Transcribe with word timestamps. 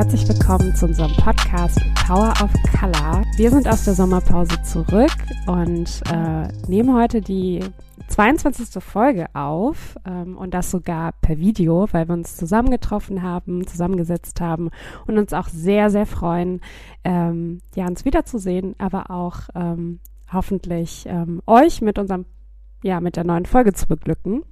herzlich 0.00 0.26
willkommen 0.26 0.74
zu 0.74 0.86
unserem 0.86 1.14
Podcast 1.16 1.78
Power 2.06 2.32
of 2.42 2.50
Color. 2.80 3.22
Wir 3.36 3.50
sind 3.50 3.68
aus 3.68 3.84
der 3.84 3.92
Sommerpause 3.92 4.62
zurück 4.62 5.12
und 5.46 6.00
äh, 6.10 6.48
nehmen 6.66 6.96
heute 6.96 7.20
die 7.20 7.60
22. 8.08 8.82
Folge 8.82 9.26
auf 9.34 9.96
ähm, 10.06 10.38
und 10.38 10.54
das 10.54 10.70
sogar 10.70 11.12
per 11.20 11.36
Video, 11.36 11.86
weil 11.92 12.08
wir 12.08 12.14
uns 12.14 12.34
zusammengetroffen 12.34 13.22
haben, 13.22 13.66
zusammengesetzt 13.66 14.40
haben 14.40 14.70
und 15.06 15.18
uns 15.18 15.34
auch 15.34 15.48
sehr, 15.48 15.90
sehr 15.90 16.06
freuen, 16.06 16.62
ähm, 17.04 17.60
ja, 17.76 17.86
uns 17.86 18.06
wiederzusehen, 18.06 18.76
aber 18.78 19.10
auch 19.10 19.50
ähm, 19.54 20.00
hoffentlich 20.32 21.04
ähm, 21.08 21.42
euch 21.46 21.82
mit 21.82 21.98
unserem, 21.98 22.24
ja, 22.82 23.00
mit 23.00 23.16
der 23.16 23.24
neuen 23.24 23.46
Folge 23.46 23.72
zu 23.72 23.86
beglücken. 23.86 24.42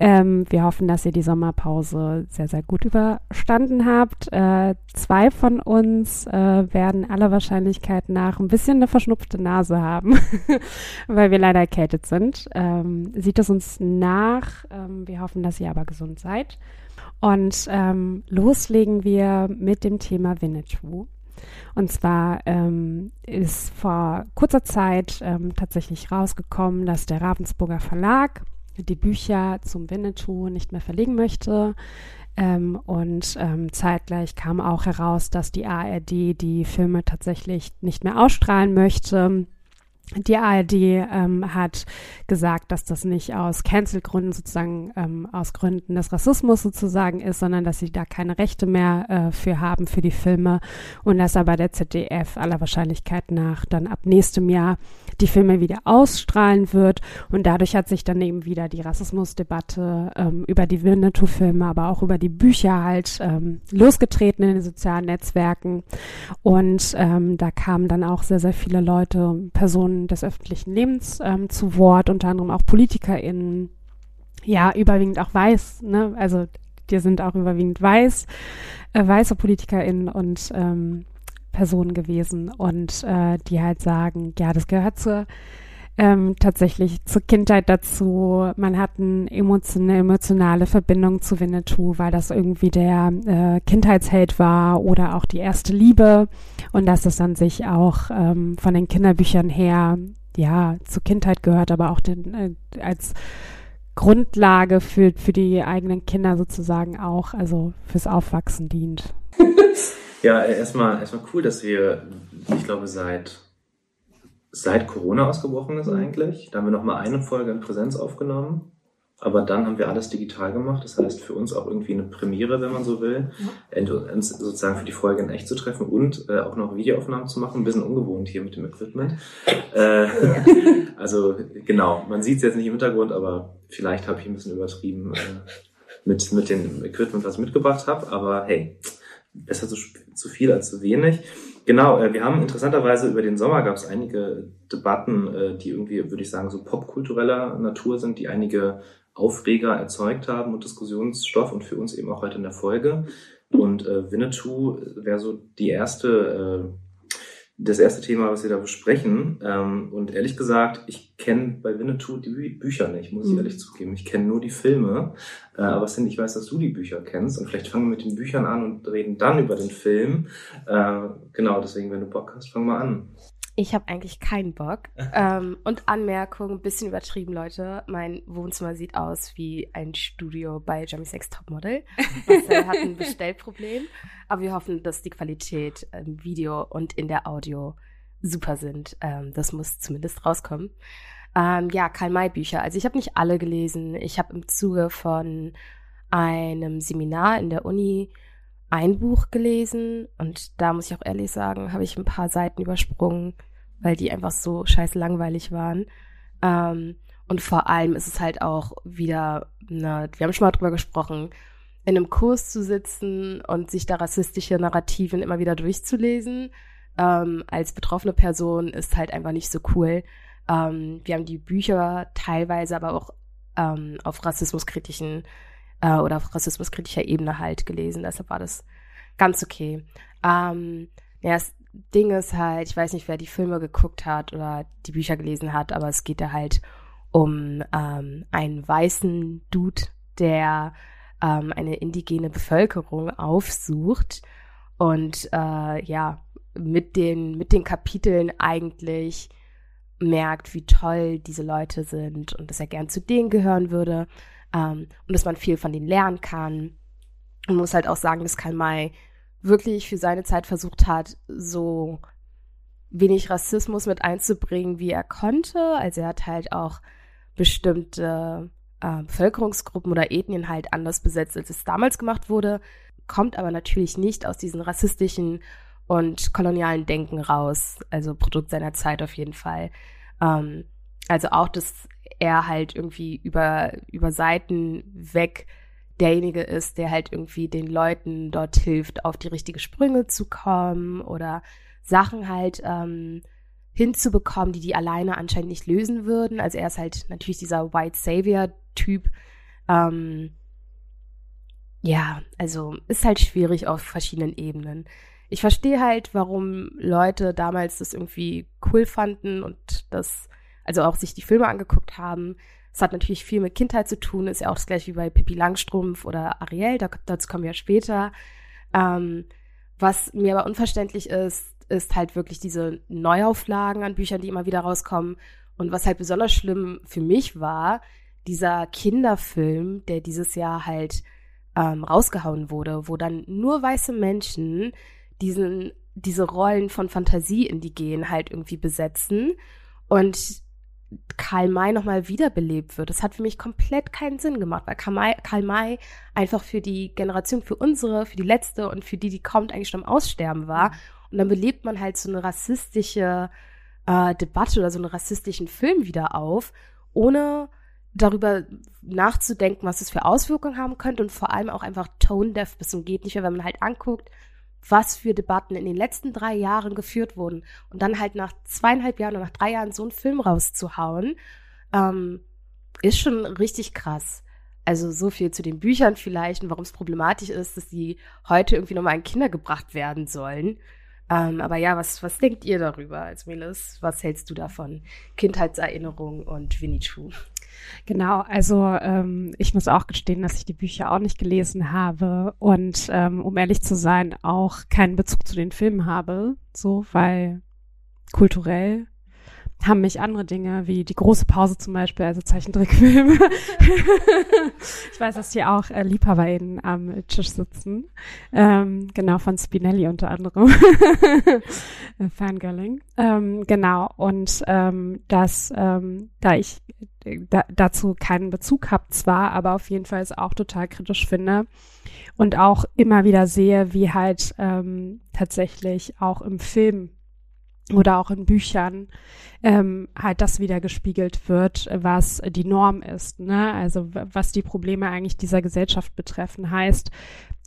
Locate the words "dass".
0.86-1.04, 15.42-15.58, 26.86-27.06, 35.30-35.50, 42.72-42.84, 47.64-47.78, 51.18-51.36, 96.86-97.04, 111.42-111.62, 166.34-166.46, 184.84-185.02, 252.50-252.60, 255.12-255.24, 258.22-258.36, 281.48-281.88, 377.56-377.68, 390.22-390.38, 405.16-405.32, 415.08-415.52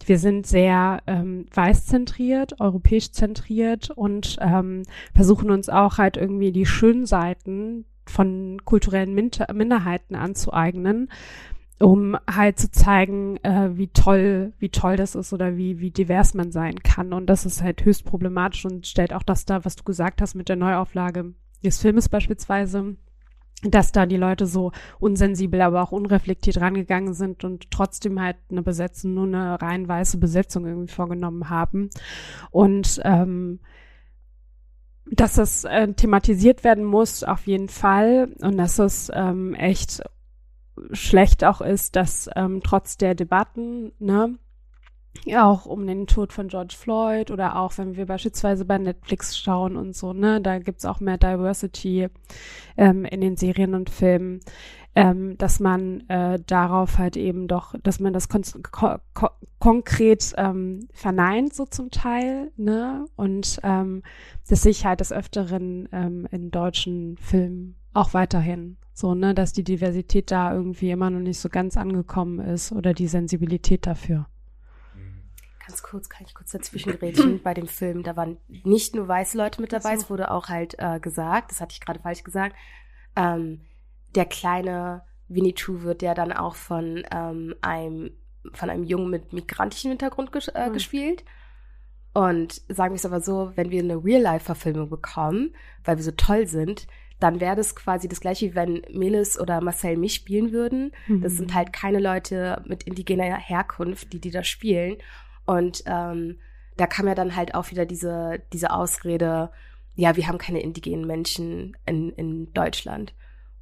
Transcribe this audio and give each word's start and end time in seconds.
wir 0.05 0.17
sind 0.17 0.47
sehr 0.47 1.01
ähm, 1.07 1.45
weiß-zentriert, 1.53 2.59
europäisch 2.59 3.11
zentriert 3.11 3.89
und 3.91 4.37
ähm, 4.39 4.83
versuchen 5.13 5.51
uns 5.51 5.69
auch 5.69 5.97
halt 5.97 6.17
irgendwie 6.17 6.51
die 6.51 6.65
schönen 6.65 7.05
Seiten 7.05 7.85
von 8.07 8.59
kulturellen 8.65 9.13
Minderheiten 9.13 10.15
anzueignen 10.15 11.09
um 11.81 12.17
halt 12.29 12.59
zu 12.59 12.71
zeigen, 12.71 13.37
äh, 13.43 13.77
wie 13.77 13.87
toll, 13.87 14.53
wie 14.59 14.69
toll 14.69 14.95
das 14.95 15.15
ist 15.15 15.33
oder 15.33 15.57
wie, 15.57 15.79
wie 15.79 15.91
divers 15.91 16.33
man 16.33 16.51
sein 16.51 16.81
kann. 16.83 17.13
Und 17.13 17.27
das 17.27 17.45
ist 17.45 17.61
halt 17.61 17.83
höchst 17.83 18.05
problematisch 18.05 18.65
und 18.65 18.87
stellt 18.87 19.13
auch 19.13 19.23
das 19.23 19.45
da, 19.45 19.65
was 19.65 19.75
du 19.75 19.83
gesagt 19.83 20.21
hast 20.21 20.35
mit 20.35 20.49
der 20.49 20.55
Neuauflage 20.55 21.33
des 21.63 21.79
Filmes 21.79 22.09
beispielsweise, 22.09 22.95
dass 23.63 23.91
da 23.91 24.05
die 24.05 24.17
Leute 24.17 24.47
so 24.47 24.71
unsensibel, 24.99 25.61
aber 25.61 25.83
auch 25.83 25.91
unreflektiert 25.91 26.59
rangegangen 26.59 27.13
sind 27.13 27.43
und 27.43 27.69
trotzdem 27.71 28.19
halt 28.19 28.37
eine 28.49 28.63
Besetzung, 28.63 29.13
nur 29.13 29.27
eine 29.27 29.61
rein 29.61 29.87
weiße 29.87 30.17
Besetzung 30.17 30.65
irgendwie 30.65 30.93
vorgenommen 30.93 31.49
haben. 31.49 31.89
Und 32.49 32.99
ähm, 33.03 33.59
dass 35.05 35.35
das 35.35 35.65
äh, 35.65 35.91
thematisiert 35.93 36.63
werden 36.63 36.85
muss, 36.85 37.23
auf 37.23 37.45
jeden 37.45 37.69
Fall. 37.69 38.33
Und 38.41 38.57
dass 38.57 38.79
es 38.79 39.11
ähm, 39.13 39.53
echt 39.53 40.01
schlecht 40.91 41.43
auch 41.43 41.61
ist, 41.61 41.95
dass 41.95 42.29
ähm, 42.35 42.61
trotz 42.63 42.97
der 42.97 43.15
Debatten, 43.15 43.91
ne, 43.99 44.37
auch 45.35 45.65
um 45.65 45.85
den 45.85 46.07
Tod 46.07 46.33
von 46.33 46.47
George 46.47 46.75
Floyd 46.77 47.31
oder 47.31 47.57
auch 47.57 47.77
wenn 47.77 47.95
wir 47.95 48.05
beispielsweise 48.05 48.65
bei 48.65 48.77
Netflix 48.77 49.37
schauen 49.37 49.75
und 49.75 49.95
so, 49.95 50.13
ne, 50.13 50.41
da 50.41 50.59
gibt's 50.59 50.85
auch 50.85 50.99
mehr 50.99 51.17
Diversity 51.17 52.07
ähm, 52.77 53.05
in 53.05 53.21
den 53.21 53.37
Serien 53.37 53.75
und 53.75 53.89
Filmen, 53.89 54.39
ähm, 54.95 55.37
dass 55.37 55.59
man 55.59 56.07
äh, 56.09 56.39
darauf 56.47 56.97
halt 56.97 57.17
eben 57.17 57.47
doch, 57.47 57.75
dass 57.83 57.99
man 57.99 58.13
das 58.13 58.29
kon 58.29 58.43
ko 58.71 58.95
ko 59.13 59.29
konkret 59.59 60.33
ähm, 60.37 60.87
verneint 60.91 61.53
so 61.53 61.65
zum 61.65 61.91
Teil, 61.91 62.51
ne, 62.57 63.05
und 63.15 63.59
ähm, 63.63 64.01
dass 64.49 64.63
sich 64.63 64.85
halt 64.85 65.01
des 65.01 65.13
Öfteren 65.13 65.87
ähm, 65.91 66.27
in 66.31 66.49
deutschen 66.51 67.17
Filmen 67.17 67.75
auch 67.93 68.13
weiterhin 68.13 68.77
so, 69.01 69.15
ne, 69.15 69.33
dass 69.33 69.51
die 69.51 69.63
Diversität 69.63 70.31
da 70.31 70.53
irgendwie 70.53 70.91
immer 70.91 71.09
noch 71.09 71.19
nicht 71.19 71.39
so 71.39 71.49
ganz 71.49 71.75
angekommen 71.75 72.39
ist 72.39 72.71
oder 72.71 72.93
die 72.93 73.07
Sensibilität 73.07 73.85
dafür. 73.87 74.27
Ganz 75.67 75.83
kurz, 75.83 76.09
kann 76.09 76.25
ich 76.25 76.33
kurz 76.33 76.51
dazwischen 76.51 76.91
reden. 76.91 77.41
Bei 77.43 77.53
dem 77.53 77.67
Film, 77.67 78.03
da 78.03 78.15
waren 78.15 78.37
nicht 78.47 78.95
nur 78.95 79.07
weiße 79.07 79.37
Leute 79.37 79.61
mit 79.61 79.73
dabei, 79.73 79.95
so. 79.95 80.03
es 80.03 80.09
wurde 80.09 80.31
auch 80.31 80.49
halt 80.49 80.75
äh, 80.77 80.99
gesagt, 80.99 81.51
das 81.51 81.61
hatte 81.61 81.73
ich 81.73 81.81
gerade 81.81 81.99
falsch 81.99 82.23
gesagt, 82.23 82.55
ähm, 83.15 83.61
der 84.15 84.25
kleine 84.25 85.03
Winnetou 85.27 85.81
wird 85.81 86.01
ja 86.01 86.13
dann 86.13 86.31
auch 86.31 86.55
von 86.55 87.03
ähm, 87.11 87.55
einem 87.61 88.11
von 88.53 88.69
einem 88.69 88.83
Jungen 88.83 89.09
mit 89.09 89.33
migrantischem 89.33 89.91
Hintergrund 89.91 90.31
ges 90.31 90.47
äh, 90.47 90.69
mhm. 90.69 90.73
gespielt. 90.73 91.23
Und 92.13 92.61
sagen 92.67 92.93
wir 92.93 92.97
es 92.97 93.05
aber 93.05 93.21
so, 93.21 93.51
wenn 93.55 93.69
wir 93.69 93.81
eine 93.81 94.03
Real-Life-Verfilmung 94.03 94.89
bekommen, 94.89 95.55
weil 95.85 95.97
wir 95.97 96.03
so 96.03 96.11
toll 96.11 96.47
sind, 96.47 96.87
dann 97.21 97.39
wäre 97.39 97.55
das 97.55 97.75
quasi 97.75 98.07
das 98.07 98.19
gleiche, 98.19 98.51
wie 98.51 98.55
wenn 98.55 98.81
Melis 98.91 99.39
oder 99.39 99.61
Marcel 99.61 99.95
mich 99.95 100.15
spielen 100.15 100.51
würden. 100.51 100.91
Mhm. 101.07 101.21
Das 101.21 101.33
sind 101.33 101.53
halt 101.53 101.71
keine 101.71 101.99
Leute 101.99 102.63
mit 102.65 102.83
indigener 102.83 103.37
Herkunft, 103.37 104.11
die 104.11 104.19
die 104.19 104.31
da 104.31 104.43
spielen. 104.43 104.97
Und 105.45 105.83
ähm, 105.85 106.39
da 106.77 106.87
kam 106.87 107.07
ja 107.07 107.15
dann 107.15 107.35
halt 107.35 107.53
auch 107.53 107.69
wieder 107.69 107.85
diese, 107.85 108.41
diese 108.53 108.71
Ausrede, 108.71 109.51
ja, 109.95 110.15
wir 110.15 110.27
haben 110.27 110.39
keine 110.39 110.61
indigenen 110.61 111.05
Menschen 111.05 111.77
in, 111.85 112.09
in 112.11 112.51
Deutschland. 112.53 113.13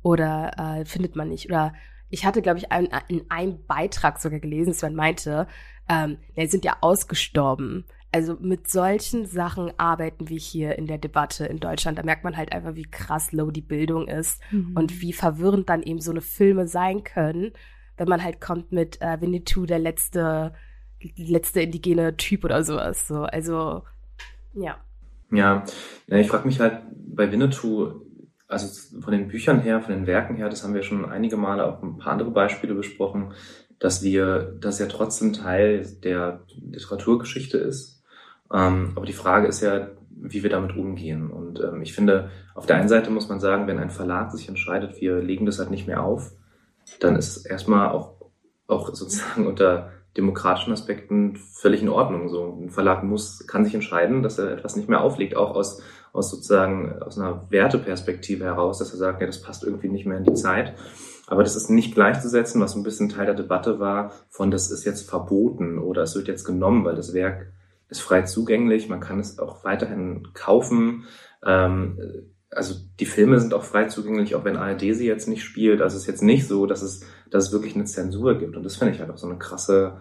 Oder 0.01 0.51
äh, 0.57 0.85
findet 0.85 1.17
man 1.17 1.27
nicht. 1.27 1.47
Oder 1.47 1.73
ich 2.09 2.25
hatte, 2.25 2.41
glaube 2.41 2.59
ich, 2.59 2.71
ein, 2.71 2.87
in 3.09 3.29
einem 3.29 3.65
Beitrag 3.65 4.19
sogar 4.21 4.39
gelesen, 4.39 4.71
dass 4.71 4.81
man 4.81 4.95
meinte, 4.95 5.47
ähm, 5.89 6.17
die 6.37 6.47
sind 6.47 6.63
ja 6.63 6.77
ausgestorben. 6.79 7.83
Also 8.11 8.37
mit 8.39 8.69
solchen 8.69 9.27
Sachen 9.27 9.71
arbeiten 9.77 10.29
wir 10.29 10.39
hier 10.39 10.77
in 10.77 10.87
der 10.87 10.97
Debatte 10.97 11.45
in 11.45 11.59
Deutschland. 11.59 11.99
Da 11.99 12.03
merkt 12.03 12.23
man 12.23 12.37
halt 12.37 12.51
einfach, 12.51 12.75
wie 12.75 12.89
krass 12.89 13.31
low 13.31 13.51
die 13.51 13.61
Bildung 13.61 14.07
ist 14.07 14.41
mhm. 14.51 14.75
und 14.75 15.01
wie 15.01 15.13
verwirrend 15.13 15.69
dann 15.69 15.83
eben 15.83 16.01
so 16.01 16.11
eine 16.11 16.21
Filme 16.21 16.67
sein 16.67 17.03
können, 17.03 17.51
wenn 17.97 18.07
man 18.07 18.23
halt 18.23 18.41
kommt 18.41 18.71
mit 18.71 18.99
äh, 19.01 19.21
Winnetou, 19.21 19.65
der 19.65 19.79
letzte 19.79 20.53
letzte 21.15 21.61
indigene 21.61 22.17
Typ 22.17 22.43
oder 22.43 22.63
sowas. 22.63 23.07
So, 23.07 23.23
also 23.23 23.83
ja. 24.53 24.77
Ja, 25.31 25.63
ja 26.07 26.17
ich 26.17 26.27
frage 26.27 26.47
mich 26.47 26.59
halt 26.59 26.81
bei 26.91 27.31
Winnetou, 27.31 28.01
also 28.47 28.99
von 28.99 29.13
den 29.13 29.27
Büchern 29.27 29.61
her, 29.61 29.81
von 29.81 29.93
den 29.93 30.07
Werken 30.07 30.35
her, 30.35 30.49
das 30.49 30.63
haben 30.63 30.73
wir 30.73 30.81
schon 30.81 31.05
einige 31.05 31.37
Male 31.37 31.65
auch 31.65 31.81
ein 31.83 31.97
paar 31.97 32.13
andere 32.13 32.31
Beispiele 32.31 32.73
besprochen, 32.73 33.33
dass 33.79 34.03
wir, 34.03 34.57
dass 34.59 34.79
ja 34.79 34.87
trotzdem 34.87 35.33
Teil 35.33 35.85
der 36.03 36.45
Literaturgeschichte 36.59 37.57
ist. 37.57 37.98
Ähm, 38.53 38.93
aber 38.95 39.05
die 39.05 39.13
Frage 39.13 39.47
ist 39.47 39.61
ja, 39.61 39.89
wie 40.09 40.43
wir 40.43 40.49
damit 40.49 40.75
umgehen. 40.75 41.29
Und 41.29 41.59
ähm, 41.61 41.81
ich 41.81 41.93
finde, 41.93 42.29
auf 42.55 42.65
der 42.65 42.77
einen 42.77 42.89
Seite 42.89 43.09
muss 43.09 43.29
man 43.29 43.39
sagen, 43.39 43.67
wenn 43.67 43.79
ein 43.79 43.89
Verlag 43.89 44.31
sich 44.31 44.49
entscheidet, 44.49 44.99
wir 44.99 45.21
legen 45.21 45.45
das 45.45 45.59
halt 45.59 45.71
nicht 45.71 45.87
mehr 45.87 46.03
auf, 46.03 46.31
dann 46.99 47.15
ist 47.15 47.45
erstmal 47.45 47.89
auch, 47.89 48.15
auch 48.67 48.93
sozusagen 48.93 49.47
unter 49.47 49.91
demokratischen 50.17 50.73
Aspekten 50.73 51.35
völlig 51.35 51.81
in 51.81 51.89
Ordnung. 51.89 52.29
So 52.29 52.59
ein 52.61 52.69
Verlag 52.69 53.03
muss, 53.03 53.45
kann 53.47 53.63
sich 53.63 53.75
entscheiden, 53.75 54.23
dass 54.23 54.39
er 54.39 54.51
etwas 54.51 54.75
nicht 54.75 54.89
mehr 54.89 55.01
auflegt, 55.01 55.35
auch 55.35 55.55
aus, 55.55 55.81
aus 56.11 56.31
sozusagen 56.31 57.01
aus 57.01 57.17
einer 57.17 57.49
Werteperspektive 57.49 58.43
heraus, 58.43 58.79
dass 58.79 58.91
er 58.91 58.97
sagt, 58.97 59.21
ja, 59.21 59.27
das 59.27 59.41
passt 59.41 59.63
irgendwie 59.63 59.89
nicht 59.89 60.05
mehr 60.05 60.17
in 60.17 60.23
die 60.23 60.33
Zeit. 60.33 60.73
Aber 61.27 61.43
das 61.43 61.55
ist 61.55 61.69
nicht 61.69 61.93
gleichzusetzen, 61.93 62.59
was 62.59 62.75
ein 62.75 62.83
bisschen 62.83 63.09
Teil 63.09 63.27
der 63.27 63.35
Debatte 63.35 63.79
war, 63.79 64.11
von 64.29 64.49
das 64.49 64.71
ist 64.71 64.83
jetzt 64.83 65.07
verboten 65.07 65.77
oder 65.77 66.01
es 66.01 66.15
wird 66.15 66.27
jetzt 66.27 66.43
genommen, 66.43 66.83
weil 66.83 66.95
das 66.95 67.13
Werk 67.13 67.53
ist 67.89 68.01
frei 68.01 68.21
zugänglich, 68.23 68.87
man 68.87 68.99
kann 68.99 69.19
es 69.19 69.39
auch 69.39 69.63
weiterhin 69.63 70.27
kaufen. 70.33 71.05
Ähm, 71.43 71.97
also 72.51 72.75
die 72.99 73.05
Filme 73.05 73.39
sind 73.39 73.53
auch 73.53 73.63
frei 73.63 73.85
zugänglich, 73.85 74.35
auch 74.35 74.43
wenn 74.43 74.57
ARD 74.57 74.81
sie 74.81 75.07
jetzt 75.07 75.27
nicht 75.27 75.43
spielt. 75.43 75.81
Also 75.81 75.97
es 75.97 76.03
ist 76.03 76.07
jetzt 76.07 76.23
nicht 76.23 76.47
so, 76.47 76.65
dass 76.65 76.81
es, 76.81 77.01
dass 77.29 77.47
es 77.47 77.51
wirklich 77.51 77.75
eine 77.75 77.85
Zensur 77.85 78.37
gibt. 78.39 78.55
Und 78.55 78.63
das 78.63 78.77
finde 78.77 78.93
ich 78.93 78.99
halt 78.99 79.11
auch 79.11 79.17
so 79.17 79.27
eine 79.27 79.37
krasse, 79.37 79.97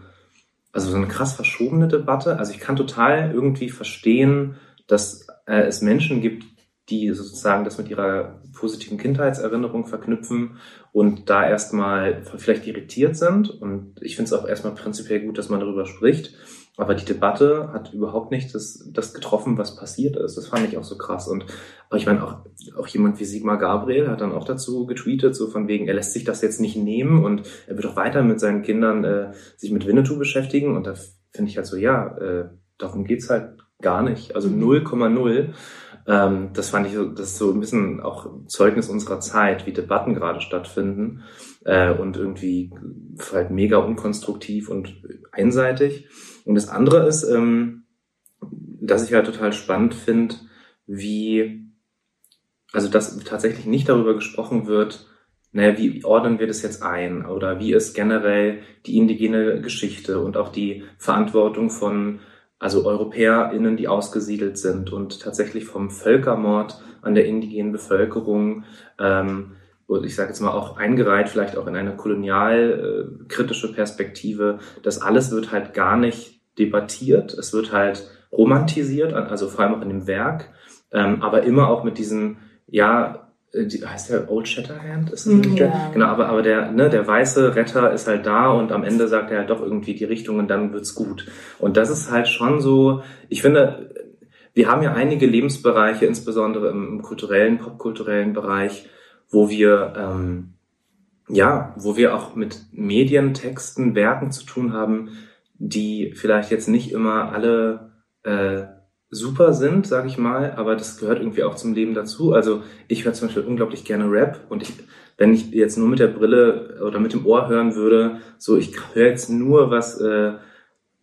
also 0.73 0.91
so 0.91 0.97
eine 0.97 1.09
krass 1.09 1.35
verschobene 1.35 1.89
Debatte. 1.89 2.39
Also 2.39 2.53
ich 2.53 2.61
kann 2.61 2.77
total 2.77 3.33
irgendwie 3.33 3.69
verstehen, 3.69 4.57
dass 4.87 5.27
äh, 5.47 5.63
es 5.63 5.83
Menschen 5.83 6.21
gibt, 6.21 6.45
die 6.89 7.13
sozusagen 7.13 7.65
das 7.65 7.77
mit 7.77 7.89
ihrer 7.91 8.41
positiven 8.55 8.97
Kindheitserinnerung 8.97 9.87
verknüpfen 9.87 10.57
und 10.93 11.29
da 11.29 11.47
erstmal 11.47 12.23
vielleicht 12.37 12.67
irritiert 12.67 13.17
sind. 13.17 13.51
Und 13.51 13.97
ich 14.01 14.17
finde 14.17 14.33
es 14.33 14.33
auch 14.33 14.49
erstmal 14.49 14.75
prinzipiell 14.75 15.21
gut, 15.21 15.37
dass 15.37 15.51
man 15.51 15.61
darüber 15.61 15.85
spricht. 15.85 16.35
Aber 16.79 16.95
die 16.95 17.05
Debatte 17.05 17.71
hat 17.73 17.93
überhaupt 17.93 18.31
nicht 18.31 18.55
das, 18.55 18.89
das 18.93 19.13
getroffen, 19.13 19.59
was 19.59 19.75
passiert 19.75 20.15
ist. 20.17 20.37
Das 20.37 20.47
fand 20.47 20.67
ich 20.69 20.79
auch 20.79 20.85
so 20.85 20.97
krass. 20.97 21.27
Und 21.27 21.45
aber 21.91 21.99
ich 21.99 22.07
meine, 22.07 22.23
auch, 22.23 22.37
auch 22.79 22.87
jemand 22.87 23.19
wie 23.19 23.25
Sigmar 23.25 23.59
Gabriel 23.59 24.09
hat 24.09 24.21
dann 24.21 24.31
auch 24.31 24.45
dazu 24.45 24.87
getweetet, 24.87 25.35
so 25.35 25.49
von 25.49 25.67
wegen, 25.67 25.89
er 25.89 25.95
lässt 25.95 26.13
sich 26.13 26.23
das 26.23 26.41
jetzt 26.41 26.61
nicht 26.61 26.77
nehmen 26.77 27.25
und 27.25 27.43
er 27.67 27.75
wird 27.75 27.87
auch 27.87 27.97
weiter 27.97 28.23
mit 28.23 28.39
seinen 28.39 28.63
Kindern 28.63 29.03
äh, 29.03 29.33
sich 29.57 29.73
mit 29.73 29.89
Winnetou 29.89 30.19
beschäftigen. 30.19 30.77
Und 30.77 30.87
da 30.87 30.95
finde 31.33 31.51
ich 31.51 31.57
halt 31.57 31.67
so, 31.67 31.77
ja, 31.77 32.17
äh, 32.19 32.49
darum 32.79 33.05
geht's 33.05 33.29
halt 33.29 33.59
gar 33.83 34.03
nicht. 34.03 34.37
Also 34.37 34.49
0,0. 34.49 35.09
Mhm. 35.09 35.55
Ähm, 36.07 36.51
das 36.55 36.71
fand 36.71 36.87
ich, 36.87 36.95
so, 36.95 37.07
das 37.07 37.31
ist 37.31 37.39
so 37.39 37.53
ein 37.53 37.61
bisschen 37.61 38.01
auch 38.01 38.31
Zeugnis 38.47 38.89
unserer 38.89 39.19
Zeit, 39.21 39.67
wie 39.67 39.73
Debatten 39.73 40.15
gerade 40.15 40.41
stattfinden 40.41 41.25
äh, 41.65 41.93
und 41.93 42.17
irgendwie 42.17 42.73
halt 43.33 43.51
mega 43.51 43.79
unkonstruktiv 43.79 44.71
und 44.71 44.95
einseitig. 45.33 46.09
Und 46.49 46.55
das 46.55 46.71
andere 46.71 47.07
ist, 47.07 47.25
ähm, 47.25 47.85
dass 48.41 49.07
ich 49.07 49.13
halt 49.13 49.27
total 49.27 49.53
spannend 49.53 49.93
finde, 49.93 50.35
wie, 50.87 51.71
also 52.73 52.89
dass 52.89 53.19
tatsächlich 53.19 53.67
nicht 53.67 53.91
darüber 53.91 54.15
gesprochen 54.15 54.67
wird, 54.67 55.07
naja, 55.53 55.77
wie 55.77 56.03
ordnen 56.07 56.39
wir 56.39 56.47
das 56.47 56.63
jetzt 56.63 56.83
ein? 56.83 57.27
Oder 57.27 57.61
wie 57.61 57.75
ist 57.75 57.93
generell 57.93 58.61
die 58.87 58.97
indigene 58.97 59.61
Geschichte 59.61 60.21
und 60.21 60.39
auch 60.39 60.49
die 60.49 60.85
Verantwortung 60.97 61.69
von, 61.69 62.21
also 62.59 62.87
EuropäerInnen, 62.87 63.77
die 63.77 63.89
ausgesiedelt 63.89 64.57
sind 64.57 64.91
und 64.91 65.21
tatsächlich 65.21 65.67
vom 65.67 65.91
Völkermord 65.91 66.83
an 67.03 67.15
der 67.15 67.27
indigenen 67.27 67.73
Bevölkerung, 67.73 68.65
ähm, 68.99 69.57
ich 70.03 70.17
sage 70.17 70.31
jetzt 70.31 70.41
mal 70.41 70.53
auch 70.53 70.79
eingereiht, 70.79 71.29
vielleicht 71.29 71.59
auch 71.59 71.67
in 71.67 71.77
eine 71.77 71.95
kolonialkritische 71.95 73.75
Perspektive, 73.75 74.61
das 74.83 75.03
alles 75.03 75.31
wird 75.31 75.53
halt 75.53 75.75
gar 75.75 75.99
nicht 75.99 76.38
debattiert, 76.59 77.35
es 77.35 77.53
wird 77.53 77.73
halt 77.73 78.09
romantisiert, 78.33 79.13
also 79.13 79.49
vor 79.49 79.65
allem 79.65 79.75
auch 79.75 79.83
in 79.83 79.89
dem 79.89 80.07
Werk, 80.07 80.51
ähm, 80.93 81.23
aber 81.23 81.43
immer 81.43 81.69
auch 81.69 81.85
mit 81.85 81.99
diesem, 81.99 82.39
ja, 82.67 83.29
äh, 83.53 83.67
die, 83.67 83.85
heißt 83.85 84.11
der 84.11 84.31
Old 84.31 84.49
Shatterhand? 84.49 85.11
Ist 85.11 85.27
das 85.27 85.33
mm, 85.33 85.41
nicht 85.41 85.59
ja. 85.59 85.91
Genau, 85.93 86.07
aber, 86.07 86.29
aber 86.29 86.43
der, 86.43 86.71
ne, 86.71 86.91
der 86.91 87.07
weiße 87.07 87.55
Retter 87.55 87.93
ist 87.93 88.07
halt 88.07 88.27
da 88.27 88.51
und 88.51 88.73
am 88.73 88.85
Ende 88.85 89.09
sagt 89.09 89.31
er 89.31 89.39
halt 89.39 89.51
doch 89.51 89.63
irgendwie 89.63 89.95
die 89.95 90.05
Richtung 90.05 90.39
und 90.39 90.49
dann 90.49 90.73
wird's 90.73 90.95
gut. 90.95 91.27
Und 91.59 91.77
das 91.77 91.91
ist 91.91 92.11
halt 92.11 92.29
schon 92.29 92.61
so, 92.61 93.03
ich 93.29 93.43
finde, 93.43 93.95
wir 94.55 94.69
haben 94.69 94.83
ja 94.83 94.93
einige 94.95 95.27
Lebensbereiche, 95.27 96.07
insbesondere 96.07 96.71
im, 96.71 96.89
im 96.89 97.03
kulturellen, 97.03 97.59
popkulturellen 97.59 98.33
Bereich, 98.33 98.89
wo 99.31 99.51
wir, 99.51 99.93
ähm, 99.97 100.55
ja, 101.29 101.75
wo 101.77 101.97
wir 101.97 102.15
auch 102.15 102.35
mit 102.35 102.67
Medien, 102.73 103.35
Texten, 103.35 103.95
Werken 103.95 104.33
zu 104.33 104.45
tun 104.45 104.73
haben, 104.73 105.11
die 105.59 106.13
vielleicht 106.15 106.51
jetzt 106.51 106.69
nicht 106.69 106.93
immer 106.93 107.33
alle 107.33 107.93
äh, 108.23 108.65
super 109.11 109.53
sind, 109.53 109.87
sag 109.87 110.07
ich 110.07 110.19
mal, 110.19 110.53
aber 110.57 110.77
das 110.77 110.99
gehört 110.99 111.21
irgendwie 111.21 111.43
auch 111.43 111.55
zum 111.55 111.75
Leben 111.75 111.95
dazu. 111.95 112.33
Also 112.33 112.63
ich 112.89 113.05
höre 113.05 113.15
zum 113.15 113.29
Beispiel 113.29 113.45
unglaublich 113.45 113.85
gerne 113.85 114.11
Rap 114.11 114.41
und 114.49 114.63
ich, 114.63 114.73
wenn 115.17 115.33
ich 115.33 115.51
jetzt 115.51 115.79
nur 115.79 115.89
mit 115.89 115.99
der 115.99 116.09
Brille 116.09 116.81
oder 116.87 117.01
mit 117.01 117.13
dem 117.13 117.27
Ohr 117.27 117.49
hören 117.49 117.75
würde, 117.75 118.21
so 118.39 118.57
ich 118.57 118.73
höre 118.95 119.07
jetzt 119.07 119.31
nur 119.31 119.71
was 119.71 120.01
äh, 120.01 120.35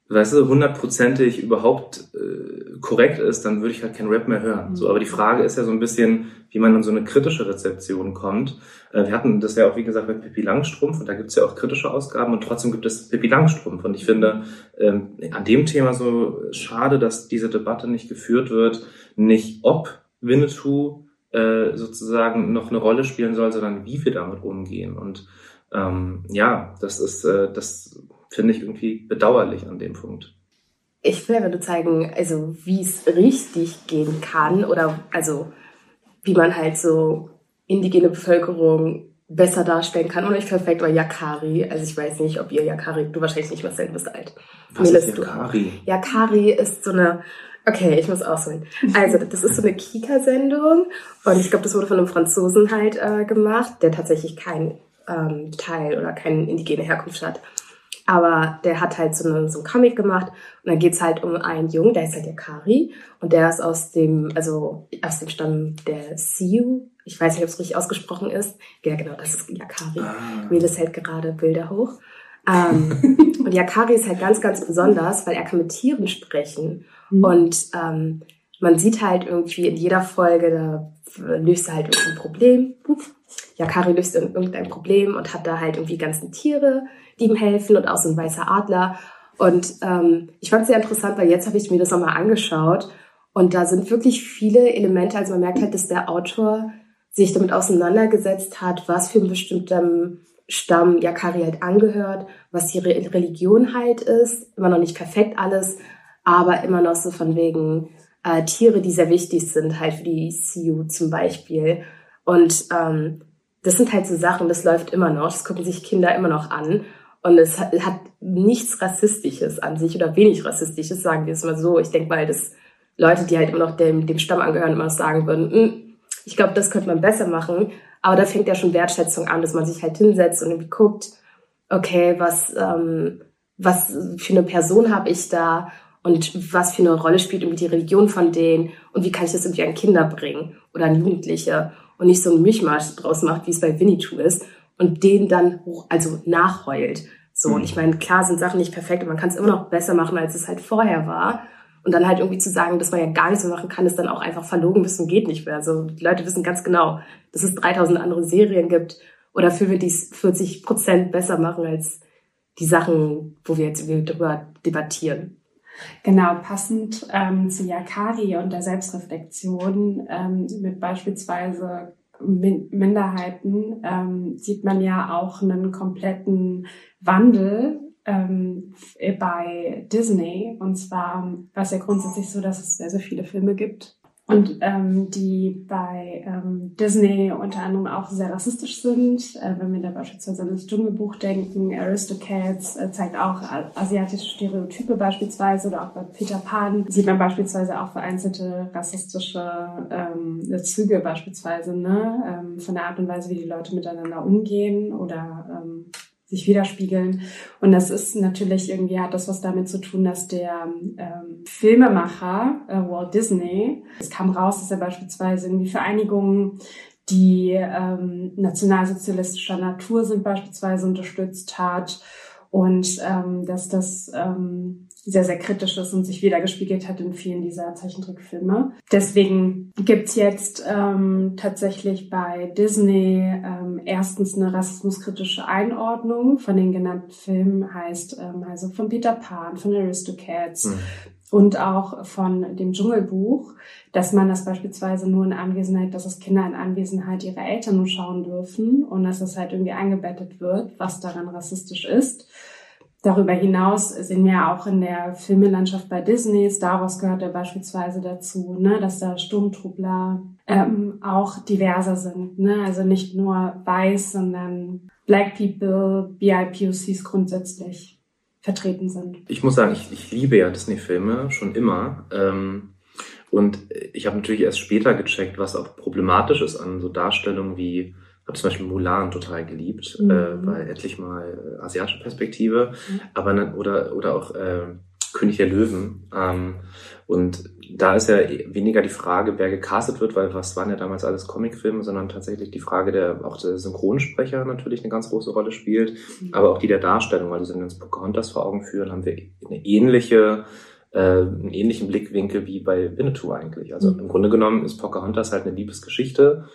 weißt 0.08 0.34
du, 0.34 0.48
hundertprozentig 0.48 1.42
überhaupt 1.42 2.10
äh, 2.14 2.78
korrekt 2.80 3.18
ist, 3.20 3.44
dann 3.44 3.62
würde 3.62 3.74
ich 3.74 3.82
halt 3.82 3.96
kein 3.96 4.08
Rap 4.08 4.28
mehr 4.28 4.42
hören. 4.42 4.76
So, 4.76 4.90
aber 4.90 5.00
die 5.00 5.06
Frage 5.06 5.44
ist 5.44 5.58
ja 5.58 5.64
so 5.64 5.72
ein 5.72 5.80
bisschen, 5.80 6.28
wie 6.52 6.60
man 6.60 6.76
an 6.76 6.84
so 6.84 6.92
eine 6.92 7.04
kritische 7.04 7.48
Rezeption 7.48 8.14
kommt. 8.14 8.60
Äh, 8.94 9.08
wir 9.08 9.12
hatten 9.12 9.40
das 9.40 9.56
ja 9.56 9.68
auch, 9.68 9.76
wie 9.76 9.84
gesagt, 9.84 10.08
bei 10.08 10.14
Pippi 10.14 10.42
Langstrumpf 10.42 11.00
und 11.00 11.10
da 11.10 11.16
gibt 11.16 11.30
es 11.30 11.36
ja 11.36 11.44
auch 11.44 11.56
kritische 11.56 11.90
Ausgaben 11.90 12.34
und 12.34 12.44
trotzdem 12.44 12.72
gibt 12.72 12.86
es 12.86 13.10
Pippi 13.10 13.28
Langstrumpf. 13.28 13.84
Und 13.84 13.96
ich 13.96 14.06
finde 14.06 14.44
ähm, 14.78 15.18
an 15.32 15.44
dem 15.44 15.66
Thema 15.66 15.94
so 15.94 16.44
schade, 16.52 17.00
dass 17.00 17.28
diese 17.28 17.50
Debatte 17.50 17.90
nicht 17.90 18.08
geführt 18.08 18.52
wird, 18.52 18.86
nicht 19.16 19.60
ob 19.64 19.90
Winnetou 20.22 21.06
äh, 21.32 21.76
sozusagen 21.76 22.54
noch 22.54 22.70
eine 22.70 22.78
Rolle 22.78 23.04
spielen 23.04 23.34
soll, 23.34 23.52
sondern 23.52 23.86
wie 23.86 24.06
wir 24.06 24.14
damit 24.14 24.44
umgehen. 24.44 24.98
Und 24.98 25.28
ähm, 25.74 26.26
ja, 26.30 26.76
das 26.80 27.00
ist 27.00 27.26
äh, 27.26 27.52
das 27.52 28.00
finde 28.36 28.54
ich 28.54 28.62
irgendwie 28.62 29.06
bedauerlich 29.08 29.66
an 29.68 29.80
dem 29.80 29.94
Punkt. 29.94 30.34
Ich 31.02 31.28
will 31.30 31.40
nur 31.40 31.62
zeigen, 31.62 32.12
also 32.16 32.56
wie 32.64 32.82
es 32.82 33.08
richtig 33.08 33.88
gehen 33.88 34.22
kann 34.22 34.66
oder 34.66 35.00
also 35.12 35.52
wie 36.24 36.34
man 36.34 36.56
halt 36.56 36.78
so 36.78 37.30
indigene 37.68 38.10
Bevölkerung 38.10 39.16
besser 39.28 39.64
darstellen 39.64 40.08
kann. 40.08 40.26
Und 40.26 40.34
nicht 40.34 40.50
perfekt, 40.50 40.82
aber 40.82 40.92
Yakari, 40.92 41.64
also 41.70 41.84
ich 41.84 41.96
weiß 41.96 42.20
nicht, 42.20 42.40
ob 42.40 42.52
ihr 42.52 42.64
Yakari, 42.64 43.12
du 43.12 43.22
wahrscheinlich 43.22 43.52
nicht, 43.52 43.64
Marcel, 43.64 43.88
du 43.88 43.94
bist 43.94 44.14
alt. 44.14 44.36
Was 44.74 44.92
Melis, 44.92 45.08
ist 45.08 45.18
Yakari? 45.18 45.72
Du. 45.86 45.92
Yakari 45.92 46.52
ist 46.52 46.84
so 46.84 46.92
eine, 46.92 47.24
okay, 47.66 48.00
ich 48.00 48.08
muss 48.08 48.22
ausholen. 48.22 48.66
Also, 48.94 49.18
das 49.18 49.44
ist 49.44 49.56
so 49.56 49.62
eine 49.62 49.76
Kika-Sendung 49.76 50.88
und 51.24 51.40
ich 51.40 51.50
glaube, 51.50 51.64
das 51.64 51.76
wurde 51.76 51.88
von 51.88 51.98
einem 51.98 52.08
Franzosen 52.08 52.72
halt 52.72 52.98
äh, 53.02 53.26
gemacht, 53.26 53.82
der 53.82 53.92
tatsächlich 53.92 54.36
kein 54.36 54.80
ähm, 55.08 55.52
Teil 55.58 55.98
oder 55.98 56.14
keine 56.14 56.50
indigene 56.50 56.84
Herkunft 56.84 57.26
hat. 57.26 57.40
Aber 58.06 58.60
der 58.64 58.82
hat 58.82 58.98
halt 58.98 59.16
so, 59.16 59.28
eine, 59.28 59.50
so 59.50 59.60
ein 59.60 59.66
Comic 59.66 59.96
gemacht 59.96 60.28
und 60.64 60.70
dann 60.72 60.80
geht's 60.80 61.02
halt 61.02 61.24
um 61.24 61.36
einen 61.36 61.70
Jungen, 61.70 61.94
der 61.94 62.04
ist 62.04 62.14
halt 62.14 62.26
der 62.26 62.36
Kari 62.36 62.94
und 63.20 63.34
der 63.34 63.50
ist 63.50 63.62
aus 63.62 63.92
dem, 63.92 64.32
also 64.36 64.88
aus 65.02 65.20
dem 65.20 65.30
Stamm 65.30 65.76
der 65.88 66.18
Sioux. 66.18 66.92
Ich 67.04 67.20
weiß 67.20 67.34
nicht, 67.34 67.44
ob 67.44 67.50
es 67.50 67.60
richtig 67.60 67.76
ausgesprochen 67.76 68.30
ist. 68.30 68.58
Ja, 68.84 68.96
genau, 68.96 69.16
das 69.18 69.34
ist 69.34 69.50
Yakari. 69.50 70.00
Ah. 70.00 70.46
Melis 70.50 70.78
hält 70.78 70.94
gerade 70.94 71.34
Bilder 71.34 71.70
hoch. 71.72 71.94
Ähm, 72.48 73.18
und 73.44 73.54
Yakari 73.54 73.96
ist 73.96 74.08
halt 74.08 74.20
ganz, 74.20 74.40
ganz 74.40 74.66
besonders, 74.66 75.26
weil 75.26 75.36
er 75.36 75.44
kann 75.44 75.60
mit 75.60 75.70
Tieren 75.70 76.08
sprechen. 76.08 76.86
Mhm. 77.10 77.24
Und 77.24 77.66
ähm, 77.74 78.22
man 78.60 78.78
sieht 78.78 79.02
halt 79.02 79.26
irgendwie 79.26 79.68
in 79.68 79.76
jeder 79.76 80.02
Folge, 80.02 80.52
da 80.52 80.92
löst 81.18 81.68
er 81.68 81.76
halt 81.76 81.96
irgendein 81.96 82.22
Problem. 82.22 82.74
Yakari 83.56 83.94
löst 83.94 84.16
irgendein 84.16 84.70
Problem 84.70 85.16
und 85.16 85.34
hat 85.34 85.48
da 85.48 85.60
halt 85.60 85.78
irgendwie 85.78 85.98
ganzen 85.98 86.32
Tiere 86.32 86.84
die 87.20 87.26
ihm 87.26 87.36
helfen 87.36 87.78
und 87.78 87.88
auch 87.88 87.98
so 87.98 88.10
ein 88.10 88.18
weißer 88.18 88.50
Adler. 88.50 88.98
Und 89.38 89.76
ähm, 89.82 90.30
ich 90.40 90.50
fand 90.50 90.64
es 90.64 90.68
sehr 90.68 90.78
interessant, 90.78 91.18
weil 91.18 91.30
jetzt 91.30 91.48
habe 91.48 91.58
ich 91.58 91.72
mir 91.72 91.80
das 91.80 91.92
nochmal 91.92 92.16
angeschaut 92.18 92.90
und 93.34 93.54
da 93.54 93.66
sind 93.66 93.92
wirklich 93.92 94.24
viele 94.24 94.74
Elemente, 94.74 95.18
also 95.18 95.34
man 95.34 95.42
merkt 95.42 95.62
halt, 95.62 95.74
dass 95.74 95.88
der 95.88 96.10
Autor 96.10 96.72
sich 97.12 97.34
damit 97.34 97.52
auseinandergesetzt 97.52 98.62
hat, 98.62 98.88
was 98.88 99.12
für 99.12 99.20
einen 99.20 99.28
bestimmten 99.28 100.22
Stamm 100.48 101.00
Yakari 101.02 101.42
halt 101.42 101.62
angehört, 101.62 102.28
was 102.52 102.72
die 102.72 102.80
Re 102.80 103.14
Religion 103.14 103.74
halt 103.74 104.02
ist, 104.02 104.58
immer 104.58 104.70
noch 104.70 104.78
nicht 104.78 104.96
perfekt 104.96 105.38
alles, 105.38 105.78
aber 106.24 106.64
immer 106.64 106.82
noch 106.82 106.96
so 106.96 107.12
von 107.12 107.36
wegen 107.36 107.90
äh, 108.24 108.46
Tiere, 108.46 108.82
die 108.82 108.92
sehr 108.92 109.10
wichtig 109.10 109.52
sind, 109.52 109.80
halt 109.80 109.96
für 109.96 110.04
die 110.04 110.32
Sioux 110.32 110.84
zum 110.86 111.10
Beispiel. 111.10 111.84
Und 112.24 112.66
ähm, 112.72 113.22
das 113.64 113.76
sind 113.76 113.92
halt 113.92 114.08
so 114.08 114.16
Sachen, 114.16 114.48
das 114.48 114.64
läuft 114.64 114.92
immer 114.92 115.10
noch, 115.10 115.32
das 115.32 115.44
gucken 115.44 115.66
sich 115.66 115.84
Kinder 115.84 116.16
immer 116.16 116.30
noch 116.30 116.52
an. 116.52 116.86
Und 117.26 117.40
es 117.40 117.60
hat, 117.60 117.72
nichts 118.20 118.80
Rassistisches 118.84 119.58
an 119.58 119.78
sich 119.78 119.96
oder 119.96 120.16
wenig 120.16 120.46
Rassistisches, 120.46 121.02
sagen 121.02 121.26
wir 121.26 121.34
es 121.34 121.44
mal 121.44 121.58
so. 121.58 121.80
Ich 121.80 121.90
denke 121.90 122.08
mal, 122.08 122.28
dass 122.28 122.52
Leute, 122.98 123.26
die 123.26 123.36
halt 123.36 123.50
immer 123.50 123.66
noch 123.66 123.76
dem, 123.76 124.06
dem 124.06 124.20
Stamm 124.20 124.42
angehören, 124.42 124.74
immer 124.74 124.92
sagen 124.92 125.26
würden, 125.26 125.52
hm, 125.52 125.96
ich 126.26 126.38
glaube, 126.38 126.54
das 126.54 126.70
könnte 126.70 126.88
man 126.88 127.02
besser 127.02 127.26
machen. 127.26 127.72
Aber 128.04 128.16
da 128.16 128.26
fängt 128.26 128.48
ja 128.48 128.54
schon 128.54 128.76
Wertschätzung 128.76 129.28
an, 129.28 129.42
dass 129.42 129.56
man 129.56 129.66
sich 129.66 129.82
halt 129.82 129.98
hinsetzt 129.98 130.44
und 130.44 130.52
irgendwie 130.52 130.70
guckt, 130.70 131.14
okay, 131.68 132.14
was, 132.20 132.56
ähm, 132.56 133.22
was 133.58 133.92
für 134.18 134.34
eine 134.34 134.44
Person 134.44 134.94
habe 134.94 135.10
ich 135.10 135.28
da 135.28 135.72
und 136.04 136.54
was 136.54 136.76
für 136.76 136.84
eine 136.84 136.94
Rolle 136.94 137.18
spielt 137.18 137.42
irgendwie 137.42 137.66
die 137.66 137.72
Religion 137.72 138.08
von 138.08 138.34
denen 138.34 138.70
und 138.94 139.04
wie 139.04 139.12
kann 139.12 139.26
ich 139.26 139.32
das 139.32 139.46
irgendwie 139.46 139.64
an 139.64 139.74
Kinder 139.74 140.04
bringen 140.04 140.58
oder 140.76 140.86
an 140.86 141.00
Jugendliche 141.00 141.72
und 141.98 142.06
nicht 142.06 142.22
so 142.22 142.36
ein 142.36 142.44
Mischmasch 142.44 142.96
draus 142.98 143.24
macht, 143.24 143.48
wie 143.48 143.52
es 143.52 143.62
bei 143.62 143.80
Winnetou 143.80 144.18
ist 144.18 144.46
und 144.78 145.04
den 145.04 145.28
dann 145.28 145.64
hoch, 145.66 145.86
also 145.90 146.22
nachheult. 146.26 147.06
So, 147.34 147.50
mhm. 147.50 147.56
und 147.56 147.64
ich 147.64 147.76
meine, 147.76 147.98
klar 147.98 148.24
sind 148.24 148.40
Sachen 148.40 148.60
nicht 148.60 148.74
perfekt 148.74 149.04
und 149.04 149.10
man 149.10 149.18
kann 149.18 149.30
es 149.30 149.36
immer 149.36 149.48
noch 149.48 149.70
besser 149.70 149.94
machen, 149.94 150.18
als 150.18 150.36
es 150.36 150.48
halt 150.48 150.62
vorher 150.62 151.08
war. 151.08 151.44
Und 151.84 151.94
dann 151.94 152.08
halt 152.08 152.18
irgendwie 152.18 152.40
zu 152.40 152.50
sagen, 152.50 152.80
dass 152.80 152.92
man 152.92 153.00
ja 153.00 153.12
gar 153.12 153.30
nichts 153.30 153.46
mehr 153.46 153.56
machen 153.56 153.70
kann, 153.70 153.86
ist 153.86 154.00
dann 154.00 154.08
auch 154.08 154.20
einfach 154.20 154.44
verlogen 154.44 154.82
bis 154.82 155.00
und 155.00 155.08
geht 155.08 155.28
nicht 155.28 155.46
mehr. 155.46 155.56
Also 155.56 155.84
die 155.84 156.04
Leute 156.04 156.26
wissen 156.26 156.42
ganz 156.42 156.64
genau, 156.64 157.00
dass 157.32 157.44
es 157.44 157.54
3000 157.54 158.00
andere 158.00 158.24
Serien 158.24 158.70
gibt 158.70 158.98
oder 159.36 159.52
Filme, 159.52 159.78
die 159.78 159.88
es 159.88 160.10
40 160.14 160.64
Prozent 160.64 161.12
besser 161.12 161.38
machen 161.38 161.66
als 161.66 162.00
die 162.58 162.66
Sachen, 162.66 163.38
wo 163.46 163.58
wir 163.58 163.68
jetzt 163.68 163.88
darüber 163.88 164.48
debattieren. 164.66 165.38
Genau, 166.04 166.36
passend 166.42 167.06
ähm, 167.12 167.50
zu 167.50 167.64
Yakari 167.64 168.38
und 168.38 168.52
der 168.52 168.62
Selbstreflexion 168.62 170.08
ähm, 170.10 170.48
mit 170.62 170.80
beispielsweise 170.80 171.94
Minderheiten 172.22 173.82
ähm, 173.84 174.38
sieht 174.38 174.64
man 174.64 174.82
ja 174.82 175.20
auch 175.20 175.42
einen 175.42 175.72
kompletten 175.72 176.68
Wandel 177.00 177.80
ähm, 178.06 178.74
bei 179.20 179.88
Disney. 179.92 180.58
Und 180.60 180.76
zwar 180.76 181.38
war 181.54 181.64
es 181.64 181.72
ja 181.72 181.80
grundsätzlich 181.80 182.30
so, 182.30 182.42
dass 182.42 182.60
es 182.60 182.78
sehr, 182.78 182.90
sehr 182.90 183.00
viele 183.00 183.24
Filme 183.24 183.56
gibt. 183.56 183.98
Und 184.28 184.58
ähm, 184.62 185.12
die 185.12 185.66
bei 185.68 186.24
ähm, 186.26 186.76
Disney 186.80 187.32
unter 187.32 187.60
anderem 187.60 187.86
auch 187.86 188.10
sehr 188.10 188.34
rassistisch 188.34 188.82
sind. 188.82 189.36
Äh, 189.36 189.56
wenn 189.60 189.72
wir 189.72 189.82
da 189.82 189.92
beispielsweise 189.92 190.42
an 190.42 190.50
das 190.50 190.66
Dschungelbuch 190.66 191.18
denken, 191.18 191.78
Aristocats 191.78 192.76
äh, 192.76 192.92
zeigt 192.92 193.16
auch 193.16 193.42
asiatische 193.76 194.26
Stereotype 194.26 194.98
beispielsweise 194.98 195.68
oder 195.68 195.84
auch 195.84 195.90
bei 195.90 196.02
Peter 196.02 196.40
Pan 196.40 196.86
sieht 196.88 197.06
man 197.06 197.20
beispielsweise 197.20 197.80
auch 197.80 197.92
vereinzelte 197.92 198.72
rassistische 198.74 199.70
ähm, 199.92 200.42
Züge 200.64 201.02
beispielsweise 201.02 201.76
ne? 201.76 202.24
ähm, 202.28 202.60
von 202.60 202.74
der 202.74 202.86
Art 202.86 202.98
und 202.98 203.08
Weise, 203.08 203.30
wie 203.30 203.36
die 203.36 203.48
Leute 203.48 203.76
miteinander 203.76 204.26
umgehen 204.26 204.92
oder 204.92 205.62
ähm, 205.62 205.86
sich 206.26 206.48
widerspiegeln. 206.48 207.22
Und 207.62 207.72
das 207.72 207.92
ist 207.92 208.16
natürlich 208.16 208.72
irgendwie, 208.72 209.00
hat 209.00 209.14
das 209.14 209.28
was 209.28 209.42
damit 209.42 209.70
zu 209.70 209.80
tun, 209.80 210.04
dass 210.04 210.28
der 210.28 210.68
ähm, 210.98 211.44
Filmemacher 211.46 212.62
äh, 212.68 212.78
Walt 212.90 213.14
Disney, 213.14 213.84
es 214.00 214.10
kam 214.10 214.32
raus, 214.32 214.60
dass 214.60 214.72
er 214.72 214.78
beispielsweise 214.78 215.48
irgendwie 215.48 215.70
Vereinigungen, 215.70 216.60
die 217.10 217.52
ähm, 217.52 218.32
nationalsozialistischer 218.36 219.58
Natur 219.58 220.06
sind, 220.06 220.24
beispielsweise 220.24 220.88
unterstützt 220.88 221.60
hat 221.60 222.02
und 222.50 223.00
ähm, 223.08 223.46
dass 223.46 223.70
das 223.70 224.12
ähm, 224.16 224.85
sehr, 225.08 225.24
sehr 225.24 225.38
kritisch 225.38 225.78
ist 225.78 225.94
und 225.94 226.04
sich 226.04 226.24
wiedergespiegelt 226.24 226.88
hat 226.88 227.00
in 227.00 227.14
vielen 227.14 227.44
dieser 227.44 227.76
Zeichentrickfilme. 227.76 228.72
Deswegen 228.92 229.72
gibt's 229.78 230.16
jetzt 230.16 230.66
ähm, 230.68 231.34
tatsächlich 231.38 232.10
bei 232.10 232.52
Disney 232.58 233.20
ähm, 233.20 233.80
erstens 233.86 234.36
eine 234.36 234.52
rassismuskritische 234.52 235.48
Einordnung 235.48 236.40
von 236.40 236.58
den 236.58 236.72
genannten 236.72 237.12
Filmen, 237.12 237.72
heißt 237.72 238.18
ähm, 238.20 238.46
also 238.50 238.70
von 238.70 238.90
Peter 238.90 239.14
Pan, 239.14 239.58
von 239.58 239.76
Aristocats, 239.76 240.66
mhm. 240.66 240.80
und 241.30 241.60
auch 241.60 242.04
von 242.04 242.56
dem 242.56 242.74
Dschungelbuch, 242.74 243.54
dass 243.92 244.12
man 244.12 244.28
das 244.28 244.44
beispielsweise 244.44 245.08
nur 245.08 245.24
in 245.24 245.34
Anwesenheit, 245.34 245.94
dass 245.94 246.06
das 246.06 246.20
Kinder 246.20 246.48
in 246.48 246.56
Anwesenheit 246.56 247.24
ihrer 247.24 247.48
Eltern 247.48 247.78
nur 247.78 247.88
schauen 247.88 248.24
dürfen 248.24 248.84
und 248.84 249.04
dass 249.04 249.20
das 249.20 249.38
halt 249.38 249.52
irgendwie 249.52 249.72
eingebettet 249.72 250.42
wird, 250.42 250.80
was 250.80 251.00
daran 251.00 251.30
rassistisch 251.30 251.86
ist. 251.86 252.28
Darüber 253.06 253.34
hinaus 253.34 253.90
sind 253.90 254.26
wir 254.26 254.52
auch 254.52 254.66
in 254.66 254.82
der 254.82 255.14
Filmelandschaft 255.14 255.90
bei 255.90 256.02
Disney. 256.02 256.50
Star 256.50 256.82
Wars 256.82 256.98
gehört 256.98 257.22
ja 257.22 257.28
beispielsweise 257.28 258.02
dazu, 258.02 258.58
ne, 258.60 258.80
dass 258.80 258.98
da 258.98 259.16
Sturmtruppler 259.16 260.24
ähm, 260.48 260.98
auch 261.04 261.46
diverser 261.46 261.98
sind. 261.98 262.40
Ne? 262.40 262.64
Also 262.66 262.84
nicht 262.84 263.16
nur 263.16 263.62
weiß, 263.64 264.14
sondern 264.14 264.90
Black 265.06 265.38
People, 265.38 266.16
BIPOCs 266.18 267.04
grundsätzlich 267.04 268.02
vertreten 268.42 268.90
sind. 268.90 269.18
Ich 269.28 269.44
muss 269.44 269.54
sagen, 269.54 269.74
ich, 269.74 269.92
ich 269.92 270.12
liebe 270.12 270.38
ja 270.38 270.50
Disney-Filme 270.50 271.30
schon 271.30 271.54
immer. 271.54 272.08
Ähm, 272.12 272.70
und 273.30 273.60
ich 273.94 274.08
habe 274.08 274.16
natürlich 274.16 274.42
erst 274.42 274.58
später 274.58 274.96
gecheckt, 274.96 275.38
was 275.38 275.56
auch 275.56 275.76
problematisch 275.76 276.42
ist 276.42 276.56
an 276.56 276.82
so 276.82 276.90
Darstellungen 276.90 277.56
wie 277.56 277.94
habe 278.28 278.38
zum 278.38 278.50
Beispiel 278.50 278.66
Mulan 278.66 279.12
total 279.12 279.46
geliebt, 279.46 279.98
mhm. 280.00 280.12
äh, 280.12 280.36
bei 280.44 280.62
etlich 280.62 280.98
mal 280.98 281.58
äh, 281.60 281.64
asiatische 281.64 282.02
Perspektive, 282.02 282.74
mhm. 282.90 283.02
aber 283.14 283.54
oder 283.56 283.96
oder 283.96 284.16
auch 284.16 284.34
äh, 284.36 284.64
König 285.14 285.38
der 285.38 285.48
Löwen. 285.48 286.10
Ähm, 286.14 286.56
und 287.08 287.44
da 287.74 287.96
ist 287.96 288.10
ja 288.10 288.18
weniger 288.48 288.82
die 288.82 288.90
Frage, 288.90 289.38
wer 289.38 289.50
gecastet 289.50 290.02
wird, 290.02 290.16
weil 290.16 290.34
was 290.34 290.56
waren 290.58 290.70
ja 290.70 290.76
damals 290.76 291.06
alles 291.06 291.28
Comicfilme, 291.28 291.84
sondern 291.84 292.10
tatsächlich 292.10 292.52
die 292.52 292.60
Frage 292.60 292.92
der 292.92 293.24
auch 293.24 293.38
der 293.38 293.58
Synchronsprecher 293.58 294.44
natürlich 294.44 294.82
eine 294.82 294.90
ganz 294.90 295.10
große 295.10 295.32
Rolle 295.32 295.52
spielt, 295.52 295.94
mhm. 296.22 296.34
aber 296.34 296.52
auch 296.52 296.58
die 296.58 296.68
der 296.68 296.80
Darstellung, 296.80 297.30
weil 297.32 297.40
die 297.40 297.46
sind 297.46 297.62
uns 297.62 297.80
Pocahontas 297.80 298.32
vor 298.32 298.46
Augen 298.46 298.64
führen, 298.64 298.92
haben 298.92 299.06
wir 299.06 299.18
eine 299.48 299.66
ähnliche 299.66 300.46
äh, 300.92 301.00
einen 301.00 301.54
ähnlichen 301.54 301.88
Blickwinkel 301.88 302.46
wie 302.48 302.60
bei 302.62 302.98
Winnetou 302.98 303.32
eigentlich. 303.32 303.74
Also 303.74 303.92
mhm. 303.92 304.00
im 304.00 304.08
Grunde 304.08 304.30
genommen 304.30 304.66
ist 304.66 304.78
Pocahontas 304.78 305.32
halt 305.32 305.44
eine 305.46 305.56
Liebesgeschichte 305.56 306.46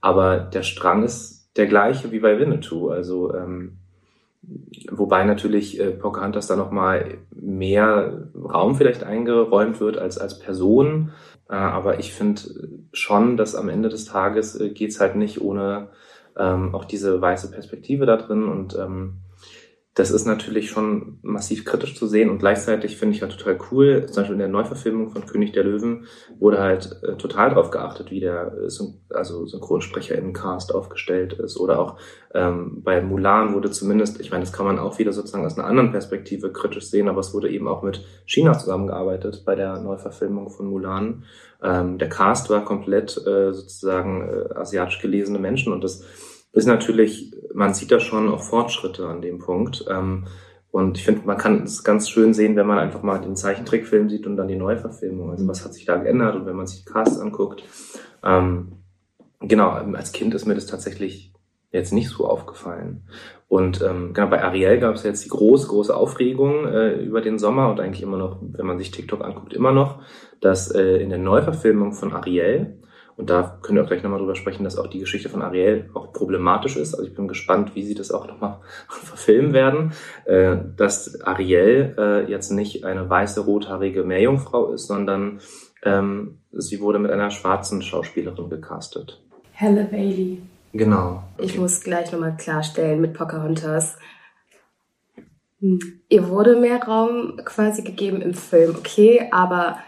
aber 0.00 0.38
der 0.38 0.62
Strang 0.62 1.02
ist 1.02 1.50
der 1.56 1.66
gleiche 1.66 2.12
wie 2.12 2.20
bei 2.20 2.38
Winnetou. 2.38 2.88
Also 2.90 3.34
ähm, 3.34 3.78
wobei 4.90 5.24
natürlich 5.24 5.80
äh, 5.80 5.90
Pocahontas 5.90 6.46
da 6.46 6.56
noch 6.56 6.70
mal 6.70 7.18
mehr 7.30 8.28
Raum 8.34 8.74
vielleicht 8.76 9.04
eingeräumt 9.04 9.80
wird 9.80 9.98
als 9.98 10.18
als 10.18 10.38
Person. 10.38 11.10
Äh, 11.48 11.54
aber 11.54 11.98
ich 11.98 12.12
finde 12.12 12.42
schon, 12.92 13.36
dass 13.36 13.54
am 13.54 13.68
Ende 13.68 13.88
des 13.88 14.04
Tages 14.04 14.58
äh, 14.60 14.70
geht's 14.70 15.00
halt 15.00 15.16
nicht 15.16 15.40
ohne 15.40 15.88
ähm, 16.36 16.74
auch 16.74 16.84
diese 16.84 17.20
weiße 17.20 17.50
Perspektive 17.50 18.06
da 18.06 18.16
drin 18.16 18.48
und 18.48 18.76
ähm, 18.76 19.14
das 19.98 20.12
ist 20.12 20.26
natürlich 20.26 20.70
schon 20.70 21.18
massiv 21.22 21.64
kritisch 21.64 21.96
zu 21.96 22.06
sehen 22.06 22.30
und 22.30 22.38
gleichzeitig 22.38 22.96
finde 22.96 23.16
ich 23.16 23.22
halt 23.22 23.36
total 23.36 23.58
cool, 23.72 24.06
zum 24.06 24.22
Beispiel 24.22 24.34
in 24.34 24.38
der 24.38 24.46
Neuverfilmung 24.46 25.10
von 25.10 25.26
König 25.26 25.52
der 25.52 25.64
Löwen 25.64 26.06
wurde 26.38 26.60
halt 26.60 27.00
äh, 27.02 27.16
total 27.16 27.50
drauf 27.50 27.72
geachtet, 27.72 28.12
wie 28.12 28.20
der 28.20 28.52
äh, 28.56 28.68
also 29.12 29.46
Synchronsprecher 29.46 30.14
in 30.14 30.32
Cast 30.32 30.72
aufgestellt 30.72 31.32
ist 31.32 31.58
oder 31.58 31.80
auch 31.80 31.96
ähm, 32.32 32.80
bei 32.84 33.00
Mulan 33.00 33.54
wurde 33.54 33.72
zumindest, 33.72 34.20
ich 34.20 34.30
meine, 34.30 34.44
das 34.44 34.52
kann 34.52 34.66
man 34.66 34.78
auch 34.78 35.00
wieder 35.00 35.12
sozusagen 35.12 35.44
aus 35.44 35.58
einer 35.58 35.66
anderen 35.66 35.90
Perspektive 35.90 36.52
kritisch 36.52 36.86
sehen, 36.86 37.08
aber 37.08 37.18
es 37.18 37.34
wurde 37.34 37.50
eben 37.50 37.66
auch 37.66 37.82
mit 37.82 38.04
China 38.24 38.56
zusammengearbeitet 38.56 39.42
bei 39.44 39.56
der 39.56 39.80
Neuverfilmung 39.80 40.50
von 40.50 40.66
Mulan. 40.66 41.24
Ähm, 41.60 41.98
der 41.98 42.08
Cast 42.08 42.50
war 42.50 42.64
komplett 42.64 43.16
äh, 43.26 43.52
sozusagen 43.52 44.28
äh, 44.28 44.54
asiatisch 44.54 45.00
gelesene 45.00 45.40
Menschen 45.40 45.72
und 45.72 45.82
das 45.82 46.04
ist 46.58 46.66
natürlich, 46.66 47.32
man 47.54 47.72
sieht 47.72 47.90
da 47.90 48.00
schon 48.00 48.28
auch 48.28 48.42
Fortschritte 48.42 49.06
an 49.06 49.22
dem 49.22 49.38
Punkt. 49.38 49.84
Ähm, 49.88 50.26
und 50.70 50.98
ich 50.98 51.04
finde, 51.04 51.22
man 51.24 51.38
kann 51.38 51.62
es 51.62 51.82
ganz 51.82 52.10
schön 52.10 52.34
sehen, 52.34 52.56
wenn 52.56 52.66
man 52.66 52.78
einfach 52.78 53.02
mal 53.02 53.18
den 53.18 53.36
Zeichentrickfilm 53.36 54.10
sieht 54.10 54.26
und 54.26 54.36
dann 54.36 54.48
die 54.48 54.56
Neuverfilmung. 54.56 55.30
Also 55.30 55.48
was 55.48 55.64
hat 55.64 55.72
sich 55.72 55.86
da 55.86 55.96
geändert 55.96 56.36
und 56.36 56.46
wenn 56.46 56.56
man 56.56 56.66
sich 56.66 56.84
die 56.84 56.92
Cast 56.92 57.20
anguckt. 57.20 57.62
Ähm, 58.22 58.72
genau, 59.40 59.70
als 59.70 60.12
Kind 60.12 60.34
ist 60.34 60.46
mir 60.46 60.54
das 60.54 60.66
tatsächlich 60.66 61.32
jetzt 61.70 61.92
nicht 61.92 62.08
so 62.08 62.26
aufgefallen. 62.26 63.02
Und 63.46 63.80
ähm, 63.82 64.12
genau 64.12 64.28
bei 64.28 64.42
Ariel 64.42 64.78
gab 64.78 64.94
es 64.94 65.04
jetzt 65.04 65.24
die 65.24 65.30
große, 65.30 65.68
große 65.68 65.94
Aufregung 65.94 66.66
äh, 66.66 66.94
über 67.02 67.20
den 67.20 67.38
Sommer 67.38 67.70
und 67.70 67.80
eigentlich 67.80 68.02
immer 68.02 68.18
noch, 68.18 68.38
wenn 68.42 68.66
man 68.66 68.78
sich 68.78 68.90
TikTok 68.90 69.24
anguckt, 69.24 69.54
immer 69.54 69.72
noch, 69.72 70.00
dass 70.40 70.70
äh, 70.70 70.98
in 70.98 71.08
der 71.08 71.18
Neuverfilmung 71.18 71.92
von 71.92 72.12
Ariel 72.12 72.78
und 73.18 73.28
da 73.28 73.58
können 73.62 73.76
wir 73.76 73.82
auch 73.82 73.88
gleich 73.88 74.04
nochmal 74.04 74.20
drüber 74.20 74.36
sprechen, 74.36 74.62
dass 74.62 74.78
auch 74.78 74.86
die 74.86 75.00
Geschichte 75.00 75.28
von 75.28 75.42
Ariel 75.42 75.90
auch 75.92 76.12
problematisch 76.12 76.76
ist. 76.76 76.94
Also 76.94 77.04
ich 77.04 77.16
bin 77.16 77.26
gespannt, 77.26 77.74
wie 77.74 77.82
sie 77.82 77.96
das 77.96 78.12
auch 78.12 78.28
nochmal 78.28 78.60
verfilmen 78.88 79.52
werden, 79.52 79.92
äh, 80.24 80.56
dass 80.76 81.20
Ariel 81.22 81.96
äh, 81.98 82.30
jetzt 82.30 82.52
nicht 82.52 82.84
eine 82.84 83.10
weiße, 83.10 83.40
rothaarige 83.40 84.04
Meerjungfrau 84.04 84.72
ist, 84.72 84.86
sondern 84.86 85.40
ähm, 85.82 86.38
sie 86.52 86.80
wurde 86.80 87.00
mit 87.00 87.10
einer 87.10 87.32
schwarzen 87.32 87.82
Schauspielerin 87.82 88.50
gecastet. 88.50 89.20
Halle 89.56 89.84
Bailey. 89.84 90.40
Genau. 90.72 91.24
Okay. 91.38 91.46
Ich 91.46 91.58
muss 91.58 91.80
gleich 91.80 92.12
nochmal 92.12 92.36
klarstellen 92.36 93.00
mit 93.00 93.14
Pocahontas. 93.14 93.96
Hm. 95.60 95.80
Ihr 96.08 96.28
wurde 96.28 96.54
mehr 96.54 96.80
Raum 96.84 97.40
quasi 97.44 97.82
gegeben 97.82 98.22
im 98.22 98.34
Film, 98.34 98.76
okay, 98.78 99.28
aber 99.32 99.78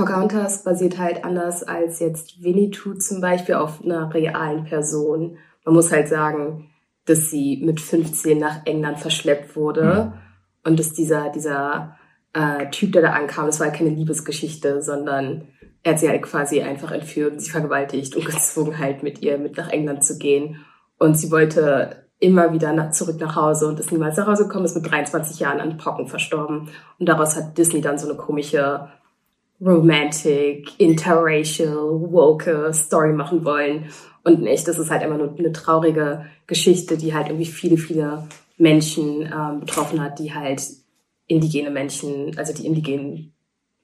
Pocahontas 0.00 0.64
basiert 0.64 0.98
halt 0.98 1.24
anders 1.24 1.62
als 1.62 2.00
jetzt 2.00 2.42
Winnetou 2.42 2.94
zum 2.94 3.20
Beispiel 3.20 3.56
auf 3.56 3.84
einer 3.84 4.12
realen 4.12 4.64
Person. 4.64 5.36
Man 5.64 5.74
muss 5.74 5.92
halt 5.92 6.08
sagen, 6.08 6.70
dass 7.04 7.30
sie 7.30 7.60
mit 7.62 7.80
15 7.80 8.38
nach 8.38 8.64
England 8.64 8.98
verschleppt 8.98 9.56
wurde. 9.56 10.14
Mhm. 10.14 10.68
Und 10.68 10.78
dass 10.78 10.92
dieser, 10.92 11.30
dieser 11.30 11.96
äh, 12.32 12.68
Typ, 12.70 12.92
der 12.92 13.02
da 13.02 13.12
ankam, 13.12 13.46
das 13.46 13.60
war 13.60 13.68
halt 13.68 13.76
keine 13.76 13.90
Liebesgeschichte, 13.90 14.82
sondern 14.82 15.48
er 15.82 15.92
hat 15.92 16.00
sie 16.00 16.08
halt 16.08 16.22
quasi 16.22 16.60
einfach 16.60 16.92
entführt 16.92 17.32
und 17.32 17.40
sie 17.40 17.50
vergewaltigt 17.50 18.14
und 18.16 18.24
gezwungen 18.26 18.78
halt 18.78 19.02
mit 19.02 19.22
ihr 19.22 19.38
mit 19.38 19.56
nach 19.56 19.70
England 19.70 20.04
zu 20.04 20.18
gehen. 20.18 20.64
Und 20.98 21.18
sie 21.18 21.30
wollte 21.30 22.04
immer 22.18 22.52
wieder 22.52 22.72
nach, 22.72 22.90
zurück 22.90 23.18
nach 23.18 23.34
Hause 23.34 23.66
und 23.66 23.80
ist 23.80 23.90
niemals 23.90 24.16
nach 24.16 24.26
Hause 24.26 24.44
gekommen, 24.44 24.66
ist 24.66 24.76
mit 24.76 24.90
23 24.90 25.40
Jahren 25.40 25.60
an 25.60 25.78
Pocken 25.78 26.06
verstorben. 26.06 26.68
Und 26.98 27.08
daraus 27.08 27.36
hat 27.36 27.56
Disney 27.56 27.80
dann 27.80 27.98
so 27.98 28.06
eine 28.08 28.16
komische 28.16 28.88
romantic, 29.60 30.78
interracial, 30.78 32.00
woke 32.10 32.72
Story 32.72 33.12
machen 33.12 33.44
wollen. 33.44 33.86
Und 34.24 34.42
nicht, 34.42 34.66
das 34.66 34.78
ist 34.78 34.90
halt 34.90 35.02
immer 35.02 35.16
nur 35.16 35.34
eine 35.38 35.52
traurige 35.52 36.26
Geschichte, 36.46 36.96
die 36.96 37.14
halt 37.14 37.28
irgendwie 37.28 37.46
viele, 37.46 37.76
viele 37.76 38.26
Menschen 38.58 39.22
ähm, 39.22 39.60
betroffen 39.60 40.02
hat, 40.02 40.18
die 40.18 40.34
halt 40.34 40.62
indigene 41.26 41.70
Menschen, 41.70 42.36
also 42.36 42.52
die 42.52 42.66
indigenen 42.66 43.32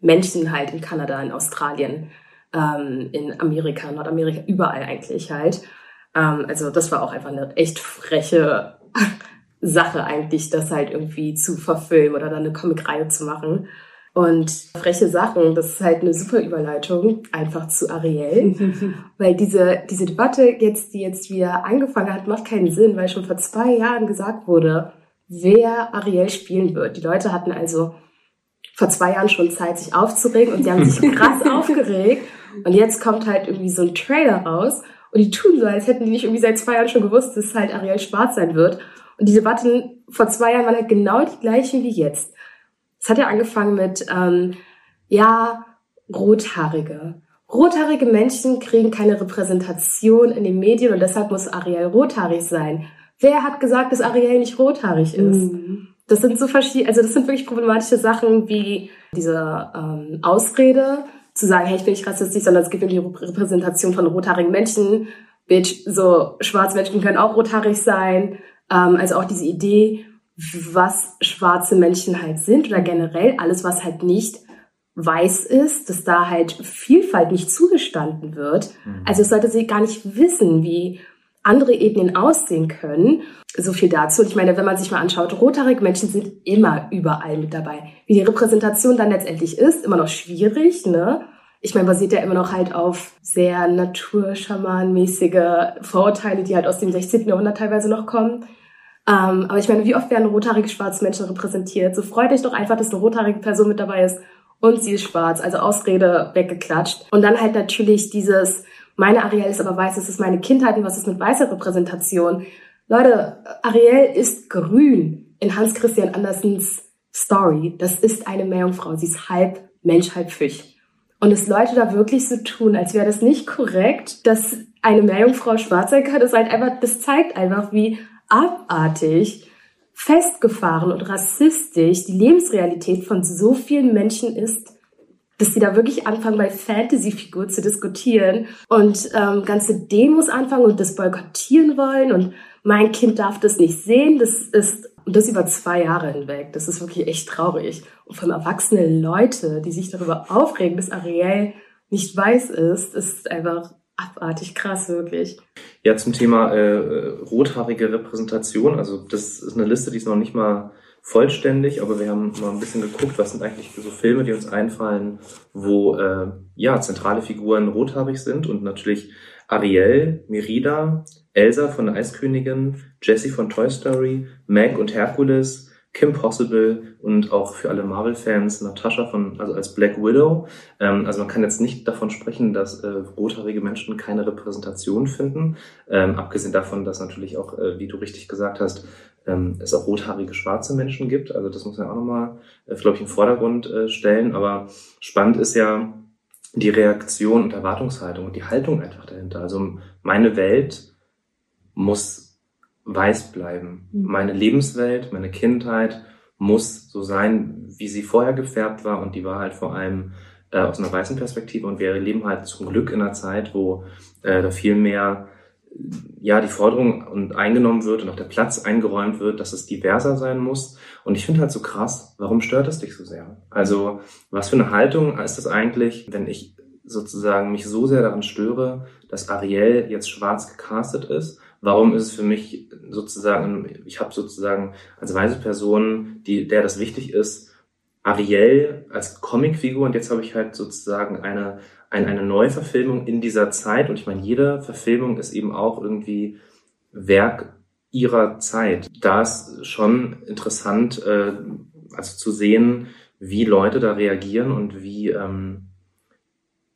Menschen 0.01 0.53
halt 0.53 0.73
in 0.73 0.81
Kanada, 0.81 1.23
in 1.23 1.33
Australien, 1.33 2.11
ähm, 2.53 3.09
in 3.12 3.41
Amerika, 3.41 3.91
Nordamerika, 3.91 4.43
überall 4.47 4.83
eigentlich 4.83 5.31
halt. 5.31 5.62
Ähm, 6.15 6.45
also 6.49 6.71
das 6.71 6.91
war 6.93 7.03
auch 7.03 7.12
einfach 7.12 7.31
eine 7.31 7.57
echt 7.57 7.79
freche 7.79 8.77
Sache 9.61 10.05
eigentlich, 10.05 10.51
das 10.51 10.71
halt 10.71 10.91
irgendwie 10.91 11.35
zu 11.35 11.57
verfilmen 11.57 12.17
oder 12.17 12.29
dann 12.29 12.41
eine 12.41 12.53
Comicreihe 12.53 13.09
zu 13.09 13.25
machen. 13.25 13.69
Und 14.16 14.50
freche 14.50 15.09
Sachen, 15.09 15.55
das 15.55 15.72
ist 15.72 15.81
halt 15.83 16.00
eine 16.00 16.14
super 16.14 16.40
Überleitung 16.40 17.24
einfach 17.33 17.68
zu 17.68 17.90
Ariel. 17.90 18.94
weil 19.18 19.35
diese, 19.35 19.83
diese 19.90 20.07
Debatte 20.07 20.57
jetzt, 20.59 20.94
die 20.94 21.02
jetzt 21.02 21.29
wieder 21.29 21.66
angefangen 21.66 22.14
hat, 22.14 22.26
macht 22.26 22.46
keinen 22.46 22.70
Sinn, 22.70 22.96
weil 22.96 23.11
schon 23.11 23.26
vor 23.26 23.37
zwei 23.37 23.76
Jahren 23.76 24.07
gesagt 24.07 24.48
wurde, 24.48 24.94
wer 25.29 25.94
Ariel 25.94 26.31
spielen 26.31 26.74
wird. 26.74 26.96
Die 26.96 27.02
Leute 27.02 27.31
hatten 27.31 27.52
also 27.52 27.94
vor 28.74 28.88
zwei 28.88 29.12
Jahren 29.12 29.29
schon 29.29 29.50
Zeit, 29.50 29.79
sich 29.79 29.94
aufzuregen 29.94 30.55
und 30.55 30.64
sie 30.64 30.72
haben 30.72 30.87
sich 30.87 31.12
krass 31.14 31.42
aufgeregt. 31.46 32.22
Und 32.64 32.72
jetzt 32.72 33.02
kommt 33.02 33.26
halt 33.26 33.46
irgendwie 33.46 33.68
so 33.68 33.83
ein 33.83 33.94
Trailer 33.94 34.46
raus 34.46 34.81
und 35.12 35.20
die 35.20 35.31
tun 35.31 35.61
so, 35.61 35.66
als 35.66 35.88
hätten 35.88 36.07
die 36.07 36.11
nicht 36.11 36.24
irgendwie 36.24 36.40
seit 36.40 36.59
zwei 36.59 36.76
Jahren 36.76 36.88
schon 36.88 37.02
gewusst, 37.02 37.37
dass 37.37 37.55
halt 37.55 37.74
Ariel 37.74 37.98
schwarz 37.98 38.37
sein 38.37 38.55
wird. 38.55 38.79
Und 39.18 39.29
die 39.29 39.35
Debatten 39.35 40.05
vor 40.09 40.29
zwei 40.29 40.52
Jahren 40.52 40.64
waren 40.64 40.76
halt 40.76 40.88
genau 40.88 41.22
die 41.22 41.38
gleichen 41.38 41.83
wie 41.83 41.90
jetzt. 41.90 42.33
Es 43.07 43.11
hat 43.11 43.19
ja 43.19 43.29
angefangen 43.29 43.77
mit, 43.77 44.05
ähm, 44.12 44.55
ja, 45.07 45.64
Rothaarige. 46.12 47.23
Rothaarige 47.53 48.05
Menschen 48.05 48.59
kriegen 48.59 48.90
keine 48.90 49.21
Repräsentation 49.21 50.33
in 50.33 50.42
den 50.42 50.59
Medien 50.59 50.92
und 50.92 50.99
deshalb 50.99 51.31
muss 51.31 51.47
Ariel 51.47 51.85
rothaarig 51.85 52.42
sein. 52.42 52.87
Wer 53.21 53.45
hat 53.45 53.61
gesagt, 53.61 53.92
dass 53.92 54.01
Ariel 54.01 54.40
nicht 54.40 54.59
rothaarig 54.59 55.14
ist? 55.14 55.53
Mhm. 55.53 55.87
Das 56.09 56.21
sind 56.21 56.37
so 56.37 56.49
verschiedene, 56.49 56.88
also 56.88 57.01
das 57.01 57.12
sind 57.12 57.29
wirklich 57.29 57.47
problematische 57.47 57.97
Sachen 57.97 58.49
wie 58.49 58.90
diese 59.14 59.71
ähm, 59.73 60.19
Ausrede, 60.23 61.05
zu 61.33 61.47
sagen, 61.47 61.66
hey, 61.66 61.77
ich 61.77 61.85
bin 61.85 61.92
nicht 61.92 62.09
rassistisch, 62.09 62.42
sondern 62.42 62.64
es 62.64 62.71
gibt 62.71 62.83
ja 62.83 62.88
die 62.88 62.99
Repräsentation 62.99 63.95
von 63.95 64.09
rothaarigen 64.09 64.51
Menschen. 64.51 65.07
Bitch, 65.47 65.85
so 65.87 66.35
schwarze 66.40 66.75
Menschen 66.75 67.01
können 67.01 67.19
auch 67.19 67.37
rothaarig 67.37 67.81
sein. 67.81 68.40
Ähm, 68.69 68.97
also 68.97 69.14
auch 69.14 69.27
diese 69.27 69.45
Idee, 69.45 70.07
was 70.37 71.16
schwarze 71.20 71.77
Menschen 71.77 72.22
halt 72.22 72.38
sind 72.38 72.68
oder 72.68 72.81
generell 72.81 73.35
alles, 73.38 73.64
was 73.64 73.85
halt 73.85 74.03
nicht 74.03 74.37
weiß 74.94 75.44
ist, 75.44 75.88
dass 75.88 76.05
da 76.05 76.29
halt 76.29 76.53
Vielfalt 76.53 77.33
nicht 77.33 77.51
zugestanden 77.51 78.35
wird. 78.35 78.70
Mhm. 78.85 79.03
Also 79.05 79.22
es 79.22 79.29
sollte 79.29 79.51
sie 79.51 79.66
gar 79.66 79.81
nicht 79.81 80.16
wissen, 80.16 80.62
wie 80.62 81.01
andere 81.42 81.75
Ethnien 81.75 82.16
aussehen 82.16 82.68
können. 82.68 83.22
So 83.57 83.72
viel 83.72 83.88
dazu. 83.88 84.22
Und 84.22 84.29
ich 84.29 84.37
meine, 84.37 84.57
wenn 84.57 84.64
man 84.64 84.77
sich 84.77 84.90
mal 84.90 85.01
anschaut, 85.01 85.40
rothaarige 85.40 85.83
Menschen 85.83 86.09
sind 86.09 86.33
immer 86.44 86.88
überall 86.90 87.38
mit 87.38 87.55
dabei. 87.55 87.92
Wie 88.07 88.14
die 88.14 88.22
Repräsentation 88.22 88.96
dann 88.96 89.11
letztendlich 89.11 89.59
ist, 89.59 89.85
immer 89.85 89.96
noch 89.96 90.09
schwierig, 90.09 90.87
ne? 90.87 91.22
Ich 91.61 91.75
meine, 91.75 91.87
basiert 91.87 92.12
ja 92.12 92.20
immer 92.20 92.35
noch 92.35 92.53
halt 92.53 92.75
auf 92.75 93.12
sehr 93.22 93.66
naturschamanmäßige 93.68 95.81
Vorurteile, 95.81 96.42
die 96.42 96.55
halt 96.55 96.66
aus 96.66 96.79
dem 96.79 96.92
16. 96.92 97.27
Jahrhundert 97.27 97.57
teilweise 97.57 97.88
noch 97.88 98.07
kommen. 98.07 98.44
Ähm, 99.09 99.47
aber 99.49 99.59
ich 99.59 99.69
meine, 99.69 99.85
wie 99.85 99.95
oft 99.95 100.11
werden 100.11 100.27
rothaarige 100.27 100.69
schwarze 100.69 101.05
Menschen 101.05 101.27
repräsentiert? 101.27 101.95
So 101.95 102.03
freut 102.03 102.33
euch 102.33 102.42
doch 102.42 102.53
einfach, 102.53 102.77
dass 102.77 102.90
eine 102.90 103.01
rothaarige 103.01 103.38
Person 103.38 103.69
mit 103.69 103.79
dabei 103.79 104.05
ist 104.05 104.19
und 104.61 104.83
sie 104.83 104.92
ist 104.92 105.05
schwarz, 105.05 105.40
also 105.40 105.59
Ausrede 105.59 106.31
weggeklatscht. 106.35 107.07
Und 107.12 107.23
dann 107.23 107.40
halt 107.40 107.55
natürlich 107.55 108.11
dieses, 108.11 108.64
meine 108.97 109.25
Ariel 109.25 109.45
ist 109.45 109.61
aber 109.61 109.77
weiß, 109.77 109.95
das 109.95 110.09
ist 110.09 110.19
meine 110.19 110.40
Kindheit 110.40 110.77
und 110.77 110.85
was 110.85 110.99
ist 110.99 111.07
mit 111.07 111.21
weißer 111.21 111.51
Repräsentation? 111.53 112.47
Leute, 112.88 113.38
Ariel 113.62 114.16
ist 114.16 114.51
grün 114.51 115.37
in 115.38 115.57
Hans 115.57 115.75
Christian 115.75 116.14
Andersens 116.14 116.83
Story. 117.14 117.75
Das 117.79 118.01
ist 118.01 118.27
eine 118.27 118.45
Meerjungfrau. 118.45 118.97
Sie 118.97 119.07
ist 119.07 119.29
halb 119.29 119.61
Mensch, 119.83 120.14
halb 120.14 120.31
Fisch. 120.31 120.64
Und 121.21 121.33
es 121.33 121.47
Leute 121.47 121.75
da 121.75 121.95
wirklich 121.95 122.29
so 122.29 122.37
tun, 122.38 122.77
als 122.77 122.92
wäre 122.92 123.07
das 123.07 123.23
nicht 123.23 123.47
korrekt, 123.47 124.27
dass 124.27 124.57
eine 124.83 125.03
Meerjungfrau 125.03 125.57
schwarz 125.57 125.90
sein 125.90 126.05
kann, 126.05 126.21
das 126.21 126.33
halt 126.33 126.51
einfach, 126.51 126.79
das 126.81 127.01
zeigt 127.01 127.37
einfach, 127.37 127.73
wie 127.73 127.99
abartig, 128.29 129.51
festgefahren 129.93 130.93
und 130.93 131.09
rassistisch 131.09 132.05
die 132.05 132.19
Lebensrealität 132.19 133.05
von 133.05 133.25
so 133.25 133.55
vielen 133.55 133.95
Menschen 133.95 134.37
ist, 134.37 134.75
dass 135.39 135.53
sie 135.53 135.61
da 135.61 135.77
wirklich 135.77 136.07
anfangen, 136.07 136.39
bei 136.39 136.51
Fantasy-Figur 136.51 137.49
zu 137.49 137.61
diskutieren 137.61 138.47
und 138.69 139.11
ähm, 139.15 139.45
ganze 139.45 139.87
Demos 139.87 140.29
anfangen 140.29 140.65
und 140.65 140.81
das 140.81 140.95
boykottieren 140.95 141.77
wollen 141.77 142.12
und 142.12 142.35
mein 142.62 142.91
Kind 142.91 143.19
darf 143.19 143.39
das 143.39 143.59
nicht 143.59 143.85
sehen. 143.85 144.19
Das 144.19 144.41
ist, 144.41 144.91
und 145.05 145.15
das 145.15 145.29
über 145.29 145.47
zwei 145.47 145.85
Jahre 145.85 146.12
hinweg. 146.12 146.53
Das 146.53 146.67
ist 146.67 146.81
wirklich 146.81 147.07
echt 147.07 147.29
traurig. 147.29 147.85
Und 148.07 148.17
von 148.17 148.31
erwachsene 148.31 149.01
Leute, 149.01 149.62
die 149.62 149.71
sich 149.71 149.91
darüber 149.91 150.27
aufregen, 150.31 150.77
dass 150.77 150.91
Ariel 150.91 151.53
nicht 151.91 152.17
weiß 152.17 152.51
ist, 152.51 152.95
ist 152.95 153.31
einfach 153.31 153.73
abartig 153.97 154.55
krass, 154.55 154.89
wirklich. 154.89 155.39
Ja, 155.83 155.97
zum 155.97 156.13
Thema 156.13 156.53
äh, 156.53 157.09
rothaarige 157.09 157.93
Repräsentation. 157.93 158.79
Also 158.79 159.07
das 159.07 159.41
ist 159.41 159.57
eine 159.57 159.67
Liste, 159.67 159.91
die 159.91 159.97
ist 159.97 160.07
noch 160.07 160.17
nicht 160.17 160.35
mal 160.35 160.73
vollständig, 161.03 161.83
aber 161.83 162.01
wir 162.01 162.11
haben 162.11 162.33
mal 162.41 162.51
ein 162.51 162.59
bisschen 162.59 162.83
geguckt, 162.83 163.17
was 163.17 163.31
sind 163.31 163.43
eigentlich 163.43 163.71
so 163.77 163.91
Filme, 163.91 164.25
die 164.25 164.33
uns 164.33 164.49
einfallen, 164.49 165.21
wo 165.53 165.97
äh, 165.97 166.33
ja 166.57 166.81
zentrale 166.81 167.23
Figuren 167.23 167.69
rothaarig 167.69 168.19
sind 168.19 168.49
und 168.49 168.65
natürlich 168.65 169.13
Ariel, 169.47 170.25
Merida, 170.29 171.05
Elsa 171.33 171.69
von 171.69 171.87
der 171.87 171.95
Eiskönigin, 171.95 172.83
Jessie 173.03 173.31
von 173.31 173.49
Toy 173.49 173.71
Story, 173.71 174.27
Meg 174.47 174.79
und 174.79 174.95
Hercules, 174.95 175.65
Kim 175.97 176.13
Possible 176.13 176.97
und 177.01 177.33
auch 177.33 177.55
für 177.55 177.71
alle 177.71 177.83
Marvel-Fans 177.83 178.61
Natascha 178.61 179.07
von, 179.07 179.41
also 179.41 179.55
als 179.55 179.75
Black 179.75 179.97
Widow. 179.97 180.47
Ähm, 180.79 181.07
also 181.07 181.21
man 181.21 181.29
kann 181.29 181.43
jetzt 181.43 181.59
nicht 181.59 181.89
davon 181.89 182.11
sprechen, 182.11 182.53
dass 182.53 182.81
äh, 182.81 182.89
rothaarige 183.17 183.63
Menschen 183.63 183.97
keine 183.97 184.27
Repräsentation 184.27 185.07
finden. 185.07 185.57
Ähm, 185.89 186.17
abgesehen 186.17 186.53
davon, 186.53 186.85
dass 186.85 187.01
natürlich 187.01 187.39
auch, 187.39 187.59
äh, 187.59 187.79
wie 187.79 187.89
du 187.89 187.97
richtig 187.97 188.29
gesagt 188.29 188.61
hast, 188.61 188.87
ähm, 189.27 189.57
es 189.59 189.73
auch 189.73 189.87
rothaarige 189.87 190.35
schwarze 190.35 190.75
Menschen 190.75 191.09
gibt. 191.09 191.35
Also 191.35 191.49
das 191.49 191.65
muss 191.65 191.79
man 191.79 191.89
auch 191.89 191.95
nochmal, 191.95 192.41
äh, 192.67 192.75
glaube 192.75 192.97
ich, 192.97 193.03
den 193.03 193.09
Vordergrund 193.09 193.65
äh, 193.65 193.89
stellen. 193.89 194.35
Aber 194.35 194.69
spannend 195.01 195.39
ist 195.39 195.55
ja 195.55 195.95
die 196.53 196.71
Reaktion 196.71 197.45
und 197.45 197.55
Erwartungshaltung 197.55 198.27
und 198.27 198.37
die 198.37 198.45
Haltung 198.45 198.83
einfach 198.83 199.07
dahinter. 199.07 199.41
Also 199.41 199.79
meine 200.03 200.37
Welt 200.37 200.95
muss 201.73 202.26
weiß 202.87 203.33
bleiben. 203.33 203.88
Mhm. 203.92 204.03
Meine 204.05 204.33
Lebenswelt, 204.33 205.12
meine 205.12 205.31
Kindheit 205.31 206.03
muss 206.38 206.90
so 206.90 207.03
sein, 207.03 207.66
wie 207.77 207.88
sie 207.88 208.03
vorher 208.03 208.33
gefärbt 208.33 208.85
war 208.85 209.03
und 209.03 209.14
die 209.14 209.25
war 209.25 209.38
halt 209.38 209.55
vor 209.55 209.75
allem 209.75 210.12
äh, 210.51 210.59
aus 210.59 210.79
einer 210.79 210.92
weißen 210.92 211.16
Perspektive 211.16 211.66
und 211.66 211.79
wir 211.81 211.94
leben 211.94 212.25
halt 212.25 212.46
zum 212.46 212.68
Glück 212.68 212.90
in 212.90 213.03
einer 213.03 213.12
Zeit, 213.12 213.55
wo 213.55 213.85
äh, 214.22 214.42
da 214.42 214.51
viel 214.51 214.77
mehr 214.77 215.29
ja 216.20 216.40
die 216.40 216.49
Forderung 216.49 217.07
und 217.07 217.37
eingenommen 217.37 217.85
wird 217.85 218.03
und 218.03 218.09
auch 218.09 218.16
der 218.16 218.25
Platz 218.25 218.64
eingeräumt 218.64 219.20
wird, 219.20 219.40
dass 219.40 219.53
es 219.53 219.66
diverser 219.66 220.16
sein 220.16 220.38
muss. 220.38 220.79
Und 221.05 221.16
ich 221.16 221.27
finde 221.27 221.42
halt 221.42 221.53
so 221.53 221.61
krass, 221.61 222.14
warum 222.18 222.40
stört 222.40 222.66
es 222.66 222.79
dich 222.79 222.96
so 222.96 223.05
sehr? 223.05 223.42
Also 223.51 224.01
was 224.31 224.49
für 224.49 224.57
eine 224.57 224.70
Haltung 224.70 225.18
ist 225.18 225.37
das 225.37 225.46
eigentlich, 225.46 226.09
wenn 226.11 226.29
ich 226.29 226.57
sozusagen 226.85 227.53
mich 227.53 227.66
so 227.66 227.87
sehr 227.87 228.01
daran 228.01 228.22
störe, 228.22 228.87
dass 229.11 229.29
Ariel 229.29 229.87
jetzt 229.90 230.09
schwarz 230.09 230.57
gecastet 230.57 231.05
ist 231.05 231.40
warum 231.61 231.94
ist 231.94 232.05
es 232.05 232.12
für 232.12 232.22
mich 232.22 232.68
sozusagen, 232.90 233.83
ich 233.85 234.01
habe 234.01 234.12
sozusagen 234.12 234.75
als 235.01 235.14
weise 235.14 235.37
Person, 235.37 236.22
die, 236.27 236.46
der 236.46 236.62
das 236.62 236.79
wichtig 236.79 237.12
ist, 237.12 237.53
Ariel 238.03 238.87
als 238.90 239.20
Comicfigur 239.20 239.85
und 239.85 239.94
jetzt 239.94 240.11
habe 240.11 240.22
ich 240.22 240.35
halt 240.35 240.55
sozusagen 240.55 241.20
eine, 241.20 241.59
eine, 241.90 242.07
eine 242.07 242.22
Neuverfilmung 242.22 243.07
in 243.07 243.20
dieser 243.20 243.51
Zeit 243.51 243.90
und 243.90 243.99
ich 243.99 244.07
meine, 244.07 244.22
jede 244.22 244.62
Verfilmung 244.62 245.18
ist 245.18 245.33
eben 245.33 245.55
auch 245.55 245.83
irgendwie 245.83 246.38
Werk 246.92 247.53
ihrer 247.90 248.38
Zeit. 248.38 248.88
Da 249.01 249.22
ist 249.22 249.66
schon 249.66 250.22
interessant, 250.27 251.05
äh, 251.05 251.33
also 251.96 252.16
zu 252.16 252.31
sehen, 252.31 252.88
wie 253.18 253.44
Leute 253.44 253.81
da 253.81 253.94
reagieren 253.94 254.53
und 254.53 254.83
wie, 254.83 255.11
ähm, 255.11 255.65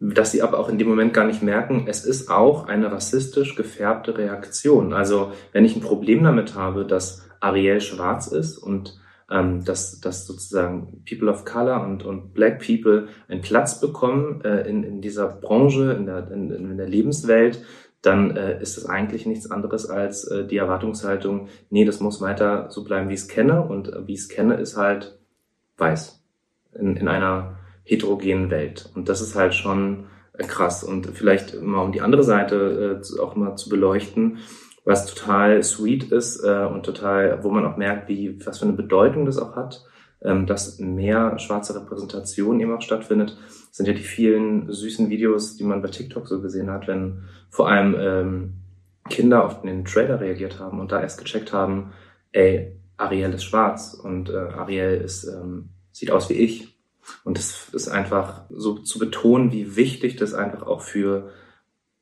dass 0.00 0.32
sie 0.32 0.42
aber 0.42 0.58
auch 0.58 0.70
in 0.70 0.78
dem 0.78 0.88
Moment 0.88 1.12
gar 1.12 1.26
nicht 1.26 1.42
merken, 1.42 1.84
es 1.86 2.06
ist 2.06 2.30
auch 2.30 2.66
eine 2.66 2.90
rassistisch 2.90 3.54
gefärbte 3.54 4.16
Reaktion. 4.16 4.94
Also 4.94 5.32
wenn 5.52 5.66
ich 5.66 5.76
ein 5.76 5.82
Problem 5.82 6.24
damit 6.24 6.54
habe, 6.54 6.86
dass 6.86 7.28
Ariel 7.40 7.80
schwarz 7.82 8.26
ist 8.26 8.56
und 8.56 8.98
ähm, 9.30 9.64
dass, 9.64 10.00
dass 10.00 10.26
sozusagen 10.26 11.04
People 11.08 11.30
of 11.30 11.44
Color 11.44 11.84
und, 11.84 12.04
und 12.04 12.34
Black 12.34 12.66
People 12.66 13.08
einen 13.28 13.42
Platz 13.42 13.80
bekommen 13.80 14.40
äh, 14.42 14.68
in, 14.68 14.82
in 14.82 15.00
dieser 15.02 15.28
Branche, 15.28 15.92
in 15.92 16.06
der, 16.06 16.30
in, 16.30 16.50
in 16.50 16.76
der 16.76 16.88
Lebenswelt, 16.88 17.62
dann 18.02 18.36
äh, 18.36 18.60
ist 18.60 18.78
es 18.78 18.86
eigentlich 18.86 19.26
nichts 19.26 19.50
anderes 19.50 19.88
als 19.88 20.24
äh, 20.24 20.46
die 20.46 20.56
Erwartungshaltung, 20.56 21.48
nee, 21.68 21.84
das 21.84 22.00
muss 22.00 22.20
weiter 22.22 22.70
so 22.70 22.82
bleiben, 22.82 23.10
wie 23.10 23.14
ich 23.14 23.20
es 23.20 23.28
kenne. 23.28 23.62
Und 23.62 23.92
äh, 23.92 24.06
wie 24.06 24.14
ich 24.14 24.20
es 24.20 24.28
kenne, 24.28 24.54
ist 24.54 24.76
halt 24.76 25.18
weiß 25.76 26.22
in, 26.78 26.96
in 26.96 27.08
einer 27.08 27.59
heterogenen 27.90 28.50
Welt. 28.50 28.88
Und 28.94 29.08
das 29.08 29.20
ist 29.20 29.34
halt 29.34 29.54
schon 29.54 30.06
äh, 30.38 30.44
krass. 30.44 30.84
Und 30.84 31.08
vielleicht 31.08 31.60
mal 31.60 31.82
um 31.82 31.92
die 31.92 32.00
andere 32.00 32.22
Seite 32.22 33.02
äh, 33.02 33.20
auch 33.20 33.34
mal 33.34 33.56
zu 33.56 33.68
beleuchten, 33.68 34.38
was 34.84 35.06
total 35.06 35.62
sweet 35.62 36.04
ist 36.04 36.42
äh, 36.44 36.64
und 36.64 36.84
total, 36.84 37.42
wo 37.42 37.50
man 37.50 37.66
auch 37.66 37.76
merkt, 37.76 38.08
wie 38.08 38.38
was 38.46 38.58
für 38.60 38.64
eine 38.64 38.74
Bedeutung 38.74 39.26
das 39.26 39.38
auch 39.38 39.56
hat, 39.56 39.84
ähm, 40.22 40.46
dass 40.46 40.78
mehr 40.78 41.38
schwarze 41.38 41.74
Repräsentation 41.74 42.60
eben 42.60 42.72
auch 42.72 42.80
stattfindet, 42.80 43.36
sind 43.70 43.86
ja 43.86 43.92
die 43.92 44.02
vielen 44.02 44.70
süßen 44.70 45.10
Videos, 45.10 45.56
die 45.56 45.64
man 45.64 45.82
bei 45.82 45.88
TikTok 45.88 46.28
so 46.28 46.40
gesehen 46.40 46.70
hat, 46.70 46.88
wenn 46.88 47.24
vor 47.50 47.68
allem 47.68 47.96
ähm, 47.98 48.52
Kinder 49.08 49.44
auf 49.44 49.62
den 49.62 49.84
Trailer 49.84 50.20
reagiert 50.20 50.60
haben 50.60 50.80
und 50.80 50.92
da 50.92 51.02
erst 51.02 51.22
gecheckt 51.22 51.52
haben, 51.52 51.92
ey, 52.32 52.76
Ariel 52.96 53.32
ist 53.32 53.44
schwarz 53.44 53.94
und 53.94 54.30
äh, 54.30 54.36
Ariel 54.36 55.00
ist, 55.00 55.24
ähm, 55.24 55.70
sieht 55.90 56.10
aus 56.10 56.28
wie 56.30 56.34
ich. 56.34 56.79
Und 57.24 57.38
das 57.38 57.68
ist 57.72 57.88
einfach 57.88 58.42
so 58.50 58.74
zu 58.74 58.98
betonen, 58.98 59.52
wie 59.52 59.76
wichtig 59.76 60.16
das 60.16 60.34
einfach 60.34 60.62
auch 60.62 60.82
für 60.82 61.30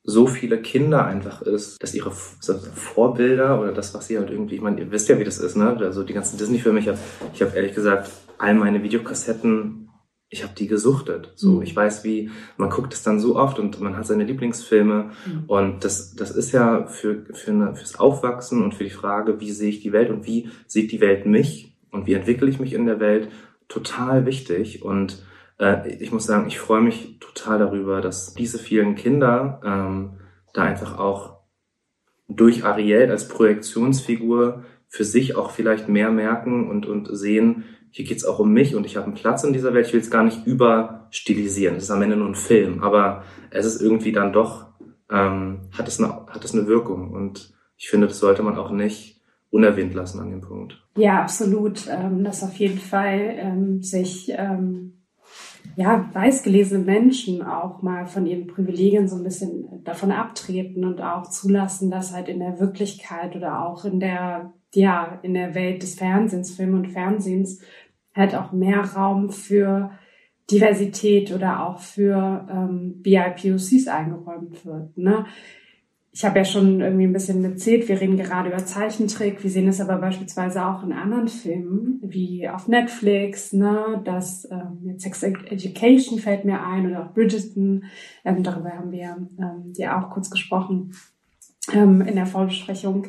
so 0.05 0.27
viele 0.27 0.63
Kinder 0.63 1.05
einfach 1.05 1.43
ist, 1.43 1.83
dass 1.83 1.95
ihre 1.95 2.11
Vorbilder 2.11 3.61
oder 3.61 3.73
das, 3.73 3.93
was 3.93 4.07
sie 4.07 4.19
halt 4.19 4.31
irgendwie, 4.31 4.55
ich 4.55 4.63
meine, 4.63 4.81
ihr 4.81 4.91
wisst 4.91 5.09
ja, 5.09 5.19
wie 5.19 5.25
das 5.25 5.39
ist, 5.39 5.55
ne? 5.55 5.77
Also 5.81 6.03
die 6.03 6.15
ganzen 6.15 6.39
Disney-Filme, 6.39 6.81
ich 6.81 6.89
habe 6.89 6.99
ich 7.35 7.43
hab 7.43 7.55
ehrlich 7.55 7.75
gesagt 7.75 8.11
all 8.39 8.55
meine 8.55 8.83
Videokassetten, 8.83 9.91
ich 10.31 10.43
habe 10.43 10.55
die 10.57 10.67
gesuchtet. 10.67 11.33
So, 11.37 11.57
mhm. 11.57 11.63
ich 11.63 11.77
weiß, 11.77 12.05
wie, 12.05 12.31
man 12.57 12.71
guckt 12.71 12.95
es 12.95 13.03
dann 13.03 13.21
so 13.21 13.37
oft 13.37 13.59
und 13.59 13.81
man 13.81 13.97
hat 13.97 14.07
seine 14.07 14.25
Lieblingsfilme 14.25 15.11
mhm. 15.27 15.45
und 15.47 15.85
das, 15.85 16.15
das 16.15 16.31
ist 16.31 16.53
ja 16.53 16.87
für, 16.87 17.27
für 17.33 17.51
eine, 17.51 17.75
fürs 17.75 17.99
Aufwachsen 17.99 18.63
und 18.63 18.75
für 18.75 18.85
die 18.85 18.91
Frage, 18.91 19.41
wie 19.41 19.51
sehe 19.51 19.69
ich 19.71 19.81
die 19.81 19.93
Welt 19.93 20.11
und 20.11 20.27
wie 20.27 20.49
sieht 20.67 20.91
die 20.91 21.01
Welt 21.01 21.27
mich 21.27 21.77
und 21.91 22.07
wie 22.07 22.15
entwickle 22.15 22.49
ich 22.49 22.61
mich 22.61 22.73
in 22.73 22.87
der 22.87 23.01
Welt, 23.01 23.29
total 23.69 24.27
wichtig 24.27 24.83
und 24.83 25.23
äh, 25.59 25.89
ich 25.97 26.13
muss 26.13 26.27
sagen, 26.27 26.49
ich 26.49 26.59
freue 26.59 26.81
mich 26.81 27.19
total 27.21 27.59
darüber, 27.59 28.01
dass 28.01 28.35
diese 28.35 28.59
vielen 28.59 28.95
Kinder 28.95 29.61
ähm, 29.65 30.19
da 30.55 30.63
einfach 30.63 30.99
auch 30.99 31.39
durch 32.29 32.65
Ariel 32.65 33.11
als 33.11 33.29
Projektionsfigur 33.29 34.65
für 34.89 35.05
sich 35.05 35.37
auch 35.37 35.51
vielleicht 35.51 35.89
mehr 35.89 36.11
merken 36.11 36.69
und, 36.69 36.87
und 36.87 37.09
sehen, 37.13 37.65
hier 37.91 38.05
geht's 38.05 38.25
auch 38.25 38.39
um 38.39 38.53
mich 38.53 38.75
und 38.75 38.87
ich 38.87 38.97
habe 38.97 39.07
einen 39.07 39.15
Platz 39.15 39.45
in 39.45 39.53
dieser 39.53 39.75
Welt. 39.75 39.87
Ich 39.87 39.93
will 39.93 40.01
es 40.01 40.11
gar 40.11 40.25
nicht 40.25 40.47
überstilisieren. 40.47 41.77
Es 41.77 41.85
ist 41.85 41.91
am 41.91 42.03
Ende 42.03 42.17
nur 42.17 42.29
ein 42.29 42.35
Film, 42.35 42.83
aber 42.83 43.25
es 43.51 43.67
ist 43.67 43.81
irgendwie 43.81 44.13
dann 44.13 44.33
doch, 44.33 44.67
ähm, 45.11 45.71
hat, 45.77 45.89
es 45.89 45.99
eine, 45.99 46.27
hat 46.27 46.45
es 46.45 46.55
eine 46.55 46.67
Wirkung. 46.67 47.13
Und 47.13 47.55
ich 47.77 47.89
finde, 47.89 48.07
das 48.07 48.19
sollte 48.19 48.43
man 48.43 48.59
auch 48.59 48.71
nicht 48.71 49.18
unerwähnt 49.51 49.95
lassen 49.95 50.21
an 50.21 50.31
dem 50.31 50.41
Punkt. 50.41 50.83
Ja, 50.97 51.23
absolut. 51.23 51.89
Ähm, 51.89 52.25
dass 52.25 52.43
auf 52.43 52.55
jeden 52.55 52.79
Fall 52.79 53.35
ähm, 53.39 53.83
sich 53.83 54.33
ähm, 54.37 54.99
ja, 55.77 56.09
weißgelesene 56.13 56.85
Menschen 56.85 57.43
auch 57.43 57.83
mal 57.83 58.07
von 58.07 58.27
ihren 58.27 58.47
Privilegien 58.47 59.09
so 59.09 59.17
ein 59.17 59.23
bisschen 59.23 59.85
davon 59.85 60.11
abtreten 60.11 60.85
und 60.85 61.01
auch 61.01 61.29
zulassen, 61.29 61.91
dass 61.91 62.13
halt 62.13 62.29
in 62.29 62.41
der 62.41 62.59
Wirklichkeit 62.59 63.37
oder 63.37 63.65
auch 63.65 63.85
in 63.85 64.01
der, 64.01 64.53
ja, 64.75 65.21
in 65.23 65.35
der 65.35 65.55
Welt 65.55 65.83
des 65.83 65.95
Fernsehens, 65.95 66.57
Film 66.57 66.75
und 66.75 66.89
Fernsehens 66.89 67.61
halt 68.15 68.35
auch 68.35 68.53
mehr 68.53 68.81
Raum 68.81 69.31
für 69.31 69.93
Diversität 70.51 71.33
oder 71.33 71.65
auch 71.67 71.79
für 71.79 72.47
ähm, 72.51 73.01
BIPOCs 73.03 73.87
eingeräumt 73.87 74.65
wird. 74.65 74.97
Ne? 74.97 75.27
Ich 76.19 76.25
habe 76.25 76.41
ja 76.41 76.45
schon 76.45 76.81
irgendwie 76.81 77.07
ein 77.07 77.13
bisschen 77.13 77.45
erzählt, 77.45 77.89
wir 77.89 78.01
reden 78.01 78.17
gerade 78.17 78.49
über 78.49 78.59
Zeichentrick, 78.59 79.41
wir 79.45 79.51
sehen 79.51 79.69
es 79.69 79.81
aber 79.81 79.99
beispielsweise 79.99 80.67
auch 80.67 80.83
in 80.83 80.93
anderen 80.93 81.29
Filmen, 81.29 82.01
wie 82.03 82.49
auf 82.49 82.67
Netflix, 82.67 83.53
ne, 83.53 84.03
das 84.05 84.49
ähm, 84.51 84.99
Sex 84.99 85.23
Education 85.23 86.19
fällt 86.19 86.45
mir 86.45 86.61
ein 86.61 86.91
oder 86.91 87.05
auch 87.05 87.15
Bridgerton, 87.15 87.85
ähm, 88.25 88.43
darüber 88.43 88.71
haben 88.71 88.91
wir 88.91 89.17
ähm, 89.39 89.73
ja 89.77 90.03
auch 90.03 90.11
kurz 90.11 90.29
gesprochen 90.29 90.91
ähm, 91.73 92.01
in 92.01 92.17
der 92.17 92.27
Vorbesprechung, 92.27 93.07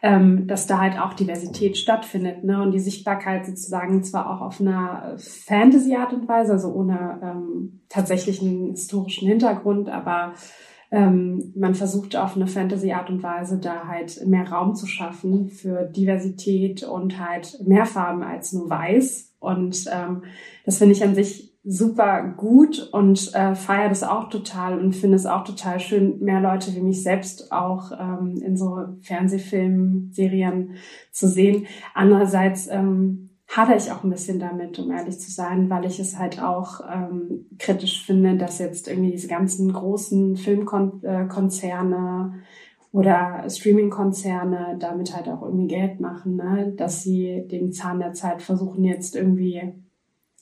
ähm, 0.00 0.46
dass 0.46 0.68
da 0.68 0.78
halt 0.78 1.00
auch 1.00 1.14
Diversität 1.14 1.76
stattfindet 1.76 2.44
ne, 2.44 2.62
und 2.62 2.70
die 2.70 2.78
Sichtbarkeit 2.78 3.44
sozusagen 3.44 4.04
zwar 4.04 4.30
auch 4.30 4.40
auf 4.40 4.60
einer 4.60 5.16
Fantasy-Art 5.18 6.12
und 6.12 6.28
Weise, 6.28 6.52
also 6.52 6.72
ohne 6.72 7.18
ähm, 7.24 7.80
tatsächlichen 7.88 8.70
historischen 8.70 9.26
Hintergrund, 9.26 9.88
aber 9.88 10.34
ähm, 10.92 11.52
man 11.56 11.74
versucht 11.74 12.16
auf 12.16 12.36
eine 12.36 12.46
Fantasy-Art 12.46 13.08
und 13.08 13.22
Weise 13.22 13.58
da 13.58 13.88
halt 13.88 14.24
mehr 14.26 14.46
Raum 14.46 14.74
zu 14.74 14.86
schaffen 14.86 15.48
für 15.48 15.84
Diversität 15.84 16.82
und 16.84 17.18
halt 17.18 17.58
mehr 17.66 17.86
Farben 17.86 18.22
als 18.22 18.52
nur 18.52 18.68
weiß. 18.68 19.32
Und 19.40 19.86
ähm, 19.90 20.22
das 20.66 20.76
finde 20.76 20.92
ich 20.94 21.02
an 21.02 21.14
sich 21.14 21.56
super 21.64 22.34
gut 22.36 22.90
und 22.92 23.34
äh, 23.34 23.54
feiere 23.54 23.88
das 23.88 24.02
auch 24.02 24.28
total 24.28 24.78
und 24.78 24.94
finde 24.94 25.16
es 25.16 25.26
auch 25.26 25.44
total 25.44 25.80
schön, 25.80 26.18
mehr 26.20 26.40
Leute 26.40 26.74
wie 26.74 26.80
mich 26.80 27.02
selbst 27.02 27.52
auch 27.52 27.92
ähm, 27.98 28.42
in 28.44 28.58
so 28.58 28.84
Fernsehfilmen, 29.00 30.10
Serien 30.12 30.74
zu 31.10 31.26
sehen. 31.26 31.66
Andererseits 31.94 32.68
ähm, 32.68 33.31
hadere 33.52 33.76
ich 33.76 33.92
auch 33.92 34.02
ein 34.02 34.10
bisschen 34.10 34.40
damit, 34.40 34.78
um 34.78 34.90
ehrlich 34.90 35.20
zu 35.20 35.30
sein, 35.30 35.68
weil 35.68 35.84
ich 35.84 36.00
es 36.00 36.18
halt 36.18 36.42
auch 36.42 36.80
ähm, 36.90 37.46
kritisch 37.58 38.04
finde, 38.04 38.38
dass 38.38 38.58
jetzt 38.58 38.88
irgendwie 38.88 39.10
diese 39.10 39.28
ganzen 39.28 39.70
großen 39.72 40.36
Filmkonzerne 40.36 42.34
oder 42.92 43.44
Streaming-Konzerne 43.48 44.76
damit 44.78 45.14
halt 45.14 45.28
auch 45.28 45.42
irgendwie 45.42 45.68
Geld 45.68 46.00
machen, 46.00 46.36
ne? 46.36 46.72
dass 46.76 47.02
sie 47.02 47.46
den 47.46 47.72
Zahn 47.72 48.00
der 48.00 48.14
Zeit 48.14 48.40
versuchen 48.40 48.84
jetzt 48.84 49.14
irgendwie, 49.16 49.74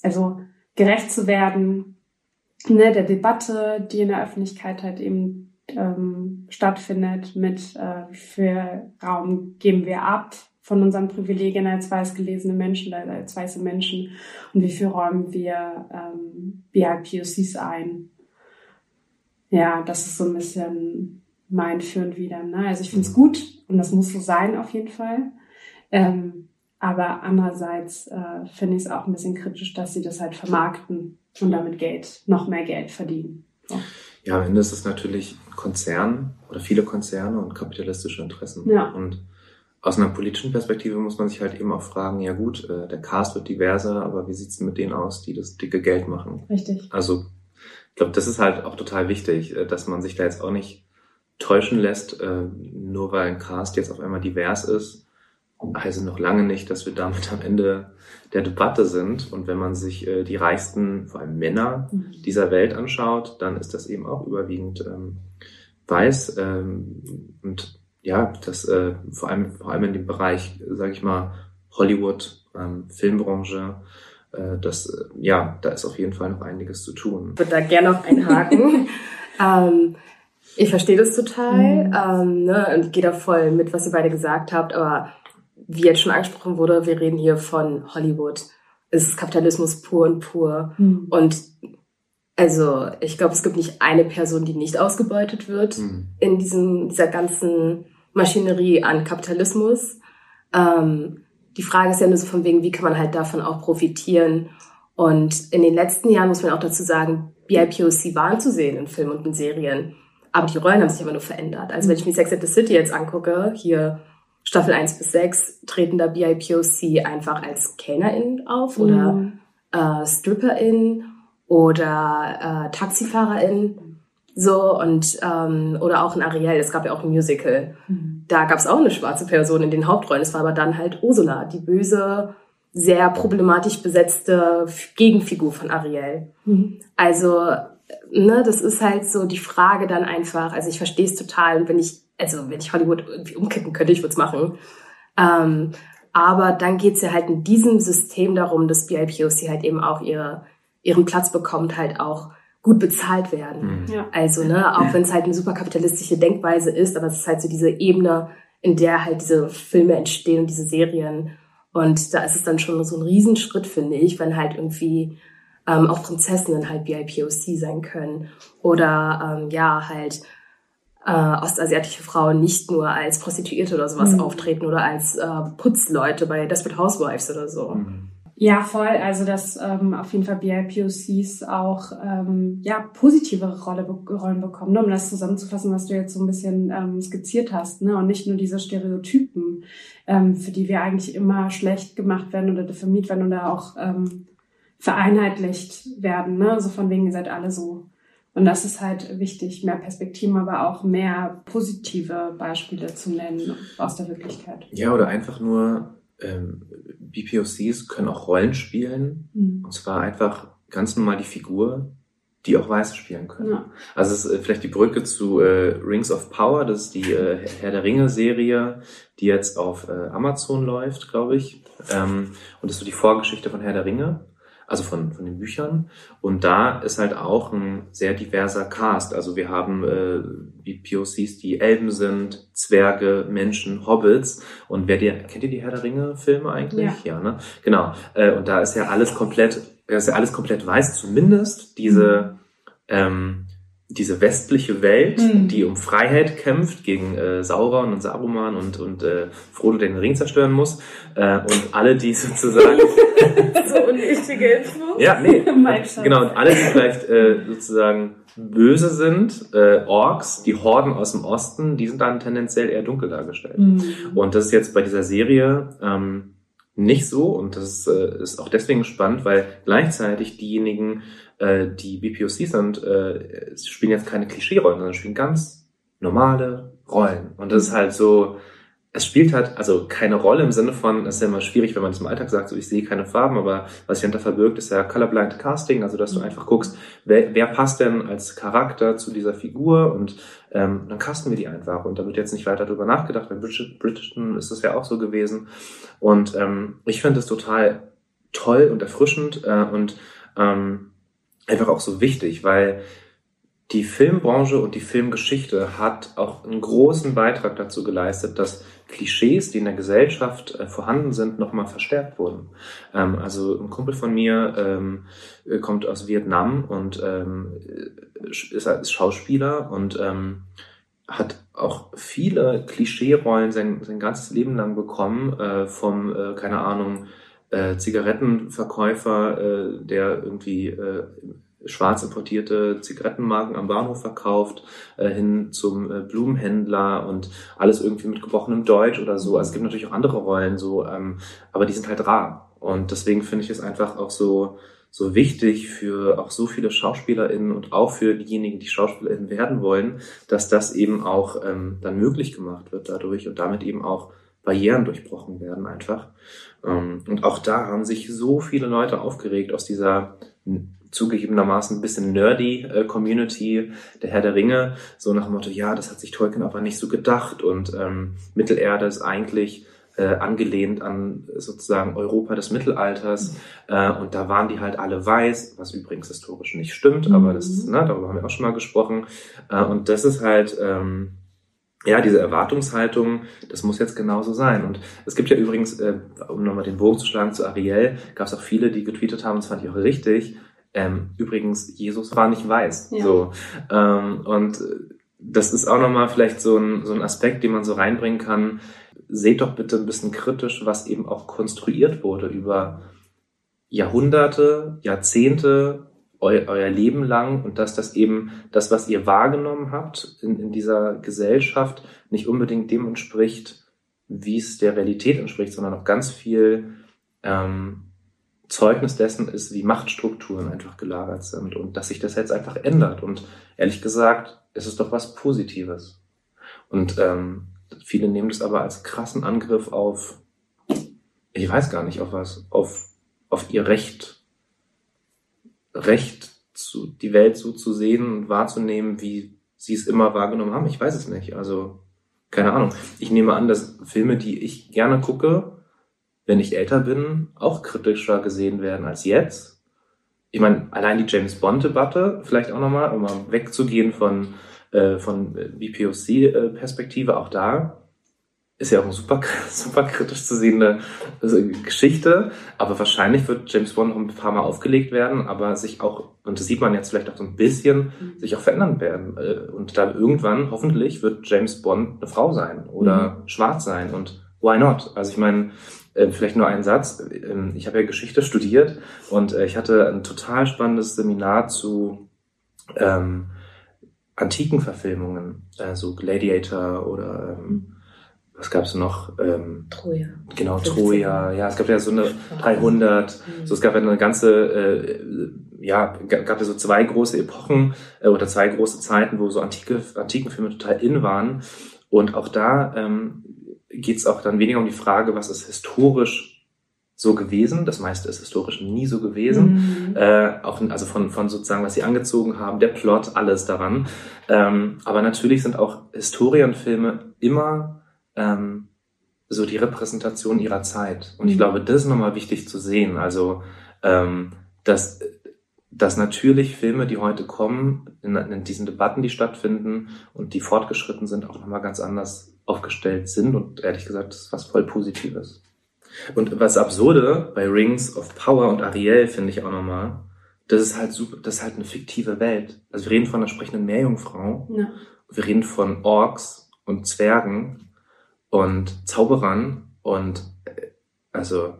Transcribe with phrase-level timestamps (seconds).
[0.03, 0.41] also
[0.77, 1.97] gerecht zu werden,
[2.69, 9.57] ne, der Debatte, die in der Öffentlichkeit halt eben ähm, stattfindet, mit äh, viel Raum
[9.59, 10.35] geben wir ab,
[10.71, 14.13] von unseren Privilegien als weiß gelesene Menschen als weiße Menschen
[14.55, 18.11] und wie viel räumen wir ähm, BIPOCs ein.
[19.49, 22.45] Ja, das ist so ein bisschen mein Für und Wider.
[22.45, 22.69] Ne?
[22.69, 23.21] Also ich finde es mhm.
[23.21, 25.33] gut und das muss so sein auf jeden Fall.
[25.91, 30.37] Ähm, aber andererseits äh, finde ich es auch ein bisschen kritisch, dass sie das halt
[30.37, 33.45] vermarkten und damit Geld, noch mehr Geld verdienen.
[33.67, 33.77] So.
[34.23, 38.71] Ja, am Ende ist es natürlich Konzern oder viele Konzerne und kapitalistische Interessen.
[38.71, 38.93] Ja.
[38.93, 39.25] Und
[39.83, 43.01] aus einer politischen Perspektive muss man sich halt eben auch fragen, ja gut, äh, der
[43.01, 46.45] Cast wird diverser, aber wie sieht's mit denen aus, die das dicke Geld machen?
[46.51, 46.93] Richtig.
[46.93, 47.27] Also
[47.89, 50.51] ich glaube, das ist halt auch total wichtig, äh, dass man sich da jetzt auch
[50.51, 50.85] nicht
[51.39, 55.07] täuschen lässt, äh, nur weil ein Cast jetzt auf einmal divers ist,
[55.63, 57.93] heißt noch lange nicht, dass wir damit am Ende
[58.35, 59.31] der Debatte sind.
[59.31, 62.13] Und wenn man sich die reichsten, vor allem Männer mhm.
[62.25, 65.19] dieser Welt anschaut, dann ist das eben auch überwiegend ähm,
[65.87, 66.39] weiß.
[66.39, 67.03] Ähm,
[67.43, 71.33] und ja, das äh, vor allem vor allem in dem Bereich, sage ich mal,
[71.73, 73.77] Hollywood, ähm, Filmbranche,
[74.33, 77.33] äh, das äh, ja, da ist auf jeden Fall noch einiges zu tun.
[77.35, 78.89] Ich würde da gerne noch einhaken.
[79.41, 79.97] ähm,
[80.57, 81.95] ich verstehe das total mhm.
[81.95, 85.13] ähm, ne, und gehe da voll mit, was ihr beide gesagt habt, aber
[85.69, 88.43] wie jetzt schon angesprochen wurde, wir reden hier von Hollywood.
[88.91, 90.75] Es ist Kapitalismus pur und pur.
[90.79, 91.07] Mhm.
[91.11, 91.37] Und
[92.41, 96.07] also ich glaube, es gibt nicht eine Person, die nicht ausgebeutet wird mhm.
[96.21, 100.01] in diesem, dieser ganzen Maschinerie an Kapitalismus.
[100.55, 101.27] Ähm,
[101.59, 104.49] die Frage ist ja nur so von wegen, wie kann man halt davon auch profitieren?
[104.97, 108.87] Und in den letzten Jahren muss man auch dazu sagen, BIPOC waren zu sehen in
[108.87, 109.97] Filmen und in Serien.
[110.33, 111.75] Aber die Rollen haben sich immer nur verändert.
[111.75, 114.01] Also wenn ich mir Sex and the City jetzt angucke, hier
[114.45, 118.85] Staffel 1 bis 6, treten da BIPOC einfach als KellnerInnen auf mhm.
[118.85, 119.33] oder
[119.73, 121.10] äh, StripperInnen
[121.51, 123.99] oder äh, TaxifahrerInnen.
[124.37, 127.75] So, und ähm, oder auch in Ariel, es gab ja auch ein Musical.
[127.89, 128.25] Mhm.
[128.29, 130.23] Da gab es auch eine schwarze Person in den Hauptrollen.
[130.23, 132.35] Es war aber dann halt Ursula, die böse,
[132.73, 136.29] sehr problematisch besetzte Gegenfigur von Ariel.
[136.45, 136.79] Mhm.
[136.97, 137.41] Also,
[138.13, 141.81] ne, das ist halt so die Frage dann einfach, also ich verstehe es total, wenn
[141.81, 144.57] ich, also wenn ich Hollywood irgendwie umkippen könnte, ich würde es machen.
[145.19, 145.73] Ähm,
[146.13, 150.43] aber dann geht's ja halt in diesem System darum, dass BIPOC halt eben auch ihre,
[150.83, 152.31] ihren Platz bekommt, halt auch
[152.63, 153.83] gut bezahlt werden.
[153.83, 153.93] Mhm.
[153.93, 154.07] Ja.
[154.13, 157.41] Also, ne, auch wenn es halt eine super kapitalistische Denkweise ist, aber es ist halt
[157.41, 158.29] so diese Ebene,
[158.61, 161.31] in der halt diese Filme entstehen und diese Serien.
[161.73, 165.19] Und da ist es dann schon so ein Riesenschritt, finde ich, wenn halt irgendwie
[165.67, 168.29] ähm, auch Prinzessinnen halt BIPOC sein können.
[168.61, 170.23] Oder ähm, ja, halt
[171.07, 174.21] äh, ostasiatische Frauen nicht nur als Prostituierte oder sowas mhm.
[174.21, 177.77] auftreten oder als äh, Putzleute bei Desperate Housewives oder so.
[177.77, 178.10] Mhm.
[178.43, 178.87] Ja, voll.
[178.87, 184.83] Also dass ähm, auf jeden Fall BIPOCs auch ähm, ja positive Rolle, Rollen bekommen, ne?
[184.83, 187.95] um das zusammenzufassen, was du jetzt so ein bisschen ähm, skizziert hast, ne?
[187.99, 189.65] Und nicht nur diese Stereotypen,
[190.07, 194.27] ähm, für die wir eigentlich immer schlecht gemacht werden oder diffamiert werden oder auch ähm,
[194.79, 196.59] vereinheitlicht werden, ne?
[196.63, 197.91] So von wegen, ihr seid alle so.
[198.33, 203.97] Und das ist halt wichtig, mehr Perspektiven, aber auch mehr positive Beispiele zu nennen aus
[203.97, 204.67] der Wirklichkeit.
[204.71, 206.63] Ja, oder einfach nur ähm,
[206.99, 209.29] BPOCs können auch Rollen spielen.
[209.35, 209.65] Mhm.
[209.65, 211.93] Und zwar einfach ganz normal die Figur,
[212.47, 213.51] die auch Weiße spielen können.
[213.51, 213.71] Ja.
[213.95, 217.13] Also es ist äh, vielleicht die Brücke zu äh, Rings of Power, das ist die
[217.13, 218.81] äh, Herr der Ringe-Serie,
[219.19, 221.63] die jetzt auf äh, Amazon läuft, glaube ich.
[221.91, 224.30] Ähm, und das ist so die Vorgeschichte von Herr der Ringe
[224.71, 225.91] also von, von den Büchern.
[226.21, 229.13] Und da ist halt auch ein sehr diverser Cast.
[229.13, 230.23] Also wir haben äh,
[230.65, 234.45] die POCs, die Elben sind, Zwerge, Menschen, Hobbits.
[234.69, 237.05] Und wer die, kennt ihr die Herr der Ringe-Filme eigentlich?
[237.05, 237.39] Ja, ja ne?
[237.65, 237.95] Genau.
[238.15, 242.39] Äh, und da ist ja alles komplett, ist ja alles komplett weiß, zumindest diese,
[242.87, 243.47] ähm,
[243.91, 245.49] diese westliche Welt, mhm.
[245.49, 250.15] die um Freiheit kämpft gegen äh, Sauron und Saruman und, und äh, Frodo den Ring
[250.15, 250.79] zerstören muss.
[251.17, 252.79] Äh, und alle, die sozusagen...
[253.67, 254.99] so unwichtige Info.
[254.99, 255.41] Ja, nee.
[256.03, 261.25] genau, und alle, die vielleicht äh, sozusagen böse sind, äh, Orks, die Horden aus dem
[261.25, 263.59] Osten, die sind dann tendenziell eher dunkel dargestellt.
[263.59, 263.83] Mhm.
[264.15, 265.71] Und das ist jetzt bei dieser Serie...
[265.83, 266.35] Ähm,
[266.77, 271.03] nicht so und das äh, ist auch deswegen spannend, weil gleichzeitig diejenigen,
[271.41, 277.33] äh, die BPOC sind, äh, spielen jetzt keine Klischee-Rollen, sondern spielen ganz normale Rollen.
[277.37, 278.37] Und das ist halt so,
[278.93, 281.83] es spielt halt also keine Rolle im Sinne von, es ist ja immer schwierig, wenn
[281.83, 284.59] man das im Alltag sagt, so ich sehe keine Farben, aber was sich dahinter verbirgt,
[284.59, 286.25] ist ja Colorblind Casting, also dass du mhm.
[286.25, 290.17] einfach guckst, wer, wer passt denn als Charakter zu dieser Figur und
[290.51, 293.37] ähm, dann casten wir die einfach und da wird jetzt nicht weiter drüber nachgedacht, bei
[293.37, 295.47] British, Britischen ist das ja auch so gewesen
[296.01, 297.93] und ähm, ich finde es total
[298.33, 299.97] toll und erfrischend äh, und
[300.37, 300.90] ähm,
[301.51, 302.83] einfach auch so wichtig, weil
[303.73, 309.59] die Filmbranche und die Filmgeschichte hat auch einen großen Beitrag dazu geleistet, dass Klischees, die
[309.59, 312.49] in der Gesellschaft äh, vorhanden sind, nochmal verstärkt wurden.
[312.93, 315.05] Ähm, also ein Kumpel von mir ähm,
[315.45, 317.53] äh, kommt aus Vietnam und ähm,
[318.51, 319.99] ist, Schauspieler und
[321.11, 327.07] hat auch viele Klischeerollen sein, sein ganzes Leben lang bekommen, äh, vom, äh, keine Ahnung,
[327.51, 331.05] äh, Zigarettenverkäufer, äh, der irgendwie äh,
[331.67, 334.63] schwarz importierte Zigarettenmarken am Bahnhof verkauft,
[334.97, 339.37] äh, hin zum äh, Blumenhändler und alles irgendwie mit gebrochenem Deutsch oder so.
[339.37, 341.19] Also es gibt natürlich auch andere Rollen so, ähm,
[341.53, 342.53] aber die sind halt rar.
[342.59, 344.59] Und deswegen finde ich es einfach auch so,
[344.91, 350.01] so wichtig für auch so viele SchauspielerInnen und auch für diejenigen, die SchauspielerInnen werden wollen,
[350.29, 354.13] dass das eben auch ähm, dann möglich gemacht wird dadurch und damit eben auch
[354.43, 356.09] Barrieren durchbrochen werden einfach.
[356.67, 360.17] Ähm, und auch da haben sich so viele Leute aufgeregt aus dieser
[360.91, 365.75] zugegebenermaßen ein bisschen nerdy äh, Community, der Herr der Ringe, so nach dem Motto, ja,
[365.75, 367.43] das hat sich Tolkien aber nicht so gedacht.
[367.43, 373.37] Und ähm, Mittelerde ist eigentlich äh, angelehnt an sozusagen Europa des Mittelalters.
[373.69, 377.15] Äh, und da waren die halt alle weiß, was übrigens historisch nicht stimmt, mhm.
[377.15, 379.07] aber das, ne, darüber haben wir auch schon mal gesprochen.
[379.49, 381.13] Äh, und das ist halt ähm,
[381.87, 384.65] ja, diese Erwartungshaltung, das muss jetzt genauso sein.
[384.65, 385.95] Und es gibt ja übrigens, äh,
[386.29, 389.37] um nochmal den Bogen zu schlagen zu Ariel, gab es auch viele, die getweetet haben,
[389.37, 390.37] das fand ich auch richtig,
[390.73, 392.91] ähm, übrigens, Jesus war nicht weiß.
[392.93, 393.03] Ja.
[393.03, 393.33] So.
[393.71, 394.59] Ähm, und
[395.19, 398.61] das ist auch nochmal vielleicht so ein, so ein Aspekt, den man so reinbringen kann.
[399.09, 402.83] seht doch bitte ein bisschen kritisch, was eben auch konstruiert wurde über
[403.69, 405.90] Jahrhunderte, Jahrzehnte,
[406.21, 410.53] eu, euer Leben lang und dass das eben das, was ihr wahrgenommen habt in, in
[410.53, 413.65] dieser Gesellschaft, nicht unbedingt dem entspricht,
[414.09, 416.75] wie es der Realität entspricht, sondern auch ganz viel
[417.23, 417.85] ähm,
[418.49, 423.03] Zeugnis dessen ist, wie Machtstrukturen einfach gelagert sind und dass sich das jetzt einfach ändert.
[423.03, 423.23] Und
[423.57, 426.03] ehrlich gesagt, ist es doch was Positives.
[426.69, 427.47] Und ähm,
[427.85, 430.21] viele nehmen das aber als krassen Angriff auf,
[431.33, 432.89] ich weiß gar nicht, auf was, auf,
[433.29, 434.20] auf ihr Recht,
[435.75, 440.67] Recht, zu, die Welt so zu sehen und wahrzunehmen, wie sie es immer wahrgenommen haben.
[440.67, 441.35] Ich weiß es nicht.
[441.35, 441.81] Also,
[442.31, 442.71] keine Ahnung.
[442.99, 445.59] Ich nehme an, dass Filme, die ich gerne gucke,
[446.27, 449.65] wenn ich älter bin, auch kritischer gesehen werden als jetzt.
[450.31, 454.35] Ich meine, allein die James Bond-Debatte, vielleicht auch nochmal, um mal wegzugehen von,
[454.71, 457.80] äh, von BPOC-Perspektive, auch da
[458.61, 460.81] ist ja auch eine super, super kritisch zu sehende
[461.21, 465.81] also Geschichte, aber wahrscheinlich wird James Bond noch ein paar Mal aufgelegt werden, aber sich
[465.81, 468.19] auch, und das sieht man jetzt vielleicht auch so ein bisschen, mhm.
[468.19, 469.17] sich auch verändern werden.
[469.17, 473.29] Äh, und da irgendwann, hoffentlich, wird James Bond eine Frau sein oder mhm.
[473.29, 474.93] schwarz sein und why not?
[474.95, 475.53] Also ich meine,
[475.95, 477.03] äh, vielleicht nur ein Satz.
[477.11, 482.11] Ähm, ich habe ja Geschichte studiert und äh, ich hatte ein total spannendes Seminar zu
[482.77, 483.31] ähm,
[484.17, 487.77] antiken Verfilmungen, also Gladiator oder ähm,
[488.41, 489.19] was gab es noch?
[489.19, 490.07] Ähm, Troja.
[490.35, 490.75] Genau, 15.
[490.75, 491.33] Troja.
[491.33, 492.07] Ja, es gab ja so eine
[492.41, 493.21] 300.
[493.43, 493.47] Mhm.
[493.47, 495.31] So, es gab ja eine ganze, äh,
[495.61, 499.83] ja, gab ja so zwei große Epochen äh, oder zwei große Zeiten, wo so antike,
[499.95, 501.43] antiken Filme total in waren.
[501.91, 503.25] Und auch da ähm,
[503.69, 506.47] geht es auch dann weniger um die Frage, was ist historisch
[506.97, 507.67] so gewesen.
[507.67, 509.91] Das meiste ist historisch nie so gewesen.
[509.91, 509.97] Mhm.
[509.97, 513.87] Äh, auch also von, von sozusagen, was sie angezogen haben, der Plot, alles daran.
[514.29, 517.80] Ähm, aber natürlich sind auch Historienfilme immer
[518.21, 518.69] ähm,
[519.29, 521.15] so die Repräsentation ihrer Zeit.
[521.19, 521.33] Und mhm.
[521.33, 522.97] ich glaube, das ist nochmal wichtig zu sehen.
[522.97, 523.43] Also,
[523.83, 524.33] ähm,
[524.65, 525.01] dass,
[525.71, 531.07] dass natürlich Filme, die heute kommen, in, in diesen Debatten, die stattfinden und die fortgeschritten
[531.07, 535.43] sind, auch nochmal ganz anders aufgestellt sind und ehrlich gesagt, das ist was voll Positives.
[536.15, 540.01] Und was Absurde bei Rings of Power und Ariel finde ich auch nochmal,
[540.49, 542.61] das ist halt super, das ist halt eine fiktive Welt.
[542.73, 544.69] Also wir reden von einer sprechenden Meerjungfrau, ja.
[545.11, 547.70] wir reden von Orks und Zwergen
[548.31, 550.69] und Zauberern und äh,
[551.13, 551.55] also,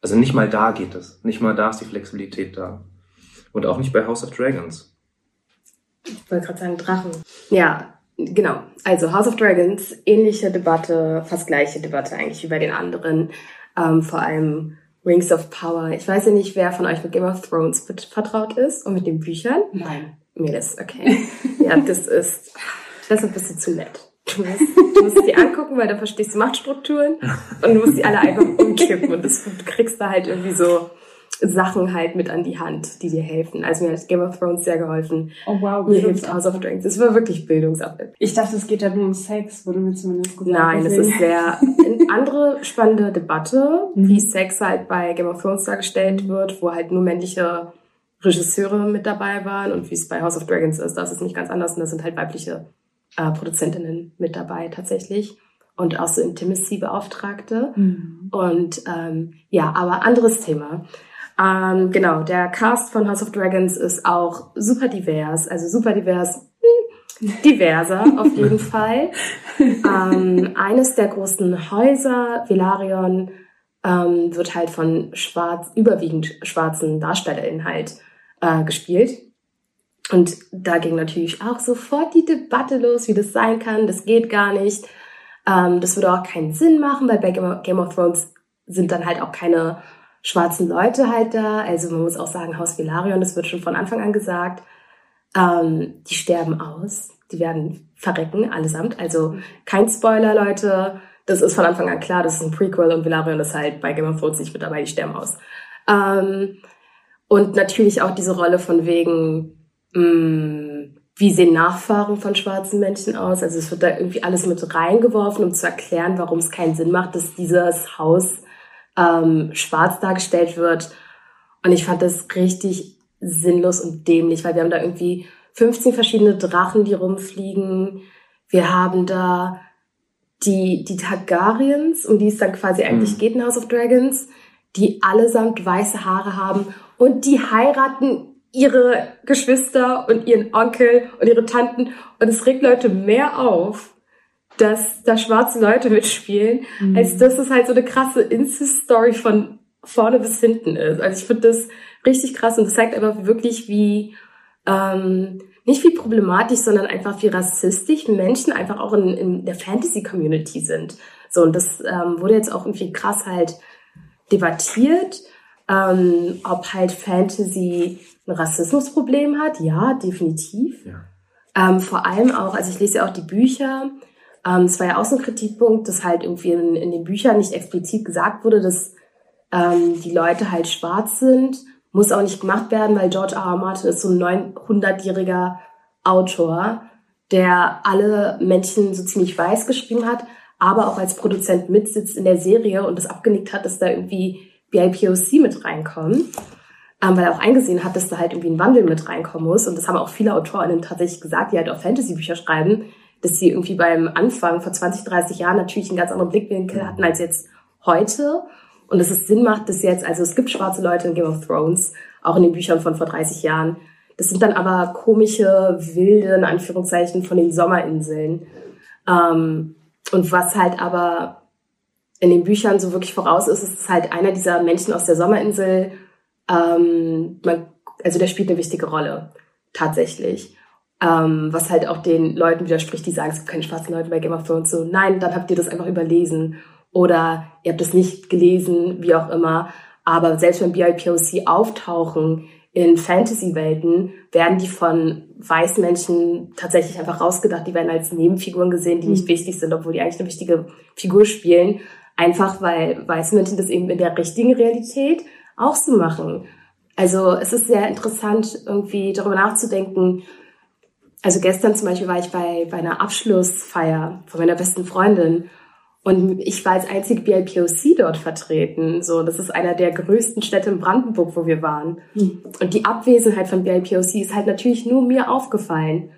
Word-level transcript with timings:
also 0.00 0.16
nicht 0.16 0.34
mal 0.34 0.48
da 0.48 0.72
geht 0.72 0.94
es. 0.94 1.22
Nicht 1.24 1.40
mal 1.40 1.54
da 1.54 1.70
ist 1.70 1.80
die 1.80 1.86
Flexibilität 1.86 2.56
da. 2.56 2.84
Und 3.52 3.66
auch 3.66 3.78
nicht 3.78 3.92
bei 3.92 4.06
House 4.06 4.24
of 4.24 4.30
Dragons. 4.30 4.96
Ich 6.04 6.30
wollte 6.30 6.46
gerade 6.46 6.58
sagen 6.60 6.76
Drachen. 6.76 7.10
Ja, 7.50 7.92
Genau, 8.18 8.62
also 8.84 9.12
House 9.12 9.26
of 9.26 9.36
Dragons, 9.36 9.96
ähnliche 10.04 10.50
Debatte, 10.50 11.24
fast 11.26 11.46
gleiche 11.46 11.80
Debatte 11.80 12.14
eigentlich 12.14 12.42
wie 12.42 12.48
bei 12.48 12.58
den 12.58 12.70
anderen. 12.70 13.30
Ähm, 13.76 14.02
vor 14.02 14.20
allem 14.20 14.76
Rings 15.04 15.32
of 15.32 15.50
Power. 15.50 15.90
Ich 15.90 16.06
weiß 16.06 16.26
ja 16.26 16.32
nicht, 16.32 16.54
wer 16.54 16.72
von 16.72 16.86
euch 16.86 17.02
mit 17.02 17.12
Game 17.12 17.24
of 17.24 17.40
Thrones 17.40 17.86
vertraut 18.10 18.56
ist 18.58 18.86
und 18.86 18.94
mit 18.94 19.06
den 19.06 19.18
Büchern. 19.18 19.62
Nein. 19.72 20.16
Mir 20.34 20.56
ist 20.56 20.80
okay. 20.80 21.26
ja, 21.58 21.76
das 21.76 22.06
ist, 22.06 22.54
das 23.08 23.18
ist 23.18 23.24
ein 23.24 23.32
bisschen 23.32 23.58
zu 23.58 23.74
nett. 23.74 24.11
Du 24.36 24.44
musst, 24.44 24.96
du 24.96 25.04
musst 25.04 25.26
die 25.26 25.34
angucken, 25.34 25.76
weil 25.76 25.88
da 25.88 25.96
verstehst 25.96 26.34
du 26.34 26.38
Machtstrukturen 26.38 27.16
und 27.62 27.74
du 27.74 27.80
musst 27.80 27.98
die 27.98 28.04
alle 28.04 28.20
einfach 28.20 28.44
umkippen 28.58 29.12
und 29.12 29.24
das, 29.24 29.44
du 29.44 29.64
kriegst 29.64 30.00
da 30.00 30.10
halt 30.10 30.26
irgendwie 30.26 30.52
so 30.52 30.90
Sachen 31.42 31.92
halt 31.92 32.14
mit 32.14 32.30
an 32.30 32.44
die 32.44 32.58
Hand, 32.58 33.02
die 33.02 33.08
dir 33.08 33.22
helfen. 33.22 33.64
Also 33.64 33.84
mir 33.84 33.92
hat 33.92 34.08
Game 34.08 34.20
of 34.20 34.38
Thrones 34.38 34.64
sehr 34.64 34.78
geholfen. 34.78 35.32
Oh 35.46 35.56
wow, 35.60 35.86
mir 35.86 35.98
hilft 35.98 36.32
House 36.32 36.46
of 36.46 36.60
Dragons. 36.60 36.84
Es 36.84 37.00
war 37.00 37.14
wirklich 37.14 37.46
Bildungsarbeit. 37.46 38.14
Ich 38.18 38.34
dachte, 38.34 38.56
es 38.56 38.66
geht 38.66 38.82
ja 38.82 38.94
nur 38.94 39.06
um 39.06 39.14
Sex, 39.14 39.66
wurde 39.66 39.80
mir 39.80 39.94
zumindest 39.94 40.36
gesagt. 40.36 40.56
Nein, 40.56 40.86
es 40.86 40.92
ist 40.92 41.18
sehr 41.18 41.58
eine 41.60 42.10
andere 42.10 42.58
spannende 42.62 43.10
Debatte, 43.10 43.88
mhm. 43.94 44.08
wie 44.08 44.20
Sex 44.20 44.60
halt 44.60 44.88
bei 44.88 45.12
Game 45.14 45.26
of 45.26 45.42
Thrones 45.42 45.64
dargestellt 45.64 46.28
wird, 46.28 46.62
wo 46.62 46.72
halt 46.72 46.92
nur 46.92 47.02
männliche 47.02 47.72
Regisseure 48.22 48.88
mit 48.88 49.04
dabei 49.04 49.44
waren 49.44 49.72
und 49.72 49.90
wie 49.90 49.94
es 49.94 50.08
bei 50.08 50.22
House 50.22 50.36
of 50.36 50.46
Dragons 50.46 50.78
ist. 50.78 50.94
Das 50.94 51.10
ist 51.10 51.22
nicht 51.22 51.34
ganz 51.34 51.50
anders 51.50 51.74
und 51.74 51.80
da 51.80 51.86
sind 51.86 52.04
halt 52.04 52.16
weibliche 52.16 52.66
äh, 53.16 53.30
Produzentinnen 53.30 54.14
mit 54.18 54.36
dabei 54.36 54.68
tatsächlich 54.68 55.38
und 55.76 55.98
auch 55.98 56.08
so 56.08 56.20
Intimacy-Beauftragte. 56.20 57.72
Mhm. 57.76 58.28
Und 58.30 58.82
ähm, 58.86 59.34
ja, 59.50 59.72
aber 59.74 60.04
anderes 60.04 60.40
Thema. 60.40 60.86
Ähm, 61.38 61.90
genau, 61.90 62.22
der 62.22 62.48
Cast 62.48 62.92
von 62.92 63.08
House 63.08 63.22
of 63.22 63.32
Dragons 63.32 63.76
ist 63.76 64.04
auch 64.04 64.50
super 64.54 64.88
divers, 64.88 65.48
also 65.48 65.66
super 65.66 65.92
divers, 65.92 66.46
hm, 67.20 67.32
diverser 67.44 68.04
auf 68.18 68.36
jeden 68.36 68.58
Fall. 68.58 69.10
Ähm, 69.58 70.52
eines 70.54 70.94
der 70.94 71.08
großen 71.08 71.70
Häuser, 71.70 72.44
Velarion, 72.48 73.30
ähm, 73.84 74.34
wird 74.36 74.54
halt 74.54 74.70
von 74.70 75.10
schwarz, 75.14 75.72
überwiegend 75.74 76.38
schwarzen 76.42 77.00
DarstellerInnen 77.00 77.64
halt 77.64 77.94
äh, 78.40 78.62
gespielt. 78.64 79.31
Und 80.10 80.36
da 80.50 80.78
ging 80.78 80.96
natürlich 80.96 81.42
auch 81.42 81.60
sofort 81.60 82.14
die 82.14 82.24
Debatte 82.24 82.78
los, 82.78 83.08
wie 83.08 83.14
das 83.14 83.32
sein 83.32 83.58
kann. 83.58 83.86
Das 83.86 84.04
geht 84.04 84.28
gar 84.28 84.52
nicht. 84.52 84.84
Ähm, 85.46 85.80
das 85.80 85.96
würde 85.96 86.12
auch 86.12 86.22
keinen 86.22 86.52
Sinn 86.52 86.80
machen, 86.80 87.08
weil 87.08 87.18
bei 87.18 87.30
Game 87.30 87.78
of 87.78 87.94
Thrones 87.94 88.32
sind 88.66 88.92
dann 88.92 89.06
halt 89.06 89.20
auch 89.22 89.32
keine 89.32 89.82
schwarzen 90.22 90.68
Leute 90.68 91.10
halt 91.10 91.34
da. 91.34 91.60
Also 91.60 91.90
man 91.90 92.02
muss 92.02 92.16
auch 92.16 92.26
sagen, 92.26 92.58
Haus 92.58 92.78
Velarion, 92.78 93.20
das 93.20 93.36
wird 93.36 93.46
schon 93.46 93.60
von 93.60 93.76
Anfang 93.76 94.00
an 94.00 94.12
gesagt, 94.12 94.62
ähm, 95.36 96.02
die 96.08 96.14
sterben 96.14 96.60
aus. 96.60 97.10
Die 97.30 97.40
werden 97.40 97.90
verrecken, 97.96 98.52
allesamt. 98.52 99.00
Also 99.00 99.36
kein 99.64 99.88
Spoiler, 99.88 100.34
Leute. 100.34 101.00
Das 101.26 101.40
ist 101.40 101.54
von 101.54 101.64
Anfang 101.64 101.88
an 101.88 102.00
klar, 102.00 102.22
das 102.22 102.34
ist 102.34 102.42
ein 102.42 102.50
Prequel 102.50 102.92
und 102.92 103.04
Velarion 103.04 103.38
ist 103.40 103.54
halt 103.54 103.80
bei 103.80 103.92
Game 103.92 104.08
of 104.08 104.20
Thrones 104.20 104.40
nicht 104.40 104.52
mit 104.52 104.62
dabei, 104.62 104.82
die 104.82 104.90
sterben 104.90 105.14
aus. 105.14 105.38
Ähm, 105.88 106.58
und 107.28 107.54
natürlich 107.54 108.02
auch 108.02 108.14
diese 108.14 108.36
Rolle 108.36 108.58
von 108.58 108.84
wegen, 108.86 109.61
mh, 109.92 110.02
mm, 110.02 110.94
wie 111.16 111.32
sehen 111.32 111.52
Nachfahren 111.52 112.16
von 112.16 112.34
schwarzen 112.34 112.80
Menschen 112.80 113.16
aus? 113.16 113.42
Also 113.42 113.58
es 113.58 113.70
wird 113.70 113.82
da 113.82 113.96
irgendwie 113.96 114.22
alles 114.22 114.46
mit 114.46 114.74
reingeworfen, 114.74 115.44
um 115.44 115.52
zu 115.52 115.66
erklären, 115.66 116.18
warum 116.18 116.38
es 116.38 116.50
keinen 116.50 116.74
Sinn 116.74 116.90
macht, 116.90 117.14
dass 117.14 117.34
dieses 117.34 117.98
Haus 117.98 118.38
ähm, 118.96 119.50
schwarz 119.52 120.00
dargestellt 120.00 120.56
wird. 120.56 120.90
Und 121.64 121.72
ich 121.72 121.84
fand 121.84 122.02
das 122.02 122.26
richtig 122.34 122.98
sinnlos 123.20 123.80
und 123.80 124.08
dämlich, 124.08 124.42
weil 124.42 124.54
wir 124.54 124.62
haben 124.62 124.70
da 124.70 124.80
irgendwie 124.80 125.26
15 125.54 125.92
verschiedene 125.92 126.36
Drachen, 126.36 126.84
die 126.84 126.94
rumfliegen. 126.94 128.02
Wir 128.48 128.72
haben 128.74 129.06
da 129.06 129.60
die, 130.44 130.84
die 130.84 130.96
Targaryens, 130.96 132.04
um 132.06 132.18
die 132.18 132.28
es 132.28 132.38
dann 132.38 132.52
quasi 132.52 132.82
eigentlich 132.82 133.14
mhm. 133.14 133.18
geht 133.18 133.34
in 133.34 133.44
House 133.44 133.58
of 133.58 133.68
Dragons, 133.68 134.28
die 134.76 135.00
allesamt 135.02 135.64
weiße 135.64 136.04
Haare 136.04 136.36
haben 136.36 136.74
und 136.96 137.26
die 137.26 137.38
heiraten 137.38 138.31
ihre 138.52 139.14
Geschwister 139.24 140.06
und 140.08 140.26
ihren 140.26 140.54
Onkel 140.54 141.10
und 141.20 141.26
ihre 141.26 141.44
Tanten 141.46 141.94
und 142.20 142.28
es 142.28 142.46
regt 142.46 142.62
Leute 142.62 142.88
mehr 142.88 143.38
auf, 143.38 143.94
dass 144.58 145.02
da 145.02 145.16
schwarze 145.16 145.58
Leute 145.60 145.88
mitspielen, 145.88 146.66
mhm. 146.78 146.96
als 146.96 147.16
dass 147.16 147.38
es 147.38 147.50
halt 147.50 147.66
so 147.66 147.72
eine 147.72 147.84
krasse 147.84 148.20
Insta-Story 148.20 149.14
von 149.14 149.58
vorne 149.82 150.20
bis 150.20 150.40
hinten 150.40 150.76
ist. 150.76 151.00
Also 151.00 151.18
ich 151.18 151.26
finde 151.26 151.48
das 151.48 151.68
richtig 152.06 152.34
krass 152.34 152.58
und 152.58 152.64
das 152.64 152.74
zeigt 152.74 152.96
aber 152.96 153.26
wirklich, 153.26 153.68
wie 153.68 154.14
ähm, 154.66 155.40
nicht 155.64 155.82
wie 155.84 155.94
problematisch, 155.94 156.58
sondern 156.58 156.86
einfach 156.86 157.22
wie 157.22 157.28
rassistisch 157.28 158.08
Menschen 158.08 158.52
einfach 158.52 158.78
auch 158.78 158.92
in, 158.92 159.08
in 159.16 159.44
der 159.44 159.54
Fantasy-Community 159.54 160.60
sind. 160.60 160.96
So, 161.30 161.42
und 161.42 161.54
das 161.54 161.80
ähm, 161.80 162.20
wurde 162.20 162.34
jetzt 162.34 162.52
auch 162.52 162.66
irgendwie 162.66 162.92
krass 162.92 163.26
halt 163.26 163.56
debattiert, 164.30 165.22
ähm, 165.72 166.40
ob 166.44 166.74
halt 166.74 166.92
Fantasy 166.92 168.00
ein 168.26 168.34
Rassismusproblem 168.34 169.40
hat. 169.40 169.60
Ja, 169.60 169.94
definitiv. 169.94 170.84
Ja. 170.84 171.04
Ähm, 171.56 171.80
vor 171.80 172.04
allem 172.04 172.30
auch, 172.32 172.54
also 172.54 172.70
ich 172.70 172.80
lese 172.80 172.98
ja 172.98 173.06
auch 173.06 173.12
die 173.12 173.22
Bücher. 173.22 173.90
Ähm, 174.46 174.64
es 174.64 174.78
war 174.78 174.86
ja 174.88 174.96
auch 174.98 175.04
so 175.04 175.16
ein 175.16 175.22
Kritikpunkt, 175.22 175.88
dass 175.88 176.04
halt 176.04 176.22
irgendwie 176.22 176.52
in, 176.52 176.76
in 176.76 176.90
den 176.90 177.04
Büchern 177.04 177.38
nicht 177.38 177.52
explizit 177.52 178.04
gesagt 178.04 178.44
wurde, 178.44 178.60
dass 178.60 178.94
ähm, 179.52 180.00
die 180.02 180.12
Leute 180.12 180.50
halt 180.50 180.68
schwarz 180.68 181.18
sind 181.20 181.56
muss 181.92 182.10
auch 182.10 182.22
nicht 182.22 182.40
gemacht 182.40 182.70
werden, 182.70 182.96
weil 182.96 183.10
George 183.10 183.34
R. 183.34 183.42
R. 183.42 183.56
Martin 183.56 183.90
ist 183.90 184.00
so 184.00 184.08
ein 184.08 184.54
900-jähriger 184.54 185.58
Autor, 186.02 186.82
der 187.30 187.80
alle 187.84 188.38
Menschen 188.40 188.94
so 188.94 189.04
ziemlich 189.04 189.36
weiß 189.36 189.66
geschrieben 189.66 190.06
hat, 190.06 190.24
aber 190.58 190.88
auch 190.88 190.98
als 190.98 191.14
Produzent 191.14 191.68
mitsitzt 191.68 192.16
in 192.16 192.24
der 192.24 192.38
Serie 192.38 192.86
und 192.86 192.96
das 192.96 193.06
abgenickt 193.06 193.52
hat, 193.52 193.64
dass 193.64 193.78
da 193.78 193.88
irgendwie 193.88 194.51
BIPOC 194.72 195.40
mit 195.40 195.64
reinkommen, 195.64 196.24
ähm, 197.00 197.16
weil 197.16 197.24
er 197.24 197.32
auch 197.32 197.38
eingesehen 197.38 197.84
hat, 197.84 197.94
dass 197.94 198.08
da 198.08 198.18
halt 198.18 198.32
irgendwie 198.32 198.50
ein 198.50 198.58
Wandel 198.58 198.82
mit 198.82 199.08
reinkommen 199.08 199.46
muss. 199.46 199.68
Und 199.68 199.78
das 199.78 199.86
haben 199.86 199.96
auch 199.96 200.08
viele 200.08 200.34
AutorInnen 200.34 200.82
tatsächlich 200.82 201.20
gesagt, 201.20 201.52
die 201.52 201.58
halt 201.58 201.70
auch 201.70 201.78
Fantasy-Bücher 201.78 202.34
schreiben, 202.34 202.86
dass 203.20 203.38
sie 203.38 203.50
irgendwie 203.50 203.74
beim 203.74 204.08
Anfang 204.12 204.60
vor 204.60 204.72
20, 204.72 205.04
30 205.04 205.38
Jahren 205.38 205.56
natürlich 205.56 205.90
einen 205.90 205.98
ganz 205.98 206.10
anderen 206.10 206.30
Blickwinkel 206.30 206.84
hatten 206.84 207.04
als 207.04 207.20
jetzt 207.20 207.48
heute 207.86 208.42
und 208.88 208.98
dass 208.98 209.10
es 209.10 209.26
Sinn 209.26 209.42
macht, 209.42 209.68
dass 209.68 209.82
jetzt, 209.82 210.04
also 210.04 210.22
es 210.22 210.34
gibt 210.34 210.50
schwarze 210.50 210.82
Leute 210.82 211.08
in 211.08 211.14
Game 211.14 211.26
of 211.26 211.46
Thrones, 211.46 211.92
auch 212.22 212.36
in 212.36 212.42
den 212.42 212.52
Büchern 212.52 212.80
von 212.80 212.94
vor 212.94 213.06
30 213.06 213.42
Jahren. 213.42 213.76
Das 214.16 214.28
sind 214.28 214.42
dann 214.42 214.52
aber 214.52 214.92
komische, 214.92 215.78
wilde, 215.94 216.34
in 216.34 216.44
Anführungszeichen, 216.44 217.22
von 217.22 217.36
den 217.36 217.52
Sommerinseln. 217.52 218.46
Ähm, 219.08 219.76
und 220.12 220.30
was 220.30 220.54
halt 220.54 220.80
aber 220.80 221.41
in 222.22 222.30
den 222.30 222.44
Büchern 222.44 222.78
so 222.78 222.92
wirklich 222.92 223.14
voraus 223.14 223.48
ist, 223.48 223.64
ist 223.64 223.88
halt 223.88 224.12
einer 224.12 224.30
dieser 224.30 224.62
Menschen 224.62 224.94
aus 224.94 225.04
der 225.06 225.16
Sommerinsel, 225.16 225.90
ähm, 226.48 227.40
man, 227.44 227.66
also 228.04 228.20
der 228.20 228.28
spielt 228.28 228.48
eine 228.48 228.58
wichtige 228.58 228.86
Rolle, 228.86 229.32
tatsächlich. 229.72 230.56
Ähm, 231.02 231.48
was 231.50 231.68
halt 231.68 231.88
auch 231.88 231.96
den 231.96 232.36
Leuten 232.36 232.64
widerspricht, 232.64 233.04
die 233.06 233.10
sagen, 233.10 233.32
es 233.32 233.38
gibt 233.38 233.48
keine 233.48 233.64
schwarzen 233.64 233.92
Leute 233.92 234.08
bei 234.08 234.20
Game 234.20 234.32
of 234.32 234.44
Thrones. 234.44 234.70
So, 234.70 234.84
nein, 234.84 235.18
dann 235.18 235.34
habt 235.34 235.50
ihr 235.50 235.56
das 235.56 235.66
einfach 235.66 235.88
überlesen 235.88 236.58
oder 236.92 237.48
ihr 237.64 237.72
habt 237.72 237.80
es 237.80 237.92
nicht 237.92 238.30
gelesen, 238.30 239.02
wie 239.02 239.16
auch 239.16 239.28
immer. 239.28 239.70
Aber 240.04 240.38
selbst 240.38 240.60
wenn 240.60 240.70
BIPOC 240.70 241.44
auftauchen 241.46 242.48
in 242.72 242.98
Fantasy-Welten, 242.98 244.12
werden 244.30 244.58
die 244.58 244.68
von 244.68 245.24
weißen 245.38 245.82
Menschen 245.82 246.52
tatsächlich 246.54 247.00
einfach 247.00 247.20
rausgedacht. 247.20 247.66
Die 247.66 247.74
werden 247.74 247.90
als 247.90 248.12
Nebenfiguren 248.12 248.70
gesehen, 248.70 249.00
die 249.00 249.08
nicht 249.08 249.24
mhm. 249.24 249.28
wichtig 249.28 249.58
sind, 249.58 249.72
obwohl 249.72 249.92
die 249.92 250.00
eigentlich 250.00 250.20
eine 250.20 250.28
wichtige 250.28 250.66
Figur 250.94 251.24
spielen. 251.24 251.80
Einfach 252.16 252.60
weil 252.60 253.06
weiße 253.06 253.34
Menschen 253.34 253.56
das 253.56 253.68
eben 253.68 253.90
in 253.90 253.98
der 253.98 254.16
richtigen 254.16 254.54
Realität 254.54 255.22
auch 255.56 255.74
so 255.74 255.96
machen. 255.96 256.46
Also 256.96 257.32
es 257.32 257.52
ist 257.52 257.66
sehr 257.66 257.88
interessant, 257.88 258.58
irgendwie 258.66 259.12
darüber 259.12 259.34
nachzudenken. 259.34 260.22
Also 261.22 261.40
gestern 261.40 261.74
zum 261.74 261.88
Beispiel 261.88 262.08
war 262.08 262.18
ich 262.18 262.30
bei, 262.30 262.66
bei 262.70 262.78
einer 262.78 263.00
Abschlussfeier 263.00 264.22
von 264.26 264.40
meiner 264.40 264.56
besten 264.56 264.84
Freundin 264.84 265.48
und 266.04 266.40
ich 266.40 266.64
war 266.64 266.72
als 266.72 266.88
einzige 266.88 267.20
BIPOC 267.20 267.96
dort 267.96 268.16
vertreten. 268.16 269.02
So, 269.02 269.22
das 269.22 269.38
ist 269.38 269.54
einer 269.54 269.74
der 269.74 269.92
größten 269.92 270.42
Städte 270.42 270.70
in 270.70 270.80
Brandenburg, 270.80 271.36
wo 271.36 271.46
wir 271.46 271.62
waren. 271.62 271.98
Mhm. 272.14 272.42
Und 272.60 272.74
die 272.74 272.84
Abwesenheit 272.84 273.48
von 273.48 273.62
BIPOC 273.62 274.16
ist 274.16 274.34
halt 274.34 274.48
natürlich 274.48 274.84
nur 274.84 275.02
mir 275.02 275.30
aufgefallen. 275.30 276.10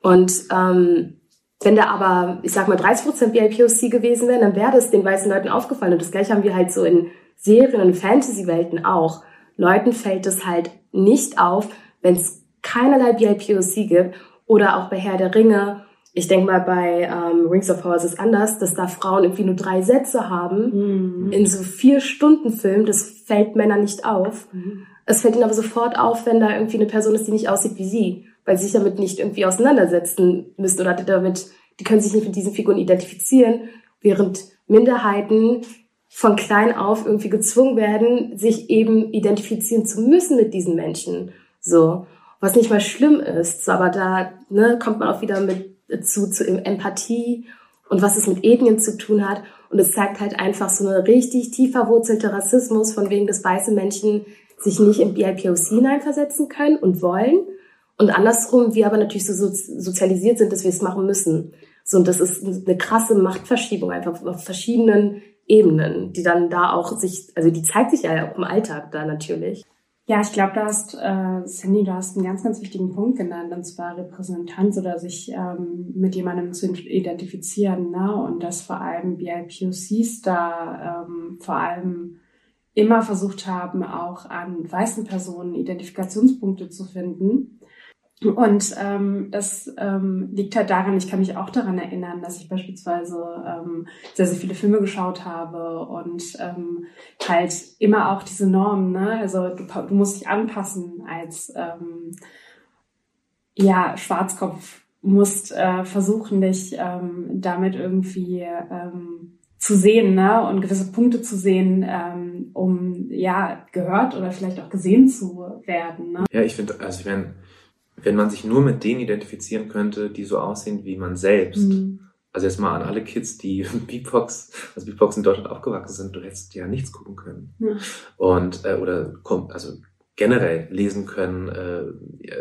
Und 0.00 0.32
ähm, 0.50 1.17
wenn 1.62 1.76
da 1.76 1.86
aber, 1.86 2.38
ich 2.42 2.52
sag 2.52 2.68
mal, 2.68 2.76
30 2.76 3.06
Prozent 3.06 3.32
BIPOC 3.32 3.90
gewesen 3.90 4.28
wären, 4.28 4.40
dann 4.40 4.56
wäre 4.56 4.72
das 4.72 4.90
den 4.90 5.04
weißen 5.04 5.30
Leuten 5.30 5.48
aufgefallen. 5.48 5.92
Und 5.92 6.02
das 6.02 6.12
gleiche 6.12 6.32
haben 6.32 6.44
wir 6.44 6.54
halt 6.54 6.72
so 6.72 6.84
in 6.84 7.08
Serien 7.36 7.80
und 7.80 7.94
Fantasy-Welten 7.94 8.84
auch. 8.84 9.22
Leuten 9.56 9.92
fällt 9.92 10.26
es 10.26 10.46
halt 10.46 10.70
nicht 10.92 11.40
auf, 11.40 11.68
wenn 12.00 12.14
es 12.14 12.44
keinerlei 12.62 13.12
BIPOC 13.12 13.88
gibt 13.88 14.14
oder 14.46 14.78
auch 14.78 14.88
bei 14.88 14.98
Herr 14.98 15.16
der 15.16 15.34
Ringe 15.34 15.84
ich 16.18 16.26
denke 16.26 16.46
mal, 16.46 16.60
bei 16.60 17.02
ähm, 17.02 17.46
Rings 17.48 17.70
of 17.70 17.82
Power 17.82 17.94
ist 17.94 18.04
es 18.04 18.18
anders, 18.18 18.58
dass 18.58 18.74
da 18.74 18.88
Frauen 18.88 19.22
irgendwie 19.22 19.44
nur 19.44 19.54
drei 19.54 19.82
Sätze 19.82 20.28
haben 20.28 21.26
mhm. 21.26 21.32
in 21.32 21.46
so 21.46 21.62
vier 21.62 22.00
Stunden 22.00 22.50
Film. 22.50 22.86
Das 22.86 23.04
fällt 23.24 23.54
Männern 23.54 23.82
nicht 23.82 24.04
auf. 24.04 24.52
Mhm. 24.52 24.86
Es 25.06 25.22
fällt 25.22 25.34
ihnen 25.34 25.44
aber 25.44 25.54
sofort 25.54 25.98
auf, 25.98 26.26
wenn 26.26 26.40
da 26.40 26.52
irgendwie 26.52 26.76
eine 26.76 26.86
Person 26.86 27.14
ist, 27.14 27.28
die 27.28 27.32
nicht 27.32 27.48
aussieht 27.48 27.76
wie 27.76 27.88
sie, 27.88 28.26
weil 28.48 28.56
sie 28.56 28.64
sich 28.64 28.72
damit 28.72 28.98
nicht 28.98 29.18
irgendwie 29.18 29.44
auseinandersetzen 29.44 30.54
müssen 30.56 30.80
oder 30.80 30.94
damit, 30.94 31.48
die 31.78 31.84
können 31.84 32.00
sich 32.00 32.14
nicht 32.14 32.24
mit 32.24 32.34
diesen 32.34 32.54
Figuren 32.54 32.78
identifizieren, 32.78 33.68
während 34.00 34.40
Minderheiten 34.66 35.66
von 36.08 36.34
klein 36.34 36.74
auf 36.74 37.04
irgendwie 37.04 37.28
gezwungen 37.28 37.76
werden, 37.76 38.38
sich 38.38 38.70
eben 38.70 39.12
identifizieren 39.12 39.84
zu 39.84 40.00
müssen 40.00 40.38
mit 40.38 40.54
diesen 40.54 40.76
Menschen. 40.76 41.32
So. 41.60 42.06
Was 42.40 42.56
nicht 42.56 42.70
mal 42.70 42.80
schlimm 42.80 43.20
ist, 43.20 43.68
aber 43.68 43.90
da 43.90 44.32
ne, 44.48 44.78
kommt 44.82 45.00
man 45.00 45.08
auch 45.08 45.20
wieder 45.20 45.40
mit 45.40 45.76
zu, 46.06 46.30
zu 46.30 46.46
Empathie 46.46 47.46
und 47.90 48.00
was 48.00 48.16
es 48.16 48.26
mit 48.28 48.44
Ethnien 48.44 48.78
zu 48.78 48.96
tun 48.96 49.28
hat. 49.28 49.42
Und 49.68 49.78
es 49.78 49.92
zeigt 49.92 50.20
halt 50.20 50.40
einfach 50.40 50.70
so 50.70 50.88
eine 50.88 51.06
richtig 51.06 51.50
tief 51.50 51.72
verwurzelte 51.72 52.32
Rassismus, 52.32 52.94
von 52.94 53.10
wegen 53.10 53.26
des 53.26 53.44
weiße 53.44 53.72
Menschen 53.72 54.24
sich 54.56 54.80
nicht 54.80 55.00
in 55.00 55.12
BIPOC 55.12 55.58
hineinversetzen 55.68 56.48
können 56.48 56.78
und 56.78 57.02
wollen. 57.02 57.40
Und 57.98 58.10
andersrum, 58.10 58.74
wir 58.74 58.86
aber 58.86 58.96
natürlich 58.96 59.26
so 59.26 59.34
sozialisiert 59.34 60.38
sind, 60.38 60.52
dass 60.52 60.62
wir 60.62 60.70
es 60.70 60.82
machen 60.82 61.04
müssen. 61.04 61.52
So, 61.84 61.98
und 61.98 62.06
das 62.06 62.20
ist 62.20 62.44
eine 62.44 62.76
krasse 62.76 63.16
Machtverschiebung 63.16 63.90
einfach 63.90 64.24
auf 64.24 64.44
verschiedenen 64.44 65.22
Ebenen, 65.46 66.12
die 66.12 66.22
dann 66.22 66.48
da 66.48 66.72
auch 66.72 66.96
sich, 66.98 67.32
also 67.34 67.50
die 67.50 67.62
zeigt 67.62 67.90
sich 67.90 68.02
ja 68.02 68.30
auch 68.30 68.36
im 68.36 68.44
Alltag 68.44 68.92
da 68.92 69.04
natürlich. 69.04 69.64
Ja, 70.06 70.20
ich 70.20 70.32
glaube, 70.32 70.52
du 70.54 70.60
hast, 70.62 70.94
äh, 70.94 71.42
Sandy, 71.44 71.84
du 71.84 71.92
hast 71.92 72.16
einen 72.16 72.24
ganz, 72.24 72.42
ganz 72.42 72.62
wichtigen 72.62 72.94
Punkt 72.94 73.18
genannt, 73.18 73.52
und 73.52 73.64
zwar 73.64 73.96
Repräsentanz 73.96 74.78
oder 74.78 74.98
sich 74.98 75.30
ähm, 75.32 75.92
mit 75.94 76.14
jemandem 76.14 76.52
zu 76.54 76.70
identifizieren, 76.72 77.90
ne? 77.90 78.14
Und 78.14 78.42
dass 78.42 78.62
vor 78.62 78.80
allem 78.80 79.18
BIPOCs 79.18 80.22
da 80.22 81.04
ähm, 81.06 81.38
vor 81.40 81.56
allem 81.56 82.20
immer 82.72 83.02
versucht 83.02 83.46
haben, 83.46 83.82
auch 83.82 84.24
an 84.24 84.70
weißen 84.70 85.04
Personen 85.04 85.54
Identifikationspunkte 85.54 86.70
zu 86.70 86.84
finden 86.84 87.57
und 88.24 88.74
ähm, 88.80 89.28
das 89.30 89.72
ähm, 89.78 90.30
liegt 90.32 90.56
halt 90.56 90.70
daran, 90.70 90.96
ich 90.96 91.08
kann 91.08 91.20
mich 91.20 91.36
auch 91.36 91.50
daran 91.50 91.78
erinnern, 91.78 92.20
dass 92.20 92.40
ich 92.40 92.48
beispielsweise 92.48 93.16
ähm, 93.46 93.86
sehr, 94.14 94.26
sehr 94.26 94.38
viele 94.38 94.54
Filme 94.54 94.80
geschaut 94.80 95.24
habe 95.24 95.86
und 95.86 96.24
ähm, 96.40 96.86
halt 97.28 97.54
immer 97.78 98.10
auch 98.10 98.24
diese 98.24 98.50
Normen, 98.50 98.90
ne? 98.90 99.20
Also 99.20 99.50
du, 99.50 99.64
du 99.64 99.94
musst 99.94 100.20
dich 100.20 100.28
anpassen 100.28 101.04
als 101.08 101.52
ähm, 101.54 102.16
ja, 103.54 103.96
Schwarzkopf, 103.96 104.82
musst 105.00 105.52
äh, 105.52 105.84
versuchen, 105.84 106.40
dich 106.40 106.74
ähm, 106.76 107.40
damit 107.40 107.76
irgendwie 107.76 108.40
ähm, 108.40 109.38
zu 109.58 109.76
sehen, 109.76 110.16
ne? 110.16 110.44
Und 110.48 110.60
gewisse 110.60 110.90
Punkte 110.90 111.22
zu 111.22 111.36
sehen, 111.36 111.86
ähm, 111.88 112.50
um 112.52 113.10
ja 113.10 113.64
gehört 113.70 114.16
oder 114.16 114.32
vielleicht 114.32 114.58
auch 114.58 114.70
gesehen 114.70 115.08
zu 115.08 115.62
werden. 115.66 116.12
Ne? 116.12 116.24
Ja, 116.32 116.42
ich 116.42 116.56
finde, 116.56 116.80
also 116.80 116.98
ich 116.98 117.06
meine 117.06 117.34
wenn 118.02 118.16
man 118.16 118.30
sich 118.30 118.44
nur 118.44 118.60
mit 118.60 118.84
denen 118.84 119.00
identifizieren 119.00 119.68
könnte, 119.68 120.10
die 120.10 120.24
so 120.24 120.38
aussehen 120.38 120.84
wie 120.84 120.96
man 120.96 121.16
selbst. 121.16 121.68
Mhm. 121.68 122.00
Also 122.32 122.46
jetzt 122.46 122.60
mal 122.60 122.76
an 122.76 122.86
alle 122.86 123.02
Kids, 123.02 123.38
die 123.38 123.66
Beatbox, 123.86 124.52
also 124.74 124.86
Beatbox 124.86 125.16
in 125.16 125.22
Deutschland 125.22 125.50
aufgewachsen 125.50 125.94
sind, 125.94 126.16
du 126.16 126.20
hättest 126.20 126.54
ja 126.54 126.66
nichts 126.66 126.92
gucken 126.92 127.16
können. 127.16 127.54
Ja. 127.58 127.76
Und 128.16 128.64
äh, 128.64 128.74
oder 128.74 129.14
also 129.48 129.74
generell 130.16 130.68
lesen 130.70 131.06
können, 131.06 131.48
äh, 131.48 131.84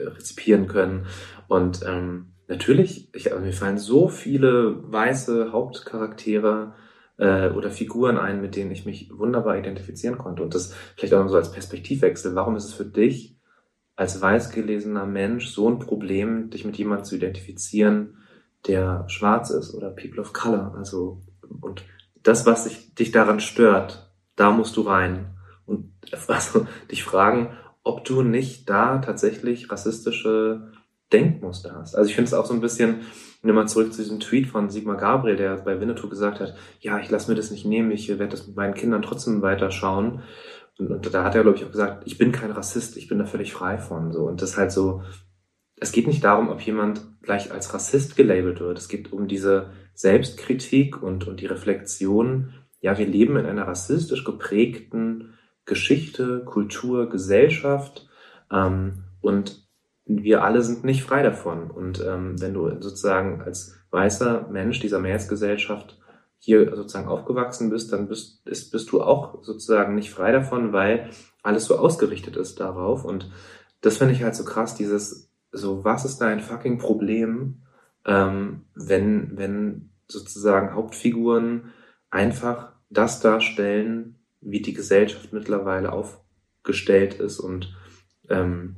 rezipieren 0.10 0.68
können. 0.68 1.06
Und 1.48 1.82
ähm, 1.88 2.34
natürlich, 2.48 3.14
ich, 3.14 3.32
also 3.32 3.44
mir 3.44 3.54
fallen 3.54 3.78
so 3.78 4.08
viele 4.08 4.92
weiße 4.92 5.52
Hauptcharaktere 5.52 6.74
äh, 7.18 7.50
oder 7.50 7.70
Figuren 7.70 8.18
ein, 8.18 8.42
mit 8.42 8.56
denen 8.56 8.72
ich 8.72 8.86
mich 8.86 9.12
wunderbar 9.16 9.58
identifizieren 9.58 10.18
konnte. 10.18 10.44
Und 10.44 10.56
das 10.56 10.74
vielleicht 10.96 11.14
auch 11.14 11.24
noch 11.24 11.30
so 11.30 11.38
als 11.38 11.52
Perspektivwechsel. 11.52 12.36
Warum 12.36 12.56
ist 12.56 12.66
es 12.66 12.74
für 12.74 12.86
dich 12.86 13.37
als 13.98 14.22
weiß 14.22 14.52
gelesener 14.52 15.06
Mensch 15.06 15.48
so 15.48 15.70
ein 15.70 15.80
Problem, 15.80 16.50
dich 16.52 16.64
mit 16.64 16.78
jemandem 16.78 17.04
zu 17.04 17.16
identifizieren, 17.16 18.18
der 18.68 19.06
schwarz 19.10 19.50
ist 19.50 19.74
oder 19.74 19.90
People 19.90 20.22
of 20.22 20.34
Color. 20.34 20.76
Also, 20.78 21.24
und 21.62 21.84
das, 22.24 22.46
was 22.46 22.66
dich, 22.66 22.94
dich 22.94 23.12
daran 23.12 23.40
stört, 23.40 24.14
da 24.36 24.52
musst 24.52 24.78
du 24.78 24.82
rein 24.82 25.36
und 25.66 25.92
also, 26.28 26.68
dich 26.92 27.04
fragen, 27.04 27.58
ob 27.84 28.06
du 28.06 28.22
nicht 28.22 28.70
da 28.70 29.00
tatsächlich 29.00 29.72
rassistische 29.72 30.72
Denkmuster 31.12 31.74
hast. 31.74 31.96
Also 31.96 32.10
ich 32.10 32.16
finde 32.16 32.28
es 32.28 32.34
auch 32.34 32.46
so 32.46 32.54
ein 32.54 32.60
bisschen, 32.62 33.02
nimm 33.42 33.56
mal 33.56 33.68
zurück 33.68 33.94
zu 33.94 34.02
diesem 34.02 34.20
Tweet 34.20 34.48
von 34.48 34.70
Sigmar 34.70 34.98
Gabriel, 34.98 35.38
der 35.38 35.56
bei 35.56 35.80
Winnetou 35.80 36.10
gesagt 36.10 36.42
hat, 36.42 36.56
ja, 36.82 37.00
ich 37.00 37.10
lasse 37.10 37.32
mir 37.32 37.38
das 37.38 37.50
nicht 37.50 37.66
nehmen, 37.66 37.92
ich 37.92 38.10
werde 38.10 38.28
das 38.28 38.46
mit 38.46 38.58
meinen 38.58 38.74
Kindern 38.74 39.02
trotzdem 39.02 39.42
weiterschauen. 39.42 40.22
Und, 40.80 41.14
da 41.14 41.24
hat 41.24 41.36
er, 41.36 41.42
glaube 41.42 41.58
ich, 41.58 41.66
auch 41.66 41.72
gesagt, 41.72 42.04
ich 42.06 42.18
bin 42.18 42.32
kein 42.32 42.52
Rassist, 42.52 42.98
ich 42.98 43.08
bin 43.08 43.18
da 43.18 43.26
völlig 43.26 43.54
frei 43.54 43.78
von. 43.78 44.12
So. 44.12 44.26
Und 44.28 44.42
das 44.42 44.58
halt 44.58 44.72
so, 44.72 45.02
es 45.76 45.92
geht 45.92 46.08
nicht 46.08 46.24
darum, 46.24 46.50
ob 46.50 46.62
jemand 46.62 47.02
gleich 47.22 47.52
als 47.52 47.74
Rassist 47.74 48.16
gelabelt 48.16 48.60
wird. 48.60 48.78
Es 48.78 48.88
geht 48.88 49.12
um 49.12 49.28
diese 49.28 49.72
Selbstkritik 49.94 51.02
und, 51.02 51.28
und 51.28 51.40
die 51.42 51.46
Reflexion. 51.46 52.54
Ja, 52.80 52.98
wir 52.98 53.08
leben 53.08 53.38
in 53.38 53.46
einer 53.46 53.68
rassistisch 53.68 54.24
geprägten 54.24 55.34
Geschichte, 55.66 56.44
Kultur, 56.46 57.10
Gesellschaft. 57.10 58.08
Ähm, 58.52 59.04
und 59.22 59.68
wir 60.06 60.44
alle 60.44 60.62
sind 60.62 60.84
nicht 60.84 61.04
frei 61.04 61.24
davon. 61.24 61.70
Und 61.70 62.04
ähm, 62.06 62.40
wenn 62.40 62.54
du 62.54 62.70
sozusagen 62.82 63.42
als 63.42 63.76
weißer 63.92 64.48
Mensch 64.50 64.80
dieser 64.80 65.00
Mehrheitsgesellschaft 65.00 66.00
hier 66.40 66.76
sozusagen 66.76 67.08
aufgewachsen 67.08 67.70
bist, 67.70 67.92
dann 67.92 68.08
bist, 68.08 68.46
ist, 68.48 68.72
bist 68.72 68.92
du 68.92 69.02
auch 69.02 69.44
sozusagen 69.44 69.96
nicht 69.96 70.12
frei 70.12 70.32
davon, 70.32 70.72
weil 70.74 71.10
alles 71.44 71.66
so 71.66 71.78
ausgerichtet 71.78 72.38
ist 72.38 72.60
darauf. 72.60 73.04
Und 73.04 73.32
das 73.82 73.98
finde 73.98 74.14
ich 74.14 74.24
halt 74.24 74.36
so 74.36 74.46
krass, 74.46 74.76
dieses, 74.76 75.32
so, 75.52 75.84
was 75.84 76.06
ist 76.06 76.20
da 76.20 76.28
ein 76.28 76.40
fucking 76.40 76.78
Problem, 76.78 77.64
ähm, 78.06 78.66
wenn, 78.76 79.38
wenn 79.38 79.90
sozusagen 80.08 80.74
Hauptfiguren 80.74 81.74
einfach 82.10 82.74
das 82.90 83.20
darstellen, 83.20 84.16
wie 84.42 84.62
die 84.62 84.74
Gesellschaft 84.74 85.34
mittlerweile 85.34 85.92
aufgestellt 85.92 87.16
ist 87.16 87.40
und 87.40 87.76
ähm, 88.30 88.78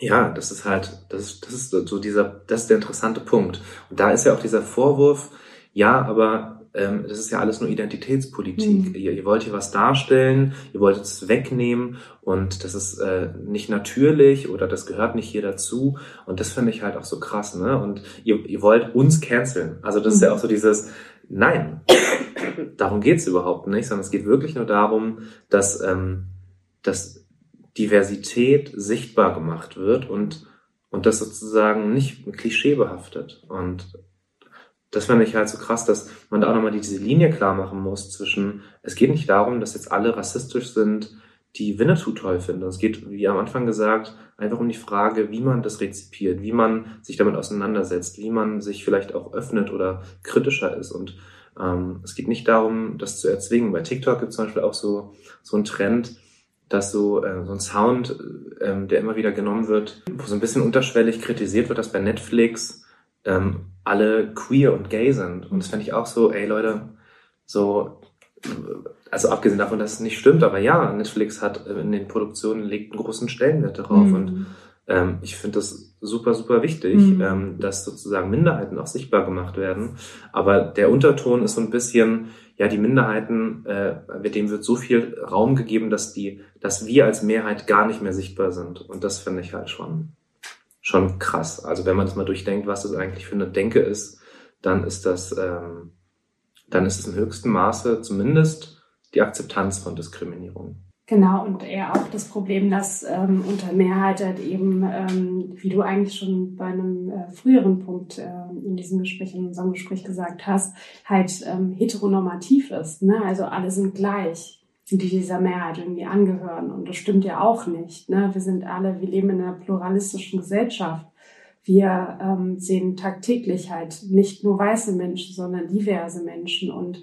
ja, 0.00 0.30
das 0.30 0.52
ist 0.52 0.64
halt, 0.64 1.06
das 1.08 1.40
das 1.40 1.52
ist 1.52 1.70
so 1.70 1.98
dieser, 1.98 2.24
das 2.46 2.62
ist 2.62 2.70
der 2.70 2.76
interessante 2.76 3.20
Punkt. 3.20 3.60
Und 3.90 3.98
da 3.98 4.10
ist 4.10 4.24
ja 4.24 4.34
auch 4.34 4.40
dieser 4.40 4.62
Vorwurf, 4.62 5.30
ja, 5.72 6.02
aber 6.02 6.57
ähm, 6.78 7.04
das 7.08 7.18
ist 7.18 7.30
ja 7.30 7.40
alles 7.40 7.60
nur 7.60 7.68
Identitätspolitik. 7.68 8.90
Mhm. 8.90 8.94
Ihr, 8.94 9.12
ihr, 9.12 9.24
wollt 9.24 9.42
hier 9.42 9.52
was 9.52 9.70
darstellen, 9.70 10.54
ihr 10.72 10.80
wollt 10.80 10.96
es 10.96 11.28
wegnehmen 11.28 11.96
und 12.20 12.64
das 12.64 12.74
ist 12.74 12.98
äh, 12.98 13.30
nicht 13.44 13.68
natürlich 13.68 14.48
oder 14.48 14.68
das 14.68 14.86
gehört 14.86 15.14
nicht 15.14 15.28
hier 15.28 15.42
dazu. 15.42 15.98
Und 16.26 16.40
das 16.40 16.52
finde 16.52 16.70
ich 16.70 16.82
halt 16.82 16.96
auch 16.96 17.04
so 17.04 17.20
krass, 17.20 17.54
ne? 17.54 17.78
Und 17.78 18.02
ihr, 18.24 18.46
ihr 18.46 18.62
wollt 18.62 18.94
uns 18.94 19.20
canceln. 19.20 19.78
Also 19.82 20.00
das 20.00 20.14
mhm. 20.14 20.16
ist 20.16 20.22
ja 20.22 20.28
mhm. 20.28 20.34
auch 20.36 20.40
so 20.40 20.48
dieses, 20.48 20.90
nein, 21.28 21.80
darum 22.76 23.00
geht's 23.00 23.26
überhaupt 23.26 23.66
nicht, 23.66 23.88
sondern 23.88 24.04
es 24.04 24.10
geht 24.10 24.24
wirklich 24.24 24.54
nur 24.54 24.66
darum, 24.66 25.18
dass, 25.50 25.82
ähm, 25.82 26.26
dass 26.82 27.26
Diversität 27.76 28.72
sichtbar 28.74 29.34
gemacht 29.34 29.76
wird 29.76 30.08
und, 30.08 30.46
und 30.90 31.06
das 31.06 31.18
sozusagen 31.18 31.92
nicht 31.92 32.30
klischeebehaftet. 32.32 33.44
Und 33.48 33.86
das 34.90 35.06
fand 35.06 35.22
ich 35.22 35.34
halt 35.34 35.48
so 35.48 35.58
krass, 35.58 35.84
dass 35.84 36.10
man 36.30 36.40
da 36.40 36.50
auch 36.50 36.54
nochmal 36.54 36.70
diese 36.70 36.98
Linie 36.98 37.30
klar 37.30 37.54
machen 37.54 37.80
muss 37.80 38.10
zwischen, 38.10 38.62
es 38.82 38.94
geht 38.94 39.10
nicht 39.10 39.28
darum, 39.28 39.60
dass 39.60 39.74
jetzt 39.74 39.92
alle 39.92 40.16
rassistisch 40.16 40.72
sind, 40.72 41.16
die 41.56 41.78
Winnetou 41.78 42.12
toll 42.12 42.40
finden. 42.40 42.62
Es 42.64 42.78
geht, 42.78 43.10
wie 43.10 43.26
am 43.28 43.36
Anfang 43.36 43.66
gesagt, 43.66 44.14
einfach 44.36 44.60
um 44.60 44.68
die 44.68 44.74
Frage, 44.74 45.30
wie 45.30 45.40
man 45.40 45.62
das 45.62 45.80
rezipiert, 45.80 46.42
wie 46.42 46.52
man 46.52 46.98
sich 47.02 47.16
damit 47.16 47.36
auseinandersetzt, 47.36 48.18
wie 48.18 48.30
man 48.30 48.60
sich 48.60 48.84
vielleicht 48.84 49.14
auch 49.14 49.32
öffnet 49.32 49.72
oder 49.72 50.02
kritischer 50.22 50.76
ist. 50.76 50.92
Und 50.92 51.16
ähm, 51.58 52.00
es 52.04 52.14
geht 52.14 52.28
nicht 52.28 52.46
darum, 52.48 52.98
das 52.98 53.20
zu 53.20 53.28
erzwingen. 53.28 53.72
Bei 53.72 53.80
TikTok 53.80 54.20
gibt 54.20 54.30
es 54.30 54.36
zum 54.36 54.46
Beispiel 54.46 54.62
auch 54.62 54.74
so, 54.74 55.14
so 55.42 55.56
einen 55.56 55.64
Trend, 55.64 56.16
dass 56.68 56.92
so, 56.92 57.24
äh, 57.24 57.44
so 57.44 57.52
ein 57.52 57.60
Sound, 57.60 58.16
äh, 58.60 58.86
der 58.86 59.00
immer 59.00 59.16
wieder 59.16 59.32
genommen 59.32 59.68
wird, 59.68 60.02
wo 60.12 60.26
so 60.26 60.34
ein 60.34 60.40
bisschen 60.40 60.62
unterschwellig 60.62 61.20
kritisiert 61.20 61.68
wird, 61.68 61.78
dass 61.78 61.92
bei 61.92 62.00
Netflix 62.00 62.84
ähm, 63.24 63.72
alle 63.88 64.32
queer 64.34 64.72
und 64.72 64.90
gay 64.90 65.12
sind. 65.12 65.50
Und 65.50 65.60
das 65.60 65.68
fände 65.68 65.84
ich 65.84 65.92
auch 65.92 66.06
so, 66.06 66.32
ey 66.32 66.46
Leute, 66.46 66.90
so, 67.44 68.00
also 69.10 69.30
abgesehen 69.30 69.58
davon, 69.58 69.78
dass 69.78 69.94
es 69.94 70.00
nicht 70.00 70.18
stimmt, 70.18 70.42
aber 70.42 70.58
ja, 70.58 70.92
Netflix 70.92 71.42
hat 71.42 71.66
in 71.66 71.92
den 71.92 72.08
Produktionen 72.08 72.64
legt 72.64 72.92
einen 72.92 73.02
großen 73.02 73.28
Stellenwert 73.28 73.78
darauf 73.78 74.06
mhm. 74.06 74.14
und 74.14 74.46
ähm, 74.88 75.18
ich 75.22 75.36
finde 75.36 75.58
das 75.58 75.94
super, 76.00 76.34
super 76.34 76.62
wichtig, 76.62 76.96
mhm. 76.96 77.20
ähm, 77.20 77.58
dass 77.58 77.84
sozusagen 77.84 78.30
Minderheiten 78.30 78.78
auch 78.78 78.86
sichtbar 78.86 79.24
gemacht 79.24 79.56
werden. 79.56 79.96
Aber 80.32 80.60
der 80.60 80.90
Unterton 80.90 81.42
ist 81.42 81.54
so 81.54 81.60
ein 81.60 81.70
bisschen, 81.70 82.28
ja, 82.56 82.68
die 82.68 82.78
Minderheiten, 82.78 83.64
äh, 83.66 84.30
dem 84.30 84.50
wird 84.50 84.64
so 84.64 84.76
viel 84.76 85.18
Raum 85.20 85.56
gegeben, 85.56 85.90
dass 85.90 86.12
die, 86.12 86.40
dass 86.60 86.86
wir 86.86 87.04
als 87.04 87.22
Mehrheit 87.22 87.66
gar 87.66 87.86
nicht 87.86 88.02
mehr 88.02 88.14
sichtbar 88.14 88.52
sind. 88.52 88.80
Und 88.80 89.04
das 89.04 89.18
finde 89.18 89.42
ich 89.42 89.54
halt 89.54 89.68
schon, 89.70 90.10
schon 90.88 91.18
krass. 91.18 91.62
Also 91.62 91.84
wenn 91.84 91.96
man 91.96 92.06
das 92.06 92.16
mal 92.16 92.24
durchdenkt, 92.24 92.66
was 92.66 92.82
das 92.82 92.94
eigentlich 92.94 93.26
für 93.26 93.34
eine 93.34 93.46
Denke 93.46 93.80
ist, 93.80 94.20
dann 94.62 94.84
ist 94.84 95.04
das, 95.04 95.36
ähm, 95.36 95.92
dann 96.70 96.86
ist 96.86 96.98
es 96.98 97.06
im 97.06 97.14
höchsten 97.14 97.50
Maße 97.50 98.00
zumindest 98.00 98.82
die 99.14 99.20
Akzeptanz 99.20 99.78
von 99.78 99.96
Diskriminierung. 99.96 100.76
Genau, 101.06 101.44
und 101.44 101.62
eher 101.62 101.94
auch 101.94 102.08
das 102.08 102.24
Problem, 102.26 102.70
dass 102.70 103.02
ähm, 103.02 103.44
unter 103.46 103.72
Mehrheit 103.72 104.24
halt 104.24 104.38
eben, 104.40 104.82
ähm, 104.82 105.52
wie 105.56 105.68
du 105.68 105.82
eigentlich 105.82 106.18
schon 106.18 106.56
bei 106.56 106.66
einem 106.66 107.10
äh, 107.10 107.30
früheren 107.32 107.80
Punkt 107.80 108.18
äh, 108.18 108.30
in 108.64 108.76
diesem 108.76 109.00
Gespräch, 109.00 109.34
in 109.34 109.46
unserem 109.46 109.72
Gespräch 109.72 110.04
gesagt 110.04 110.46
hast, 110.46 110.74
halt 111.04 111.42
ähm, 111.46 111.72
heteronormativ 111.72 112.70
ist. 112.70 113.02
Ne? 113.02 113.22
Also 113.24 113.44
alle 113.44 113.70
sind 113.70 113.94
gleich, 113.94 114.62
die 114.96 115.08
dieser 115.08 115.40
Mehrheit 115.40 115.78
irgendwie 115.78 116.04
angehören. 116.04 116.70
Und 116.70 116.88
das 116.88 116.96
stimmt 116.96 117.24
ja 117.24 117.40
auch 117.40 117.66
nicht. 117.66 118.08
Ne? 118.08 118.30
Wir 118.32 118.40
sind 118.40 118.64
alle, 118.64 119.00
wir 119.00 119.08
leben 119.08 119.30
in 119.30 119.42
einer 119.42 119.52
pluralistischen 119.52 120.40
Gesellschaft. 120.40 121.06
Wir 121.62 122.18
ähm, 122.22 122.58
sehen 122.58 122.96
tagtäglich 122.96 123.70
halt 123.70 124.04
nicht 124.08 124.44
nur 124.44 124.58
weiße 124.58 124.92
Menschen, 124.92 125.34
sondern 125.34 125.68
diverse 125.68 126.22
Menschen 126.22 126.70
und 126.70 127.02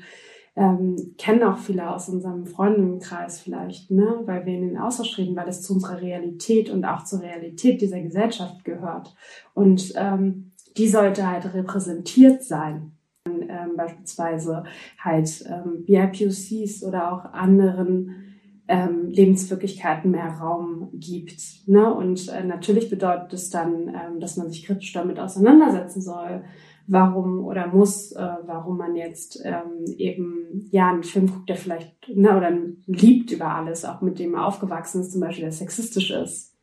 ähm, 0.55 1.13
kennen 1.17 1.43
auch 1.43 1.57
viele 1.57 1.93
aus 1.93 2.09
unserem 2.09 2.45
Freundinnenkreis 2.45 3.41
vielleicht, 3.41 3.91
ne? 3.91 4.21
weil 4.25 4.45
wir 4.45 4.53
in 4.53 4.69
den 4.69 4.77
Austausch 4.77 5.17
weil 5.17 5.49
es 5.49 5.61
zu 5.61 5.73
unserer 5.73 6.01
Realität 6.01 6.69
und 6.69 6.85
auch 6.85 7.03
zur 7.03 7.21
Realität 7.21 7.81
dieser 7.81 7.99
Gesellschaft 8.01 8.63
gehört. 8.63 9.13
Und 9.53 9.93
ähm, 9.97 10.53
die 10.77 10.87
sollte 10.87 11.29
halt 11.29 11.53
repräsentiert 11.53 12.43
sein. 12.43 12.94
Ähm, 13.27 13.75
beispielsweise 13.75 14.65
halt 14.99 15.43
ähm, 15.47 15.83
BIPOCs 15.85 16.83
oder 16.83 17.11
auch 17.11 17.33
anderen 17.33 18.35
ähm, 18.67 19.09
Lebenswirklichkeiten 19.09 20.11
mehr 20.11 20.27
Raum 20.27 20.89
gibt. 20.93 21.67
Ne? 21.67 21.91
Und 21.91 22.29
äh, 22.29 22.43
natürlich 22.43 22.89
bedeutet 22.89 23.33
es 23.33 23.49
dann, 23.49 23.87
ähm, 23.89 24.19
dass 24.19 24.37
man 24.37 24.49
sich 24.49 24.65
kritisch 24.65 24.93
damit 24.93 25.19
auseinandersetzen 25.19 26.01
soll 26.01 26.43
warum 26.87 27.43
oder 27.45 27.67
muss, 27.67 28.11
äh, 28.11 28.27
warum 28.45 28.77
man 28.77 28.95
jetzt 28.95 29.41
ähm, 29.43 29.85
eben 29.97 30.67
ja 30.71 30.89
einen 30.89 31.03
Film 31.03 31.27
guckt, 31.31 31.49
der 31.49 31.55
vielleicht 31.55 32.09
ne, 32.09 32.37
oder 32.37 32.51
liebt 32.85 33.31
über 33.31 33.55
alles, 33.55 33.85
auch 33.85 34.01
mit 34.01 34.19
dem 34.19 34.35
er 34.35 34.45
aufgewachsen 34.45 35.01
ist, 35.01 35.11
zum 35.11 35.21
Beispiel 35.21 35.45
der 35.45 35.51
sexistisch 35.51 36.11
ist 36.11 36.55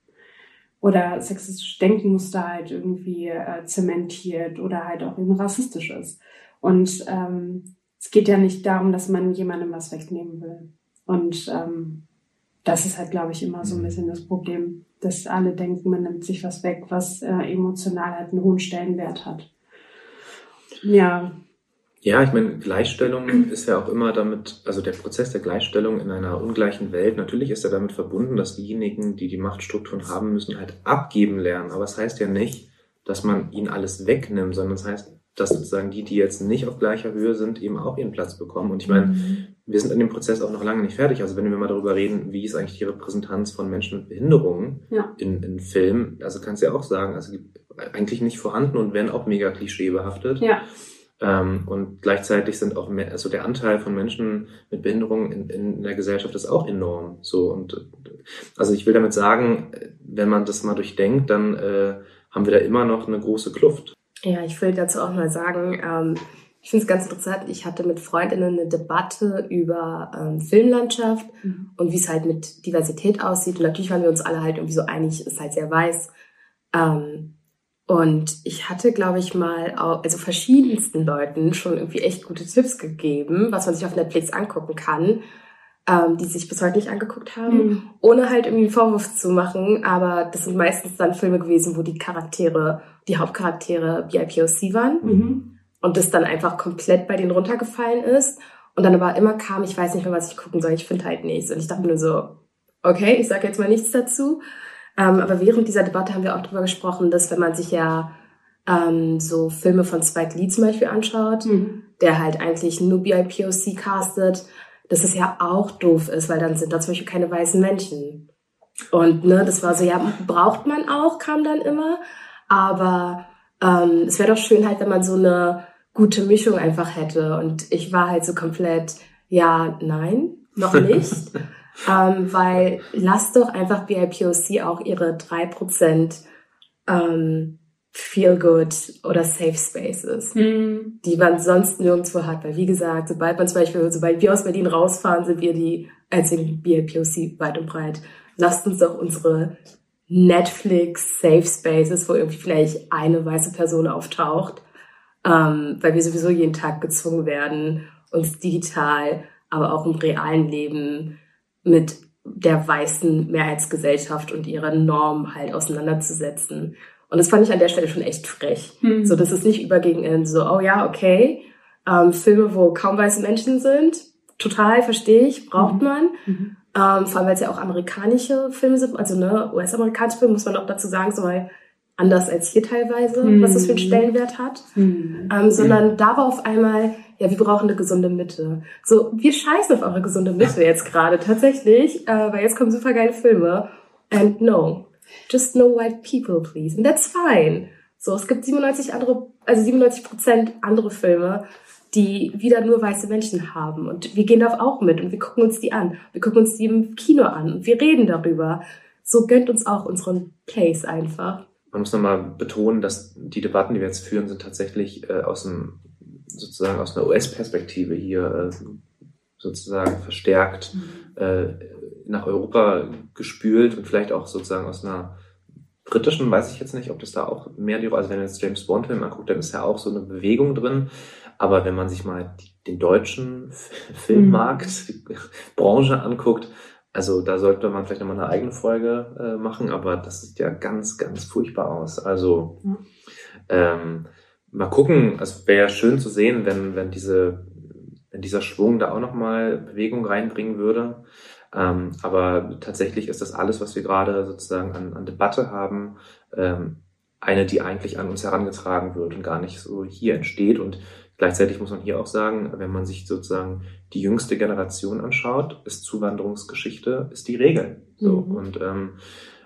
oder 0.80 1.20
sexistisch 1.20 1.78
Denkmuster 1.78 2.46
halt 2.46 2.70
irgendwie 2.70 3.28
äh, 3.28 3.64
zementiert 3.64 4.58
oder 4.60 4.86
halt 4.86 5.02
auch 5.02 5.18
eben 5.18 5.32
rassistisch 5.32 5.90
ist. 5.90 6.20
Und 6.62 7.04
ähm, 7.08 7.74
es 7.98 8.10
geht 8.10 8.28
ja 8.28 8.38
nicht 8.38 8.64
darum, 8.64 8.92
dass 8.92 9.08
man 9.08 9.34
jemandem 9.34 9.72
was 9.72 9.90
wegnehmen 9.92 10.40
will. 10.40 10.72
Und 11.04 11.48
ähm, 11.52 12.04
das 12.62 12.86
ist 12.86 12.98
halt, 12.98 13.10
glaube 13.10 13.32
ich, 13.32 13.42
immer 13.42 13.64
so 13.64 13.76
ein 13.76 13.82
bisschen 13.82 14.06
das 14.06 14.24
Problem, 14.26 14.86
dass 15.00 15.26
alle 15.26 15.54
denken, 15.56 15.90
man 15.90 16.04
nimmt 16.04 16.24
sich 16.24 16.44
was 16.44 16.62
weg, 16.62 16.84
was 16.88 17.20
äh, 17.20 17.32
emotional 17.32 18.12
halt 18.16 18.32
einen 18.32 18.44
hohen 18.44 18.60
Stellenwert 18.60 19.26
hat. 19.26 19.52
Ja. 20.82 21.32
Ja, 22.00 22.22
ich 22.22 22.32
meine, 22.32 22.58
Gleichstellung 22.58 23.28
ist 23.50 23.66
ja 23.66 23.78
auch 23.78 23.88
immer 23.88 24.12
damit, 24.12 24.62
also 24.64 24.82
der 24.82 24.92
Prozess 24.92 25.32
der 25.32 25.40
Gleichstellung 25.40 25.98
in 25.98 26.12
einer 26.12 26.40
ungleichen 26.40 26.92
Welt, 26.92 27.16
natürlich 27.16 27.50
ist 27.50 27.64
er 27.64 27.72
damit 27.72 27.90
verbunden, 27.90 28.36
dass 28.36 28.54
diejenigen, 28.54 29.16
die 29.16 29.26
die 29.26 29.36
Machtstrukturen 29.36 30.06
haben 30.06 30.32
müssen, 30.32 30.58
halt 30.58 30.74
abgeben 30.84 31.40
lernen. 31.40 31.72
Aber 31.72 31.82
es 31.82 31.96
das 31.96 32.04
heißt 32.04 32.20
ja 32.20 32.28
nicht, 32.28 32.68
dass 33.04 33.24
man 33.24 33.50
ihnen 33.50 33.68
alles 33.68 34.06
wegnimmt, 34.06 34.54
sondern 34.54 34.74
es 34.74 34.84
das 34.84 34.92
heißt, 34.92 35.21
dass 35.34 35.50
sozusagen 35.50 35.90
die, 35.90 36.04
die 36.04 36.16
jetzt 36.16 36.42
nicht 36.42 36.68
auf 36.68 36.78
gleicher 36.78 37.12
Höhe 37.12 37.34
sind, 37.34 37.62
eben 37.62 37.78
auch 37.78 37.96
ihren 37.96 38.12
Platz 38.12 38.36
bekommen. 38.36 38.70
Und 38.70 38.82
ich 38.82 38.88
meine, 38.88 39.06
mhm. 39.06 39.46
wir 39.64 39.80
sind 39.80 39.92
an 39.92 39.98
dem 39.98 40.10
Prozess 40.10 40.42
auch 40.42 40.52
noch 40.52 40.62
lange 40.62 40.82
nicht 40.82 40.96
fertig. 40.96 41.22
Also 41.22 41.36
wenn 41.36 41.50
wir 41.50 41.56
mal 41.56 41.68
darüber 41.68 41.94
reden, 41.94 42.32
wie 42.32 42.44
ist 42.44 42.54
eigentlich 42.54 42.78
die 42.78 42.84
Repräsentanz 42.84 43.52
von 43.52 43.70
Menschen 43.70 44.00
mit 44.00 44.08
Behinderungen 44.10 44.82
ja. 44.90 45.14
in, 45.16 45.42
in 45.42 45.58
Filmen, 45.60 46.18
also 46.22 46.40
kannst 46.40 46.62
du 46.62 46.66
ja 46.66 46.72
auch 46.72 46.82
sagen, 46.82 47.14
also 47.14 47.32
eigentlich 47.94 48.20
nicht 48.20 48.38
vorhanden 48.38 48.76
und 48.76 48.92
werden 48.92 49.10
auch 49.10 49.26
mega 49.26 49.50
klischeebehaftet. 49.50 50.40
Ja. 50.40 50.62
Ähm, 51.22 51.62
und 51.66 52.02
gleichzeitig 52.02 52.58
sind 52.58 52.76
auch 52.76 52.88
mehr, 52.88 53.12
also 53.12 53.28
der 53.28 53.44
Anteil 53.44 53.78
von 53.78 53.94
Menschen 53.94 54.48
mit 54.70 54.82
Behinderungen 54.82 55.32
in, 55.32 55.48
in 55.48 55.82
der 55.82 55.94
Gesellschaft 55.94 56.34
ist 56.34 56.46
auch 56.46 56.66
enorm. 56.66 57.18
So 57.22 57.52
und 57.52 57.88
also 58.56 58.74
ich 58.74 58.86
will 58.86 58.92
damit 58.92 59.14
sagen, 59.14 59.70
wenn 60.04 60.28
man 60.28 60.44
das 60.44 60.62
mal 60.62 60.74
durchdenkt, 60.74 61.30
dann 61.30 61.54
äh, 61.54 61.94
haben 62.30 62.44
wir 62.44 62.52
da 62.52 62.58
immer 62.58 62.84
noch 62.84 63.06
eine 63.06 63.20
große 63.20 63.52
Kluft. 63.52 63.94
Ja, 64.22 64.42
ich 64.44 64.60
will 64.62 64.72
dazu 64.72 65.00
auch 65.00 65.12
mal 65.12 65.30
sagen, 65.30 65.80
ähm, 65.82 66.14
ich 66.60 66.70
finde 66.70 66.82
es 66.82 66.88
ganz 66.88 67.04
interessant. 67.04 67.48
Ich 67.48 67.66
hatte 67.66 67.84
mit 67.84 68.00
Freundinnen 68.00 68.58
eine 68.58 68.68
Debatte 68.68 69.46
über 69.50 70.10
ähm, 70.18 70.40
Filmlandschaft 70.40 71.26
mhm. 71.42 71.70
und 71.76 71.92
wie 71.92 71.98
es 71.98 72.08
halt 72.08 72.24
mit 72.24 72.64
Diversität 72.66 73.22
aussieht. 73.22 73.56
Und 73.56 73.66
natürlich 73.66 73.90
waren 73.90 74.02
wir 74.02 74.08
uns 74.08 74.20
alle 74.20 74.42
halt 74.42 74.56
irgendwie 74.56 74.74
so 74.74 74.82
einig, 74.82 75.26
ist 75.26 75.40
halt 75.40 75.52
sehr 75.52 75.70
weiß. 75.70 76.10
Ähm, 76.74 77.34
Und 77.88 78.36
ich 78.44 78.68
hatte, 78.70 78.92
glaube 78.92 79.18
ich, 79.18 79.34
mal 79.34 79.74
auch, 79.76 80.04
also 80.04 80.16
verschiedensten 80.16 81.04
Leuten 81.04 81.52
schon 81.52 81.76
irgendwie 81.78 81.98
echt 81.98 82.24
gute 82.24 82.46
Tipps 82.46 82.78
gegeben, 82.78 83.48
was 83.50 83.66
man 83.66 83.74
sich 83.74 83.84
auf 83.84 83.96
Netflix 83.96 84.32
angucken 84.32 84.76
kann, 84.76 85.20
ähm, 85.88 86.16
die 86.16 86.26
sich 86.26 86.48
bis 86.48 86.62
heute 86.62 86.76
nicht 86.76 86.88
angeguckt 86.88 87.36
haben, 87.36 87.56
mhm. 87.56 87.82
ohne 88.00 88.30
halt 88.30 88.46
irgendwie 88.46 88.66
einen 88.66 88.72
Vorwurf 88.72 89.16
zu 89.16 89.30
machen. 89.30 89.84
Aber 89.84 90.30
das 90.32 90.44
sind 90.44 90.56
meistens 90.56 90.96
dann 90.96 91.14
Filme 91.14 91.40
gewesen, 91.40 91.76
wo 91.76 91.82
die 91.82 91.98
Charaktere, 91.98 92.82
die 93.08 93.16
Hauptcharaktere 93.16 94.08
BIPOC 94.10 94.74
waren. 94.74 94.98
Mhm. 95.02 95.58
Und 95.80 95.96
das 95.96 96.10
dann 96.10 96.24
einfach 96.24 96.58
komplett 96.58 97.08
bei 97.08 97.16
denen 97.16 97.32
runtergefallen 97.32 98.04
ist. 98.04 98.38
Und 98.76 98.84
dann 98.84 98.94
aber 98.94 99.16
immer 99.16 99.34
kam, 99.34 99.64
ich 99.64 99.76
weiß 99.76 99.94
nicht 99.94 100.04
mehr, 100.04 100.14
was 100.14 100.30
ich 100.30 100.36
gucken 100.36 100.62
soll, 100.62 100.72
ich 100.72 100.86
finde 100.86 101.04
halt 101.04 101.24
nichts. 101.24 101.50
Und 101.50 101.58
ich 101.58 101.66
dachte 101.66 101.86
nur 101.86 101.98
so, 101.98 102.36
okay, 102.82 103.14
ich 103.14 103.28
sage 103.28 103.46
jetzt 103.46 103.58
mal 103.58 103.68
nichts 103.68 103.90
dazu. 103.90 104.40
Ähm, 104.96 105.20
aber 105.20 105.40
während 105.40 105.68
dieser 105.68 105.82
Debatte 105.82 106.14
haben 106.14 106.22
wir 106.22 106.36
auch 106.36 106.42
darüber 106.42 106.62
gesprochen, 106.62 107.10
dass 107.10 107.30
wenn 107.30 107.40
man 107.40 107.54
sich 107.54 107.70
ja 107.70 108.12
ähm, 108.66 109.20
so 109.20 109.50
Filme 109.50 109.84
von 109.84 110.02
Spike 110.02 110.38
Lee 110.38 110.48
zum 110.48 110.64
Beispiel 110.64 110.86
anschaut, 110.86 111.46
mhm. 111.46 111.82
der 112.00 112.18
halt 112.18 112.40
eigentlich 112.40 112.80
nur 112.80 113.02
BIPOC 113.02 113.76
castet, 113.76 114.44
dass 114.88 115.04
es 115.04 115.14
ja 115.14 115.36
auch 115.40 115.70
doof 115.72 116.08
ist, 116.08 116.28
weil 116.28 116.38
dann 116.38 116.56
sind 116.56 116.72
da 116.72 116.80
zum 116.80 116.92
Beispiel 116.92 117.08
keine 117.08 117.30
weißen 117.30 117.60
Menschen. 117.60 118.30
Und 118.90 119.24
ne, 119.24 119.44
das 119.44 119.62
war 119.62 119.74
so, 119.74 119.84
ja, 119.84 120.12
braucht 120.26 120.66
man 120.66 120.88
auch, 120.88 121.18
kam 121.18 121.44
dann 121.44 121.60
immer. 121.60 121.98
Aber 122.52 123.24
ähm, 123.62 124.04
es 124.08 124.18
wäre 124.18 124.34
doch 124.34 124.36
schön 124.36 124.68
halt, 124.68 124.78
wenn 124.80 124.90
man 124.90 125.02
so 125.02 125.14
eine 125.14 125.66
gute 125.94 126.24
Mischung 126.24 126.58
einfach 126.58 126.94
hätte. 126.94 127.38
Und 127.38 127.72
ich 127.72 127.94
war 127.94 128.10
halt 128.10 128.26
so 128.26 128.34
komplett, 128.34 128.96
ja, 129.28 129.78
nein, 129.80 130.34
noch 130.54 130.74
nicht. 130.74 131.32
ähm, 131.88 132.30
weil 132.30 132.82
lasst 132.92 133.36
doch 133.36 133.48
einfach 133.48 133.86
BIPOC 133.86 134.60
auch 134.64 134.82
ihre 134.84 135.16
drei 135.16 135.46
Prozent 135.46 136.16
ähm, 136.86 137.58
Feel 137.90 138.38
Good 138.38 138.74
oder 139.02 139.24
Safe 139.24 139.54
Spaces, 139.54 140.34
mhm. 140.34 141.00
die 141.06 141.16
man 141.16 141.40
sonst 141.40 141.80
nirgendwo 141.80 142.26
hat. 142.26 142.44
Weil 142.44 142.56
wie 142.56 142.66
gesagt, 142.66 143.08
sobald 143.08 143.38
man 143.38 143.48
zum 143.48 143.62
Beispiel, 143.62 143.90
sobald 143.90 144.20
wir 144.20 144.30
aus 144.30 144.44
Berlin 144.44 144.66
rausfahren, 144.66 145.24
sind 145.24 145.40
wir 145.40 145.54
die 145.54 145.88
einzigen 146.10 146.60
BIPOC 146.60 147.40
weit 147.40 147.56
und 147.56 147.66
breit. 147.66 148.02
Lasst 148.36 148.66
uns 148.66 148.78
doch 148.78 148.98
unsere 148.98 149.56
Netflix 150.14 151.20
Safe 151.20 151.42
Spaces, 151.42 152.06
wo 152.06 152.14
irgendwie 152.14 152.36
vielleicht 152.36 152.92
eine 152.92 153.24
weiße 153.24 153.52
Person 153.52 153.86
auftaucht, 153.86 154.62
ähm, 155.24 155.78
weil 155.80 155.94
wir 155.94 156.02
sowieso 156.02 156.28
jeden 156.28 156.52
Tag 156.52 156.82
gezwungen 156.82 157.24
werden, 157.24 157.88
uns 158.10 158.38
digital, 158.38 159.24
aber 159.48 159.72
auch 159.72 159.86
im 159.86 159.94
realen 159.94 160.48
Leben 160.48 161.18
mit 161.62 161.96
der 162.24 162.68
weißen 162.68 163.30
Mehrheitsgesellschaft 163.30 164.32
und 164.32 164.46
ihren 164.46 164.84
Normen 164.84 165.34
halt 165.34 165.54
auseinanderzusetzen. 165.54 166.76
Und 167.08 167.18
das 167.18 167.30
fand 167.30 167.44
ich 167.44 167.52
an 167.52 167.58
der 167.58 167.68
Stelle 167.68 167.88
schon 167.88 168.02
echt 168.02 168.26
frech. 168.26 168.78
Mhm. 168.82 169.06
So, 169.06 169.16
dass 169.16 169.32
es 169.32 169.44
nicht 169.44 169.62
überging 169.62 170.04
in 170.04 170.26
so, 170.26 170.44
oh 170.44 170.60
ja, 170.60 170.86
okay, 170.86 171.42
ähm, 171.88 172.12
Filme, 172.12 172.54
wo 172.54 172.74
kaum 172.74 172.98
weiße 172.98 173.22
Menschen 173.22 173.60
sind, 173.60 173.96
total, 174.38 174.82
verstehe 174.82 175.26
ich, 175.26 175.48
braucht 175.48 175.80
mhm. 175.80 175.84
man. 175.84 176.08
Mhm. 176.26 176.56
Ähm, 176.74 177.06
vor 177.06 177.18
allem, 177.18 177.26
weil 177.26 177.34
es 177.34 177.40
ja 177.40 177.50
auch 177.50 177.58
amerikanische 177.58 178.50
Filme 178.50 178.78
sind, 178.78 178.98
also 178.98 179.14
ne, 179.14 179.50
US-amerikanische 179.52 180.18
Filme, 180.18 180.34
muss 180.34 180.46
man 180.46 180.56
auch 180.56 180.66
dazu 180.66 180.88
sagen, 180.88 181.12
so 181.12 181.22
weil 181.22 181.50
anders 181.96 182.30
als 182.30 182.48
hier 182.48 182.62
teilweise, 182.62 183.22
mhm. 183.22 183.42
was 183.42 183.52
das 183.52 183.66
für 183.66 183.72
einen 183.72 183.78
Stellenwert 183.78 184.38
hat. 184.38 184.62
Mhm. 184.74 185.28
Ähm, 185.30 185.50
sondern 185.50 185.96
da 185.96 186.16
war 186.16 186.26
auf 186.26 186.46
einmal 186.46 186.94
ja, 187.22 187.30
wir 187.30 187.38
brauchen 187.38 187.68
eine 187.68 187.76
gesunde 187.76 188.08
Mitte. 188.08 188.62
So, 188.84 189.12
wir 189.14 189.32
scheißen 189.32 189.76
auf 189.76 189.82
eure 189.82 190.02
gesunde 190.02 190.32
Mitte 190.32 190.64
jetzt 190.64 190.84
gerade 190.84 191.20
tatsächlich, 191.20 192.08
äh, 192.08 192.32
weil 192.32 192.42
jetzt 192.42 192.56
kommen 192.56 192.72
super 192.72 192.92
geile 192.92 193.12
Filme. 193.12 193.68
And 194.10 194.40
no, 194.40 194.88
just 195.30 195.54
no 195.54 195.76
white 195.76 196.00
people, 196.02 196.42
please. 196.42 196.76
And 196.76 196.84
that's 196.84 197.06
fine. 197.06 197.68
So, 197.96 198.16
es 198.16 198.26
gibt 198.26 198.44
97 198.44 198.92
andere, 198.92 199.28
also 199.46 199.62
97 199.62 200.02
Prozent 200.02 200.52
andere 200.62 200.90
Filme, 200.90 201.44
die 201.94 202.32
wieder 202.34 202.64
nur 202.64 202.80
weiße 202.80 203.06
Menschen 203.06 203.54
haben. 203.54 203.88
Und 203.88 204.16
wir 204.16 204.24
gehen 204.24 204.40
da 204.40 204.60
auch 204.60 204.80
mit 204.80 205.00
und 205.00 205.12
wir 205.12 205.18
gucken 205.18 205.44
uns 205.44 205.60
die 205.60 205.72
an. 205.72 205.98
Wir 206.12 206.20
gucken 206.20 206.40
uns 206.40 206.56
die 206.56 206.64
im 206.64 206.94
Kino 206.94 207.24
an 207.24 207.52
und 207.52 207.66
wir 207.66 207.80
reden 207.80 208.06
darüber. 208.06 208.62
So 209.02 209.26
gönnt 209.26 209.50
uns 209.50 209.66
auch 209.66 209.84
unseren 209.84 210.32
Place 210.46 210.84
einfach. 210.84 211.46
Man 211.70 211.82
muss 211.82 211.92
nochmal 211.92 212.34
betonen, 212.38 212.80
dass 212.80 213.14
die 213.16 213.40
Debatten, 213.40 213.74
die 213.74 213.80
wir 213.80 213.86
jetzt 213.86 214.06
führen, 214.06 214.28
sind 214.28 214.42
tatsächlich 214.42 215.08
äh, 215.08 215.22
aus 215.22 215.44
dem 215.44 215.80
sozusagen 216.26 216.80
aus 216.80 216.96
einer 216.96 217.06
US-Perspektive 217.06 217.94
hier 217.94 218.50
äh, 218.50 218.66
sozusagen 219.38 220.02
verstärkt 220.02 220.74
mhm. 220.74 221.22
äh, 221.22 221.54
nach 222.06 222.26
Europa 222.26 222.88
gespült 223.14 223.76
und 223.76 223.86
vielleicht 223.86 224.12
auch 224.12 224.26
sozusagen 224.26 224.66
aus 224.66 224.84
einer 224.84 225.18
britischen, 225.84 226.30
weiß 226.30 226.52
ich 226.52 226.60
jetzt 226.60 226.74
nicht, 226.74 226.90
ob 226.90 227.00
das 227.00 227.12
da 227.12 227.24
auch 227.24 227.50
mehr 227.56 227.78
die 227.78 227.86
Rolle, 227.86 227.98
also 227.98 228.10
wenn 228.10 228.18
man 228.18 228.26
jetzt 228.26 228.40
James 228.40 228.66
Bond 228.66 228.86
Film 228.86 229.02
anguckt, 229.02 229.28
dann 229.28 229.38
ist 229.38 229.52
ja 229.52 229.62
auch 229.62 229.78
so 229.78 229.90
eine 229.90 230.00
Bewegung 230.00 230.54
drin. 230.54 230.90
Aber 231.42 231.64
wenn 231.64 231.74
man 231.74 231.88
sich 231.88 232.04
mal 232.04 232.36
den 232.68 232.78
deutschen 232.78 233.50
Filmmarkt, 233.50 234.68
mhm. 234.88 235.16
Branche 235.56 236.00
anguckt, 236.00 236.48
also 236.92 237.20
da 237.20 237.36
sollte 237.36 237.68
man 237.68 237.84
vielleicht 237.84 238.00
nochmal 238.00 238.20
eine 238.20 238.28
eigene 238.28 238.52
Folge 238.52 239.16
äh, 239.18 239.42
machen, 239.42 239.70
aber 239.72 239.96
das 239.96 240.22
sieht 240.22 240.38
ja 240.38 240.50
ganz, 240.50 240.98
ganz 240.98 241.24
furchtbar 241.24 241.68
aus. 241.68 241.98
Also 241.98 242.60
mhm. 242.62 242.78
ähm, 243.48 244.06
mal 244.52 244.70
gucken, 244.70 245.18
es 245.20 245.44
wäre 245.48 245.68
schön 245.68 245.98
zu 245.98 246.10
sehen, 246.10 246.46
wenn, 246.46 246.76
wenn 246.76 246.92
diese, 246.92 247.44
wenn 248.12 248.22
dieser 248.22 248.40
Schwung 248.40 248.78
da 248.78 248.92
auch 248.92 249.00
nochmal 249.00 249.58
Bewegung 249.58 250.06
reinbringen 250.06 250.58
würde. 250.58 251.02
Ähm, 251.52 251.90
aber 252.04 252.56
tatsächlich 252.60 253.08
ist 253.08 253.20
das 253.20 253.32
alles, 253.32 253.60
was 253.60 253.74
wir 253.74 253.82
gerade 253.82 254.26
sozusagen 254.26 254.76
an, 254.76 254.94
an 254.94 255.06
Debatte 255.06 255.50
haben, 255.50 255.96
ähm, 256.36 256.84
eine, 257.22 257.46
die 257.46 257.60
eigentlich 257.60 257.98
an 257.98 258.08
uns 258.08 258.24
herangetragen 258.24 258.94
wird 258.94 259.14
und 259.14 259.22
gar 259.22 259.40
nicht 259.40 259.60
so 259.60 259.84
hier 259.84 260.14
entsteht. 260.14 260.60
Und 260.60 260.78
gleichzeitig 261.22 261.60
muss 261.60 261.70
man 261.70 261.82
hier 261.82 262.00
auch 262.00 262.08
sagen, 262.08 262.52
wenn 262.56 262.72
man 262.72 262.84
sich 262.84 263.06
sozusagen 263.06 263.62
die 263.92 264.00
jüngste 264.00 264.36
Generation 264.36 265.00
anschaut, 265.00 265.62
ist 265.64 265.84
Zuwanderungsgeschichte, 265.84 267.10
ist 267.12 267.28
die 267.28 267.36
Regel. 267.36 267.82
So. 267.96 268.22
Mhm. 268.22 268.34
Und 268.34 268.60
ähm, 268.60 268.94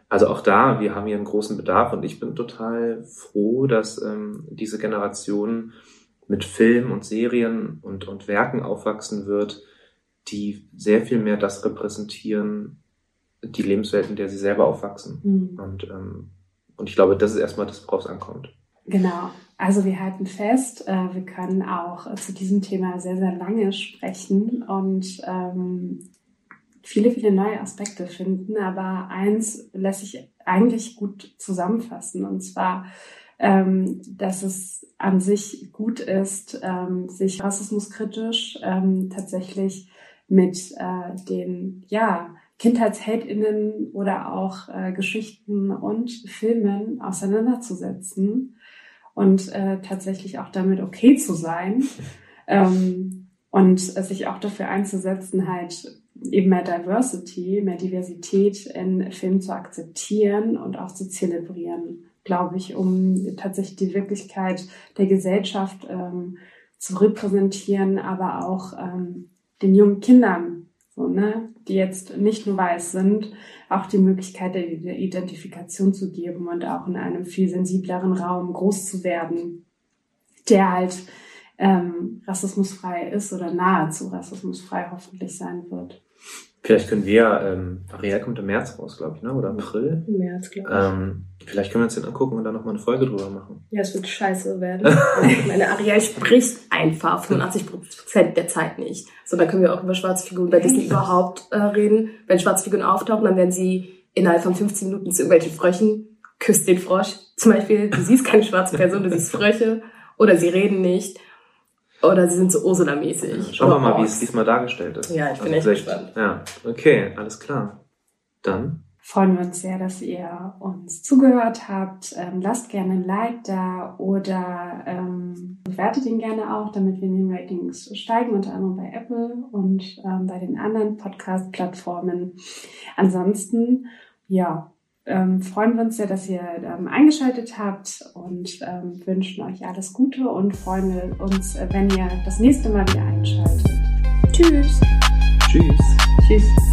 also 0.09 0.29
auch 0.29 0.41
da, 0.41 0.81
wir 0.81 0.95
haben 0.95 1.07
hier 1.07 1.17
einen 1.17 1.27
großen 1.27 1.55
Bedarf 1.55 1.93
und 1.93 2.03
ich 2.03 2.19
bin 2.19 2.35
total 2.35 3.05
froh, 3.05 3.67
dass 3.67 4.01
ähm, 4.01 4.49
diese 4.51 4.79
Generation 4.79 5.75
mit 6.27 6.45
Film 6.45 6.93
und 6.93 7.05
Serien 7.05 7.81
und, 7.83 8.09
und 8.09 8.27
Werken 8.27 8.63
aufwachsen 8.63 9.27
wird, 9.27 9.63
die 10.29 10.71
sehr 10.75 11.03
viel 11.03 11.19
mehr 11.19 11.37
das 11.37 11.63
repräsentieren, 11.63 12.79
die 13.43 13.63
Lebenswelt, 13.63 14.09
in 14.09 14.17
der 14.17 14.31
sie 14.31 14.39
selber 14.39 14.65
aufwachsen. 14.65 15.21
Mhm. 15.23 15.61
Und, 15.61 15.85
ähm, 15.91 16.31
und 16.79 16.89
ich 16.89 16.95
glaube, 16.95 17.19
das 17.19 17.33
ist 17.33 17.39
erstmal 17.39 17.67
das, 17.67 17.87
worauf 17.87 18.01
es 18.01 18.07
ankommt. 18.07 18.49
Genau. 18.87 19.31
Also 19.59 19.85
wir 19.85 20.01
halten 20.01 20.27
fest, 20.27 20.87
äh, 20.87 21.15
wir 21.15 21.25
können 21.25 21.63
auch 21.63 22.15
zu 22.17 22.33
diesem 22.33 22.61
Thema 22.61 23.01
sehr, 23.01 23.17
sehr 23.17 23.33
lange 23.33 23.73
sprechen 23.73 24.63
und 24.63 25.07
ähm, 25.27 26.11
viele, 26.83 27.11
viele 27.11 27.33
neue 27.33 27.61
Aspekte 27.61 28.07
finden. 28.07 28.59
Aber 28.59 29.09
eins 29.09 29.71
lässt 29.73 30.01
sich 30.01 30.31
eigentlich 30.45 30.97
gut 30.97 31.35
zusammenfassen. 31.39 32.25
Und 32.27 32.43
zwar, 32.43 32.87
ähm, 33.39 34.03
dass 34.07 34.43
es 34.43 34.87
an 34.99 35.21
sich 35.21 35.73
gut 35.73 36.01
ist, 36.01 36.61
ähm, 36.63 37.09
sich 37.09 37.43
rassismuskritisch 37.43 38.59
ähm, 38.63 39.11
tatsächlich 39.11 39.91
mit 40.29 40.73
äh, 40.77 41.17
den, 41.29 41.85
ja, 41.89 42.35
KindheitsheldInnen 42.59 43.91
oder 43.93 44.33
auch 44.33 44.69
äh, 44.69 44.93
Geschichten 44.93 45.71
und 45.71 46.11
Filmen 46.11 47.01
auseinanderzusetzen 47.03 48.56
und 49.17 49.51
äh, 49.53 49.81
tatsächlich 49.81 50.39
auch 50.39 50.51
damit 50.51 50.79
okay 50.79 51.17
zu 51.17 51.33
sein 51.33 51.85
ähm, 52.47 53.29
und 53.51 53.81
sich 53.81 54.27
auch 54.27 54.39
dafür 54.39 54.69
einzusetzen, 54.69 55.49
halt 55.49 56.03
eben 56.31 56.51
mehr 56.51 56.63
Diversity, 56.63 57.63
mehr 57.65 57.79
Diversität 57.79 58.67
in 58.67 59.11
Filmen 59.13 59.41
zu 59.41 59.53
akzeptieren 59.53 60.59
und 60.59 60.79
auch 60.79 60.93
zu 60.93 61.09
zelebrieren, 61.09 62.05
glaube 62.25 62.59
ich, 62.59 62.77
um 62.77 63.37
tatsächlich 63.39 63.77
die 63.77 63.95
Wirklichkeit 63.95 64.69
der 64.99 65.07
Gesellschaft 65.07 65.87
ähm, 65.89 66.37
zu 66.77 66.97
repräsentieren, 66.99 67.99
aber 67.99 68.47
auch 68.47 68.75
ähm, 68.79 69.31
den 69.63 69.75
jungen 69.75 70.01
Kindern, 70.01 70.56
so, 70.97 71.07
ne, 71.09 71.51
die 71.69 71.75
jetzt 71.75 72.17
nicht 72.17 72.47
nur 72.47 72.57
weiß 72.57 72.93
sind, 72.93 73.31
auch 73.69 73.87
die 73.87 73.99
Möglichkeit 73.99 74.55
der 74.55 74.99
Identifikation 74.99 75.93
zu 75.93 76.11
geben 76.11 76.49
und 76.49 76.65
auch 76.65 76.89
in 76.89 76.97
einem 76.97 77.27
viel 77.27 77.49
sensibleren 77.49 78.15
Raum 78.15 78.53
groß 78.53 78.87
zu 78.87 79.05
werden, 79.05 79.67
der 80.49 80.73
halt 80.73 80.97
ähm, 81.59 82.23
rassismusfrei 82.27 83.11
ist 83.11 83.33
oder 83.33 83.53
nahezu 83.53 84.09
rassismusfrei 84.09 84.89
hoffentlich 84.91 85.37
sein 85.37 85.71
wird. 85.71 86.03
Vielleicht 86.67 86.89
können 86.89 87.07
wir, 87.07 87.41
ähm, 87.45 87.85
Ariel 87.93 88.19
kommt 88.19 88.41
im 88.41 88.47
März 88.47 88.77
raus, 88.77 88.99
glaube 88.99 89.17
ich, 89.17 89.23
ne? 89.23 89.33
oder 89.33 89.51
April. 89.51 90.05
Im 90.09 90.19
März, 90.19 90.51
glaube 90.51 90.69
ich. 90.69 90.77
Ähm, 90.77 91.27
vielleicht 91.47 91.71
können 91.71 91.83
wir 91.83 91.87
uns 91.87 91.95
den 91.95 92.05
angucken 92.05 92.37
und 92.37 92.43
dann 92.43 92.55
nochmal 92.55 92.75
eine 92.75 92.83
Folge 92.83 93.07
drüber 93.07 93.31
machen. 93.31 93.65
Ja, 93.71 93.83
es 93.83 93.95
wird 93.95 94.09
scheiße 94.09 94.61
werden. 94.61 94.83
Meine 95.47 95.71
Ariel 95.71 96.01
spricht 96.01 96.59
einfach 96.71 97.25
85 97.25 97.67
Prozent 97.69 98.37
der 98.37 98.49
Zeit 98.49 98.81
nicht. 98.81 99.07
So, 99.25 99.37
dann 99.37 99.47
können 99.47 99.63
wir 99.63 99.75
auch 99.75 99.85
über 99.85 99.95
schwarze 99.95 100.27
Figuren 100.27 100.51
bei 100.51 100.59
Disney 100.59 100.87
überhaupt 100.87 101.45
äh, 101.53 101.57
reden. 101.57 102.11
Wenn 102.27 102.41
schwarze 102.41 102.65
Figuren 102.65 102.83
auftauchen, 102.83 103.25
dann 103.25 103.37
werden 103.37 103.53
sie 103.53 104.05
innerhalb 104.15 104.43
von 104.43 104.57
15 104.57 104.89
Minuten 104.89 105.13
zu 105.13 105.23
irgendwelchen 105.23 105.57
Fröchen 105.57 106.19
küsst 106.41 106.67
den 106.67 106.79
Frosch. 106.79 107.15
Zum 107.37 107.53
Beispiel, 107.53 107.91
du 107.91 108.01
siehst 108.01 108.25
keine 108.25 108.43
schwarze 108.43 108.77
Person, 108.77 109.05
du 109.05 109.11
siehst 109.11 109.31
Frösche. 109.31 109.83
Oder 110.19 110.37
sie 110.37 110.49
reden 110.49 110.81
nicht. 110.81 111.19
Oder 112.13 112.29
sie 112.29 112.37
sind 112.37 112.53
so 112.53 112.65
Ursula-mäßig. 112.65 113.55
Schauen 113.57 113.71
wir 113.71 113.79
mal, 113.79 113.99
wie 113.99 114.05
es 114.05 114.19
diesmal 114.21 114.45
dargestellt 114.45 114.97
ist. 114.99 115.11
Ja, 115.15 115.33
ich 115.33 115.39
bin 115.41 115.53
Also 115.55 115.71
echt 115.71 115.83
vielleicht- 115.85 116.07
gespannt. 116.15 116.45
Ja, 116.65 116.71
okay, 116.71 117.13
alles 117.17 117.39
klar. 117.41 117.85
Dann 118.43 118.83
freuen 119.01 119.35
wir 119.39 119.45
uns 119.47 119.61
sehr, 119.61 119.79
dass 119.79 120.03
ihr 120.03 120.55
uns 120.61 121.03
zugehört 121.03 121.69
habt. 121.69 122.15
Ähm, 122.17 122.41
lasst 122.41 122.71
gerne 122.71 122.95
ein 122.95 123.05
Like 123.05 123.45
da 123.45 123.95
oder 123.99 124.83
ähm, 124.87 125.59
bewertet 125.65 126.07
ihn 126.07 126.19
gerne 126.19 126.57
auch, 126.57 126.73
damit 126.73 127.01
wir 127.01 127.09
in 127.09 127.29
den 127.29 127.33
Ratings 127.33 127.91
steigen, 127.97 128.33
unter 128.33 128.53
anderem 128.55 128.77
bei 128.77 128.91
Apple 128.93 129.45
und 129.53 129.83
ähm, 130.05 130.27
bei 130.27 130.39
den 130.39 130.59
anderen 130.59 130.97
Podcast-Plattformen. 130.97 132.33
Ansonsten, 132.97 133.87
ja, 134.29 134.73
ähm, 135.07 135.41
freuen 135.41 135.77
wir 135.77 135.83
uns 135.83 135.97
sehr, 135.97 136.07
dass 136.07 136.29
ihr 136.29 136.43
ähm, 136.63 136.89
eingeschaltet 136.89 137.59
habt 137.59 138.05
und 138.15 138.59
ähm, 138.63 139.01
wünschen 139.07 139.45
euch 139.45 139.65
alles 139.65 139.93
Gute 139.93 140.29
und 140.29 140.57
freuen 140.57 140.95
wir 140.95 141.21
uns, 141.21 141.57
äh, 141.57 141.69
wenn 141.71 141.89
ihr 141.91 142.09
das 142.25 142.41
nächste 142.41 142.71
Mal 142.71 142.87
wieder 142.89 143.05
einschaltet. 143.05 143.71
Tschüss. 144.33 144.81
tschüss. 145.49 145.81
Tschüss. 146.27 146.66